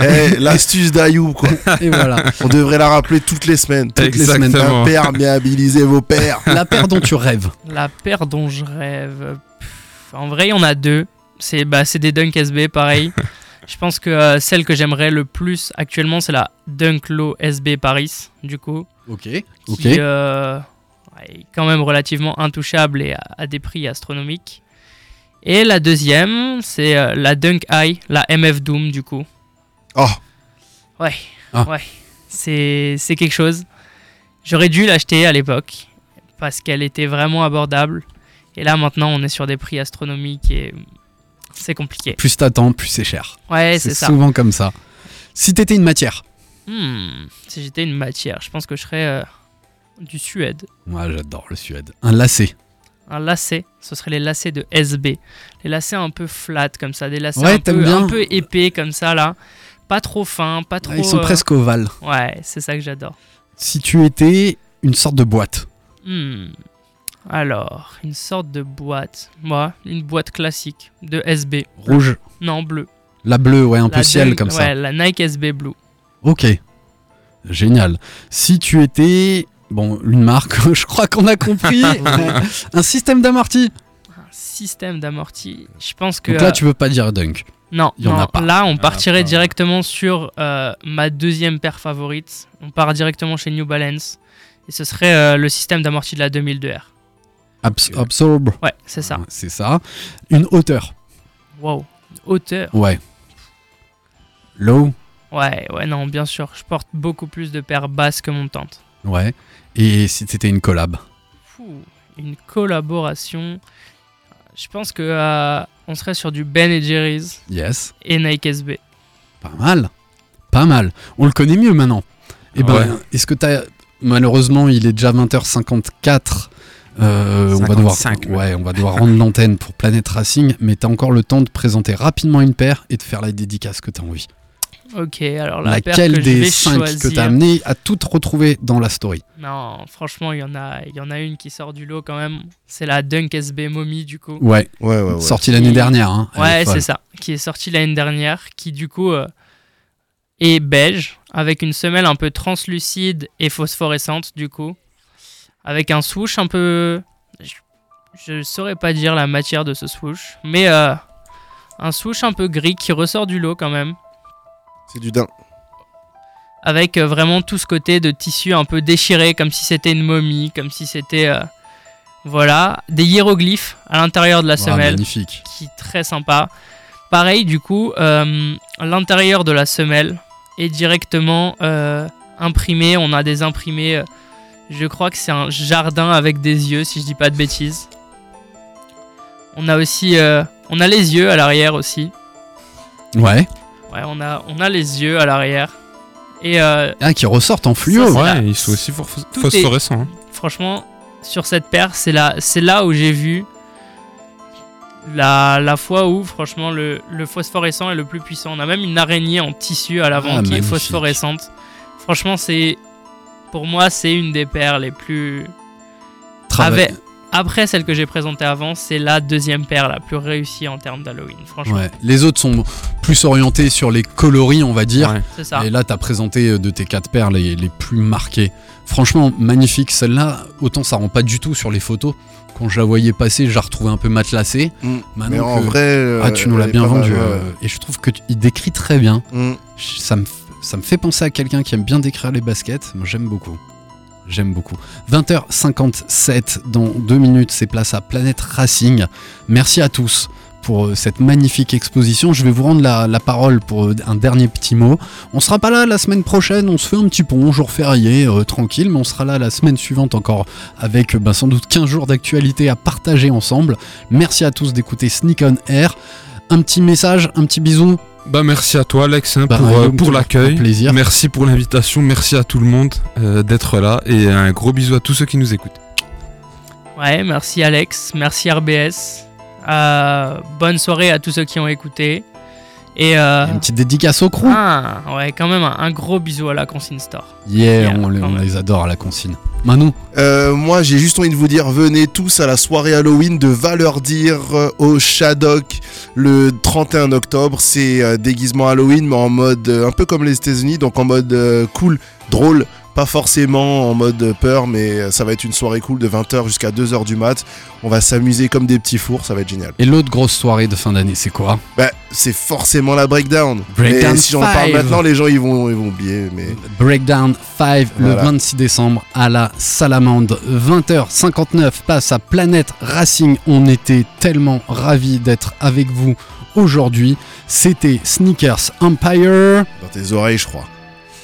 Eh, 0.00 0.36
L'astuce 0.38 0.92
d'Ayoub, 0.92 1.32
quoi. 1.34 1.48
Et 1.80 1.90
voilà. 1.90 2.22
On 2.42 2.48
devrait 2.48 2.78
la 2.78 2.88
rappeler 2.88 3.20
toutes 3.20 3.46
les 3.46 3.56
semaines. 3.56 3.92
Toutes 3.92 4.14
les 4.14 4.24
semaines. 4.24 4.54
Imperméabilisez 4.56 5.82
vos 5.82 6.00
paires. 6.00 6.40
La 6.46 6.64
paire 6.64 6.88
dont 6.88 7.00
tu 7.00 7.14
rêves. 7.14 7.48
La 7.68 7.88
paire 7.88 8.26
dont 8.26 8.48
je 8.48 8.64
rêve. 8.64 9.36
pff, 9.58 9.68
en 10.14 10.28
vrai, 10.28 10.46
il 10.46 10.50
y 10.50 10.52
en 10.52 10.62
a 10.62 10.74
deux. 10.74 11.06
C'est 11.38 11.64
bah, 11.64 11.84
c'est 11.84 11.98
des 11.98 12.12
Dunk 12.12 12.36
SB, 12.36 12.68
pareil. 12.68 13.12
je 13.66 13.76
pense 13.78 13.98
que 13.98 14.10
euh, 14.10 14.40
celle 14.40 14.64
que 14.64 14.74
j'aimerais 14.74 15.10
le 15.10 15.24
plus 15.24 15.72
actuellement, 15.76 16.20
c'est 16.20 16.32
la 16.32 16.50
Dunk 16.66 17.08
Low 17.08 17.34
SB 17.40 17.76
Paris, 17.78 18.30
du 18.42 18.58
coup. 18.58 18.86
Ok. 19.08 19.22
Qui 19.22 19.44
Ok. 19.68 19.86
euh, 19.86 20.58
est 21.28 21.46
quand 21.54 21.66
même 21.66 21.80
relativement 21.82 22.38
intouchable 22.38 23.02
et 23.02 23.14
à, 23.14 23.20
à 23.38 23.46
des 23.46 23.58
prix 23.58 23.88
astronomiques. 23.88 24.62
Et 25.42 25.64
la 25.64 25.80
deuxième, 25.80 26.60
c'est 26.62 26.96
euh, 26.96 27.14
la 27.14 27.34
Dunk 27.34 27.60
Eye, 27.70 27.98
la 28.08 28.26
MF 28.28 28.60
Doom, 28.62 28.90
du 28.90 29.02
coup. 29.02 29.24
Oh, 29.94 30.06
Ouais, 30.98 31.14
Ah. 31.52 31.66
ouais. 31.68 31.80
C'est 32.28 33.16
quelque 33.16 33.32
chose. 33.32 33.64
J'aurais 34.44 34.68
dû 34.68 34.86
l'acheter 34.86 35.26
à 35.26 35.32
l'époque 35.32 35.86
parce 36.38 36.60
qu'elle 36.60 36.82
était 36.82 37.06
vraiment 37.06 37.42
abordable. 37.44 38.04
Et 38.56 38.64
là, 38.64 38.76
maintenant, 38.76 39.08
on 39.10 39.22
est 39.22 39.28
sur 39.28 39.46
des 39.46 39.56
prix 39.56 39.78
astronomiques 39.78 40.50
et 40.50 40.74
c'est 41.54 41.74
compliqué. 41.74 42.12
Plus 42.14 42.36
t'attends, 42.36 42.72
plus 42.72 42.88
c'est 42.88 43.04
cher. 43.04 43.38
Ouais, 43.50 43.78
c'est 43.78 43.94
ça. 43.94 44.06
souvent 44.06 44.32
comme 44.32 44.52
ça. 44.52 44.72
Si 45.34 45.54
t'étais 45.54 45.74
une 45.76 45.82
matière. 45.82 46.22
Hmm, 46.66 47.26
si 47.48 47.62
j'étais 47.62 47.82
une 47.84 47.94
matière, 47.94 48.38
je 48.42 48.50
pense 48.50 48.66
que 48.66 48.76
je 48.76 48.82
serais 48.82 49.04
euh, 49.06 49.22
du 50.00 50.18
Suède. 50.18 50.66
Moi, 50.86 51.10
j'adore 51.10 51.46
le 51.50 51.56
Suède. 51.56 51.90
Un 52.02 52.12
lacet. 52.12 52.54
Un 53.10 53.18
lacet, 53.18 53.64
ce 53.80 53.94
serait 53.94 54.12
les 54.12 54.18
lacets 54.20 54.52
de 54.52 54.64
SB. 54.70 55.18
Les 55.64 55.70
lacets 55.70 55.96
un 55.96 56.10
peu 56.10 56.26
flat 56.26 56.68
comme 56.78 56.94
ça, 56.94 57.10
des 57.10 57.18
lacets 57.20 57.40
Ouais, 57.44 57.54
un, 57.54 57.58
peu, 57.58 57.72
bien. 57.82 58.04
un 58.04 58.06
peu 58.06 58.24
épais 58.30 58.70
comme 58.70 58.92
ça 58.92 59.14
là. 59.14 59.34
Pas 59.88 60.00
trop 60.00 60.24
fins, 60.24 60.62
pas 60.68 60.78
trop. 60.80 60.94
Ils 60.94 61.04
sont 61.04 61.18
euh, 61.18 61.22
presque 61.22 61.50
ovales. 61.50 61.88
Ouais, 62.02 62.38
c'est 62.42 62.60
ça 62.60 62.74
que 62.74 62.80
j'adore. 62.80 63.16
Si 63.56 63.80
tu 63.80 64.04
étais 64.04 64.56
une 64.82 64.94
sorte 64.94 65.14
de 65.16 65.24
boîte, 65.24 65.66
Hmm. 66.06 66.46
Alors, 67.28 67.96
une 68.02 68.14
sorte 68.14 68.50
de 68.50 68.62
boîte. 68.62 69.30
Moi, 69.42 69.74
une 69.84 70.02
boîte 70.02 70.30
classique 70.30 70.90
de 71.02 71.22
SB. 71.26 71.66
rouge, 71.76 72.16
Non, 72.40 72.62
bleu. 72.62 72.86
la 73.24 73.36
bleue, 73.36 73.66
ouais, 73.66 73.78
un 73.80 73.90
peu 73.90 74.02
ciel 74.02 74.34
comme 74.36 74.48
ça. 74.48 74.62
Ouais, 74.68 74.74
la 74.74 74.92
Nike 74.92 75.20
SB 75.20 75.52
Blue. 75.52 75.72
Ok. 76.22 76.46
Génial. 77.44 77.98
Si 78.30 78.58
tu 78.58 78.82
étais. 78.82 79.46
Bon, 79.70 80.00
une 80.04 80.22
marque, 80.22 80.56
je 80.74 80.84
crois 80.86 81.06
qu'on 81.06 81.26
a 81.26 81.36
compris. 81.36 81.82
un 82.72 82.82
système 82.82 83.22
d'amorti. 83.22 83.70
Un 84.16 84.22
système 84.32 85.00
d'amorti. 85.00 85.68
Je 85.78 85.94
pense 85.94 86.20
que. 86.20 86.32
Donc 86.32 86.40
là, 86.40 86.48
euh, 86.48 86.52
tu 86.52 86.64
veux 86.64 86.74
pas 86.74 86.88
dire 86.88 87.12
Dunk. 87.12 87.44
Non, 87.72 87.92
Il 87.98 88.06
y 88.06 88.08
en 88.08 88.14
non, 88.14 88.18
a 88.22 88.26
pas. 88.26 88.40
là 88.40 88.64
on 88.64 88.74
Ah, 88.74 88.78
partirait 88.80 89.22
directement 89.22 89.82
sur 89.82 90.32
euh, 90.40 90.72
ma 90.84 91.08
deuxième 91.08 91.60
paire 91.60 91.78
favorite. 91.78 92.48
On 92.60 92.70
part 92.70 92.92
directement 92.94 93.36
chez 93.36 93.52
New 93.52 93.64
Balance. 93.64 94.18
Et 94.68 94.72
ce 94.72 94.82
serait 94.82 95.14
euh, 95.14 95.36
le 95.36 95.48
système 95.48 95.80
d'amorti 95.82 96.16
de 96.16 96.20
la 96.20 96.30
2002R. 96.30 96.80
Abs- 97.62 97.96
Absorb. 97.96 98.50
Ouais, 98.62 98.72
c'est 98.86 99.02
ça. 99.02 99.20
C'est 99.28 99.48
ça. 99.50 99.78
Une 100.30 100.46
hauteur. 100.50 100.94
Wow. 101.60 101.84
Hauteur. 102.26 102.74
Ouais. 102.74 102.98
Low. 104.58 104.92
Ouais, 105.32 105.66
ouais, 105.72 105.86
non, 105.86 106.06
bien 106.06 106.24
sûr. 106.26 106.50
Je 106.56 106.64
porte 106.64 106.88
beaucoup 106.92 107.26
plus 107.28 107.52
de 107.52 107.60
paires 107.60 107.88
basses 107.88 108.20
que 108.20 108.30
montantes. 108.32 108.80
Ouais. 109.04 109.32
Et 109.76 110.08
si 110.08 110.26
c'était 110.28 110.48
une 110.48 110.60
collab 110.60 110.96
Fou, 111.44 111.64
une 112.18 112.36
collaboration. 112.46 113.60
Je 114.56 114.66
pense 114.68 114.92
que 114.92 115.02
euh, 115.02 115.62
on 115.86 115.94
serait 115.94 116.14
sur 116.14 116.32
du 116.32 116.44
Ben 116.44 116.70
et 116.70 116.82
Jerry's 116.82 117.40
Yes. 117.48 117.94
et 118.02 118.18
Nike 118.18 118.46
SB. 118.46 118.78
Pas 119.40 119.52
mal. 119.58 119.88
Pas 120.50 120.66
mal. 120.66 120.92
On 121.18 121.26
le 121.26 121.32
connaît 121.32 121.56
mieux 121.56 121.72
maintenant. 121.72 122.02
Et 122.56 122.62
ben, 122.62 122.74
Ouais. 122.74 122.86
est-ce 123.12 123.26
que 123.26 123.34
t'as. 123.34 123.62
Malheureusement, 124.02 124.68
il 124.68 124.86
est 124.86 124.92
déjà 124.92 125.12
20h54. 125.12 126.48
Euh, 127.00 127.54
on 127.54 127.64
va 127.64 127.74
devoir, 127.76 127.94
55 127.94 128.26
même. 128.26 128.36
ouais, 128.36 128.54
on 128.54 128.62
va 128.62 128.72
devoir 128.72 128.94
rendre 128.96 129.16
l'antenne 129.16 129.56
pour 129.56 129.72
Planète 129.74 130.08
Racing, 130.08 130.54
mais 130.58 130.74
t'as 130.76 130.88
encore 130.88 131.12
le 131.12 131.22
temps 131.22 131.40
de 131.40 131.48
présenter 131.48 131.94
rapidement 131.94 132.40
une 132.40 132.54
paire 132.54 132.84
et 132.90 132.96
de 132.96 133.02
faire 133.02 133.20
la 133.20 133.30
dédicace 133.32 133.80
que 133.80 133.90
t'as 133.90 134.02
envie. 134.02 134.26
Ok, 134.96 135.22
alors 135.22 135.62
la 135.62 135.80
paire 135.80 135.96
Laquelle 135.96 136.16
que 136.18 136.20
des 136.22 136.44
5 136.50 136.72
que 136.72 136.78
choisir- 136.86 137.12
t'as 137.14 137.24
amené 137.24 137.60
à 137.64 137.74
toutes 137.74 138.02
retrouver 138.04 138.58
dans 138.60 138.80
la 138.80 138.88
story 138.88 139.22
Non, 139.38 139.84
franchement, 139.88 140.32
il 140.32 140.40
y 140.40 140.42
en 140.42 140.54
a, 140.54 140.80
il 140.86 140.94
y 140.96 141.00
en 141.00 141.10
a 141.10 141.20
une 141.20 141.36
qui 141.36 141.48
sort 141.50 141.72
du 141.72 141.86
lot 141.86 142.02
quand 142.02 142.16
même. 142.16 142.40
C'est 142.66 142.86
la 142.86 143.02
Dunk 143.02 143.34
SB 143.34 143.68
Mommy 143.68 144.04
du 144.04 144.18
coup. 144.18 144.38
Ouais, 144.40 144.68
Ouais, 144.80 145.00
ouais, 145.00 145.12
ouais. 145.14 145.20
sortie 145.20 145.52
l'année 145.52 145.72
dernière. 145.72 146.10
hein. 146.10 146.30
Ouais, 146.36 146.64
c'est 146.64 146.80
ça. 146.80 147.00
Qui 147.20 147.32
est 147.32 147.38
sortie 147.38 147.70
l'année 147.70 147.94
dernière, 147.94 148.48
qui 148.56 148.72
du 148.72 148.88
coup 148.88 149.12
euh, 149.12 149.26
est 150.40 150.60
beige 150.60 151.18
avec 151.32 151.62
une 151.62 151.72
semelle 151.72 152.06
un 152.06 152.16
peu 152.16 152.30
translucide 152.30 153.28
et 153.38 153.48
phosphorescente 153.50 154.32
du 154.36 154.48
coup, 154.48 154.74
avec 155.64 155.90
un 155.90 156.02
swoosh 156.02 156.38
un 156.38 156.46
peu, 156.46 157.00
je, 157.38 157.54
je 158.26 158.42
saurais 158.42 158.74
pas 158.74 158.92
dire 158.92 159.14
la 159.14 159.26
matière 159.26 159.64
de 159.64 159.74
ce 159.74 159.86
swoosh, 159.86 160.38
mais 160.42 160.68
euh, 160.68 160.94
un 161.78 161.92
swoosh 161.92 162.24
un 162.24 162.32
peu 162.32 162.48
gris 162.48 162.74
qui 162.74 162.90
ressort 162.92 163.26
du 163.26 163.38
lot 163.38 163.54
quand 163.54 163.70
même. 163.70 163.94
C'est 164.92 165.00
du 165.00 165.12
daim. 165.12 165.26
avec 166.62 166.96
euh, 166.96 167.06
vraiment 167.06 167.42
tout 167.42 167.58
ce 167.58 167.66
côté 167.66 168.00
de 168.00 168.10
tissu 168.10 168.52
un 168.54 168.64
peu 168.64 168.82
déchiré, 168.82 169.34
comme 169.34 169.50
si 169.50 169.64
c'était 169.64 169.92
une 169.92 170.02
momie, 170.02 170.50
comme 170.54 170.70
si 170.70 170.86
c'était. 170.86 171.26
euh, 171.26 171.40
voilà, 172.26 172.82
des 172.90 173.04
hiéroglyphes 173.04 173.78
à 173.88 173.96
l'intérieur 173.98 174.42
de 174.42 174.48
la 174.48 174.54
Ah, 174.54 174.56
semelle, 174.58 174.92
magnifique. 174.94 175.42
qui 175.56 175.64
est 175.64 175.76
très 175.78 176.04
sympa. 176.04 176.48
Pareil, 177.10 177.46
du 177.46 177.60
coup, 177.60 177.92
euh, 177.98 178.54
l'intérieur 178.78 179.42
de 179.42 179.52
la 179.52 179.64
semelle 179.64 180.18
est 180.58 180.68
directement 180.68 181.56
euh, 181.62 182.06
imprimé. 182.38 182.96
On 182.98 183.12
a 183.14 183.22
des 183.22 183.42
imprimés. 183.42 183.96
euh, 183.96 184.04
je 184.68 184.86
crois 184.86 185.08
que 185.10 185.16
c'est 185.16 185.32
un 185.32 185.48
jardin 185.50 186.10
avec 186.10 186.40
des 186.42 186.70
yeux, 186.72 186.84
si 186.84 187.00
je 187.00 187.06
dis 187.06 187.14
pas 187.14 187.30
de 187.30 187.36
bêtises. 187.36 187.88
On 189.56 189.66
a 189.68 189.78
aussi. 189.78 190.18
euh, 190.18 190.44
on 190.68 190.78
a 190.78 190.86
les 190.88 191.14
yeux 191.14 191.30
à 191.30 191.36
l'arrière 191.36 191.72
aussi. 191.74 192.10
Ouais. 193.16 193.48
Ouais, 193.92 194.00
on 194.06 194.20
a, 194.20 194.42
on 194.48 194.60
a 194.60 194.68
les 194.68 195.02
yeux 195.02 195.18
à 195.20 195.26
l'arrière. 195.26 195.70
Et 196.42 196.60
euh, 196.60 196.92
Ah, 197.00 197.12
qui 197.12 197.26
ressortent 197.26 197.66
en 197.66 197.74
fluo. 197.74 198.12
Ça, 198.12 198.20
Ouais, 198.22 198.44
ils 198.46 198.54
sont 198.56 198.72
aussi 198.72 198.92
phosphorescents. 198.92 200.02
hein. 200.02 200.08
franchement, 200.32 200.84
sur 201.22 201.44
cette 201.44 201.66
paire, 201.66 201.94
c'est 201.94 202.12
là, 202.12 202.34
c'est 202.38 202.60
là 202.62 202.84
où 202.86 202.92
j'ai 202.92 203.12
vu 203.12 203.44
la, 205.14 205.58
la 205.60 205.76
fois 205.76 206.06
où, 206.08 206.24
franchement, 206.24 206.70
le, 206.70 207.00
le 207.10 207.26
phosphorescent 207.26 207.90
est 207.90 207.94
le 207.94 208.04
plus 208.04 208.20
puissant. 208.20 208.52
On 208.54 208.58
a 208.58 208.66
même 208.66 208.80
une 208.80 208.98
araignée 208.98 209.40
en 209.40 209.52
tissu 209.52 210.00
à 210.02 210.10
l'avant 210.10 210.36
Ah, 210.38 210.42
qui 210.42 210.54
est 210.54 210.62
phosphorescente. 210.62 211.50
Franchement, 211.98 212.36
c'est. 212.36 212.76
Pour 213.52 213.66
moi, 213.66 213.90
c'est 213.90 214.14
une 214.14 214.32
des 214.32 214.46
paires 214.46 214.78
les 214.78 214.90
plus. 214.92 215.44
Travail- 216.48 216.84
Avec- 216.84 216.94
Après 217.32 217.66
celle 217.66 217.84
que 217.84 217.94
j'ai 217.94 218.06
présentée 218.06 218.44
avant, 218.44 218.74
c'est 218.74 218.98
la 218.98 219.20
deuxième 219.20 219.64
paire 219.64 219.88
la 219.88 220.00
plus 220.00 220.16
réussie 220.16 220.66
en 220.66 220.78
termes 220.78 221.02
d'Halloween. 221.04 221.36
Franchement, 221.46 221.76
Ouais. 221.76 221.90
Les 222.02 222.24
autres 222.24 222.40
sont 222.40 222.64
plus 223.02 223.24
orientés 223.24 223.70
sur 223.70 223.90
les 223.92 224.02
coloris, 224.02 224.62
on 224.64 224.72
va 224.72 224.84
dire. 224.84 225.10
Ouais. 225.38 225.44
ça. 225.44 225.64
Et 225.64 225.70
là, 225.70 225.84
t'as 225.84 225.96
présenté 225.96 226.48
euh, 226.48 226.58
de 226.58 226.70
tes 226.70 226.84
quatre 226.84 227.08
paires 227.10 227.30
les, 227.30 227.54
les 227.54 227.68
plus 227.68 227.98
marquées. 227.98 228.50
Franchement, 228.84 229.32
magnifique. 229.38 229.92
Celle-là, 229.92 230.44
autant 230.60 230.82
ça 230.82 230.96
rend 230.96 231.08
pas 231.08 231.22
du 231.22 231.38
tout 231.38 231.54
sur 231.54 231.70
les 231.70 231.78
photos. 231.80 232.14
Quand 232.58 232.68
je 232.68 232.78
la 232.80 232.84
voyais 232.84 233.12
passer, 233.12 233.46
je 233.46 233.54
la 233.54 233.60
retrouvais 233.60 233.90
un 233.90 233.96
peu 233.96 234.08
matelassée. 234.08 234.72
Mm. 234.82 234.96
Maintenant 235.16 235.30
Mais 235.30 235.40
en 235.40 235.60
que- 235.60 235.66
vrai. 235.66 235.78
euh, 235.80 236.20
ah, 236.24 236.30
tu 236.32 236.48
nous 236.48 236.56
l'as 236.58 236.66
bien 236.66 236.82
pas 236.82 236.88
mal, 236.88 237.00
vendu. 237.02 237.12
ouais. 237.12 237.18
euh, 237.20 237.38
et 237.62 237.68
je 237.68 237.78
trouve 237.78 238.00
que 238.00 238.10
tu- 238.10 238.22
il 238.28 238.38
décrit 238.38 238.72
très 238.72 238.98
bien. 238.98 239.22
Mm. 239.32 239.52
Ça 239.78 240.16
me, 240.16 240.24
f- 240.24 240.28
ça 240.62 240.76
me 240.76 240.82
fait 240.82 240.98
penser 240.98 241.24
à 241.24 241.30
quelqu'un 241.30 241.62
qui 241.62 241.74
aime 241.76 241.84
bien 241.84 242.00
décrire 242.00 242.32
les 242.32 242.40
baskets. 242.40 242.92
Moi, 242.96 243.06
j'aime 243.06 243.28
beaucoup. 243.28 243.56
J'aime 244.30 244.54
beaucoup. 244.54 244.76
20h57, 245.10 246.70
dans 246.70 246.86
deux 246.86 247.18
minutes, 247.18 247.50
c'est 247.50 247.66
place 247.66 247.94
à 247.94 248.00
Planète 248.00 248.40
Racing. 248.40 249.06
Merci 249.48 249.82
à 249.82 249.88
tous 249.88 250.28
pour 250.62 250.86
euh, 250.86 250.94
cette 250.94 251.18
magnifique 251.18 251.74
exposition. 251.74 252.32
Je 252.32 252.44
vais 252.44 252.52
vous 252.52 252.62
rendre 252.62 252.80
la, 252.80 253.20
parole 253.20 253.60
pour 253.60 253.86
euh, 253.86 253.96
un 254.06 254.14
dernier 254.14 254.46
petit 254.46 254.76
mot. 254.76 254.98
On 255.32 255.40
sera 255.40 255.58
pas 255.58 255.70
là 255.70 255.84
la 255.84 255.98
semaine 255.98 256.22
prochaine, 256.22 256.68
on 256.68 256.78
se 256.78 256.86
fait 256.86 256.96
un 256.96 257.08
petit 257.08 257.24
pont, 257.24 257.50
jour 257.50 257.72
férié, 257.72 258.26
euh, 258.26 258.44
tranquille, 258.44 258.88
mais 258.88 259.00
on 259.00 259.04
sera 259.04 259.24
là 259.24 259.38
la 259.38 259.50
semaine 259.50 259.76
suivante 259.76 260.14
encore 260.14 260.46
avec 260.78 261.16
ben, 261.16 261.32
sans 261.32 261.48
doute 261.48 261.66
15 261.66 261.86
jours 261.86 262.06
d'actualité 262.06 262.68
à 262.68 262.76
partager 262.76 263.30
ensemble. 263.30 263.76
Merci 264.12 264.44
à 264.44 264.52
tous 264.52 264.72
d'écouter 264.72 265.08
Sneak 265.08 265.42
on 265.42 265.56
Air. 265.66 265.96
Un 266.50 266.62
petit 266.62 266.80
message, 266.80 267.30
un 267.34 267.46
petit 267.46 267.60
bisou. 267.60 267.96
Bah 268.26 268.42
merci 268.42 268.76
à 268.78 268.84
toi 268.84 269.04
Alex 269.04 269.36
hein, 269.36 269.46
Bah, 269.48 269.56
pour, 269.58 269.78
euh, 269.78 269.88
pour 269.90 270.12
l'accueil. 270.12 270.54
plaisir. 270.54 270.92
Merci 270.92 271.28
pour 271.28 271.46
l'invitation, 271.46 272.00
merci 272.02 272.36
à 272.36 272.44
tout 272.44 272.60
le 272.60 272.66
monde 272.66 272.94
euh, 273.18 273.42
d'être 273.42 273.80
là 273.80 274.00
et 274.06 274.28
un 274.28 274.52
gros 274.52 274.72
bisou 274.72 274.94
à 274.94 275.00
tous 275.00 275.14
ceux 275.14 275.26
qui 275.26 275.36
nous 275.36 275.52
écoutent. 275.54 275.80
Ouais, 276.98 277.24
merci 277.24 277.62
Alex, 277.62 278.12
merci 278.14 278.50
RBS. 278.50 279.24
Euh, 279.68 280.38
bonne 280.58 280.78
soirée 280.78 281.10
à 281.10 281.18
tous 281.18 281.32
ceux 281.32 281.44
qui 281.44 281.58
ont 281.58 281.66
écouté. 281.68 282.24
Et 283.02 283.16
euh, 283.18 283.46
Une 283.46 283.58
petite 283.60 283.76
dédicace 283.76 284.20
au 284.20 284.28
crew. 284.28 284.44
ah, 284.46 285.00
ouais, 285.16 285.32
quand 285.32 285.48
même 285.48 285.62
un, 285.62 285.74
un 285.78 285.90
gros 285.90 286.20
bisou 286.20 286.50
à 286.50 286.54
la 286.54 286.66
Consigne 286.66 286.98
Store. 286.98 287.24
Yeah, 287.48 287.80
Yeah, 287.80 287.92
on, 287.98 288.08
les- 288.10 288.22
on 288.22 288.36
adore 288.56 288.84
à 288.84 288.86
la 288.86 288.94
consigne. 288.96 289.36
Manu, 289.64 289.90
Euh, 290.18 290.54
moi, 290.54 290.82
j'ai 290.82 290.98
juste 290.98 291.18
envie 291.18 291.30
de 291.30 291.34
vous 291.34 291.48
dire, 291.48 291.70
venez 291.70 292.06
tous 292.06 292.40
à 292.40 292.46
la 292.46 292.58
soirée 292.58 292.92
Halloween 292.94 293.38
de 293.38 293.48
Valeur 293.48 294.02
Dire 294.02 294.38
euh, 294.54 294.68
au 294.78 294.98
Shadok 294.98 295.80
le 296.14 296.50
31 296.62 297.12
octobre. 297.12 297.58
C'est 297.60 298.02
euh, 298.02 298.18
déguisement 298.18 298.68
Halloween, 298.68 299.06
mais 299.08 299.16
en 299.16 299.30
mode 299.30 299.66
euh, 299.68 299.88
un 299.88 299.92
peu 299.92 300.04
comme 300.04 300.22
les 300.24 300.34
États-Unis, 300.34 300.76
donc 300.76 300.98
en 300.98 301.04
mode 301.04 301.32
euh, 301.32 301.66
cool, 301.72 301.98
drôle. 302.30 302.66
Pas 303.00 303.06
forcément 303.06 303.90
en 303.90 303.94
mode 303.94 304.34
peur, 304.42 304.66
mais 304.66 305.10
ça 305.10 305.24
va 305.24 305.32
être 305.32 305.44
une 305.44 305.54
soirée 305.54 305.80
cool 305.80 305.98
de 305.98 306.06
20h 306.06 306.44
jusqu'à 306.48 306.70
2h 306.70 307.06
du 307.06 307.16
mat. 307.16 307.46
On 307.82 307.88
va 307.88 308.02
s'amuser 308.02 308.50
comme 308.50 308.66
des 308.66 308.78
petits 308.78 308.98
fours, 308.98 309.24
ça 309.24 309.32
va 309.32 309.40
être 309.40 309.48
génial. 309.48 309.72
et 309.78 309.86
l'autre 309.86 310.10
grosse 310.10 310.34
soirée 310.34 310.66
de 310.66 310.76
fin 310.76 310.92
d'année, 310.92 311.14
c'est 311.14 311.30
quoi? 311.30 311.58
Bah, 311.78 311.90
c'est 312.10 312.34
forcément 312.34 312.94
la 312.94 313.06
breakdown. 313.06 313.62
Breakdown 313.74 314.12
mais 314.12 314.16
si 314.18 314.32
j'en 314.32 314.40
parle 314.40 314.72
maintenant, 314.72 315.00
les 315.00 315.14
gens 315.14 315.28
ils 315.28 315.40
vont, 315.40 315.70
ils 315.70 315.76
vont 315.76 315.88
oublier. 315.88 316.28
Mais 316.36 316.48
Breakdown 316.78 317.34
5 317.56 317.88
le 317.98 318.06
Voilà. 318.08 318.22
26 318.24 318.56
décembre 318.56 319.02
à 319.14 319.30
la 319.30 319.50
Salamande. 319.56 320.38
20h59, 320.46 321.70
place 321.86 322.12
à 322.12 322.18
Planète 322.18 322.74
Racing. 322.82 323.38
On 323.46 323.64
était 323.64 324.04
tellement 324.18 324.60
ravis 324.68 325.20
d'être 325.20 325.54
avec 325.58 325.90
vous 325.90 326.16
aujourd'hui. 326.54 327.16
C'était 327.46 327.98
Sneakers 328.04 328.72
Empire. 328.82 329.64
dans 329.80 329.88
tes 329.90 330.12
oreilles, 330.12 330.36
je 330.36 330.46
crois. 330.46 330.66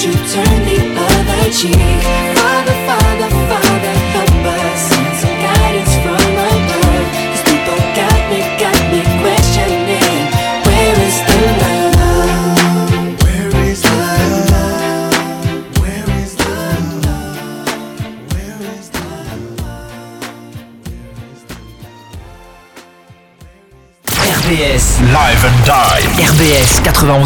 and 0.00 0.14
what 0.14 0.14
you 0.14 0.14
turn 0.32 0.64
the 0.64 0.78
other 0.96 1.50
cheek? 1.50 2.02
Father, 2.36 2.76
Father, 2.86 3.28
Father, 3.48 3.94
help 4.14 4.46
us. 4.46 4.80
Send 4.88 5.16
some 5.16 5.36
guidance 5.40 5.94
from 6.02 6.14
above. 6.14 7.06
These 7.30 7.42
people 7.42 7.78
got 7.96 8.20
me, 8.30 8.40
got 8.58 8.80
me 8.92 9.00
questioning. 9.22 10.26
Where 10.66 10.98
is 11.02 11.18
the 11.26 11.38
love? 11.62 12.02
Where 13.22 13.52
is 13.66 13.80
the 13.82 13.90
love? 14.52 15.18
Where 15.80 16.08
is 16.22 16.32
the 16.36 16.54
love? 17.04 17.38
Where 18.32 18.60
is 18.78 18.86
the 18.92 19.06
RBS 24.14 24.84
Live 25.12 25.42
and 25.44 25.58
die. 25.66 26.02
RBS 26.18 26.80
91.2 26.84 27.24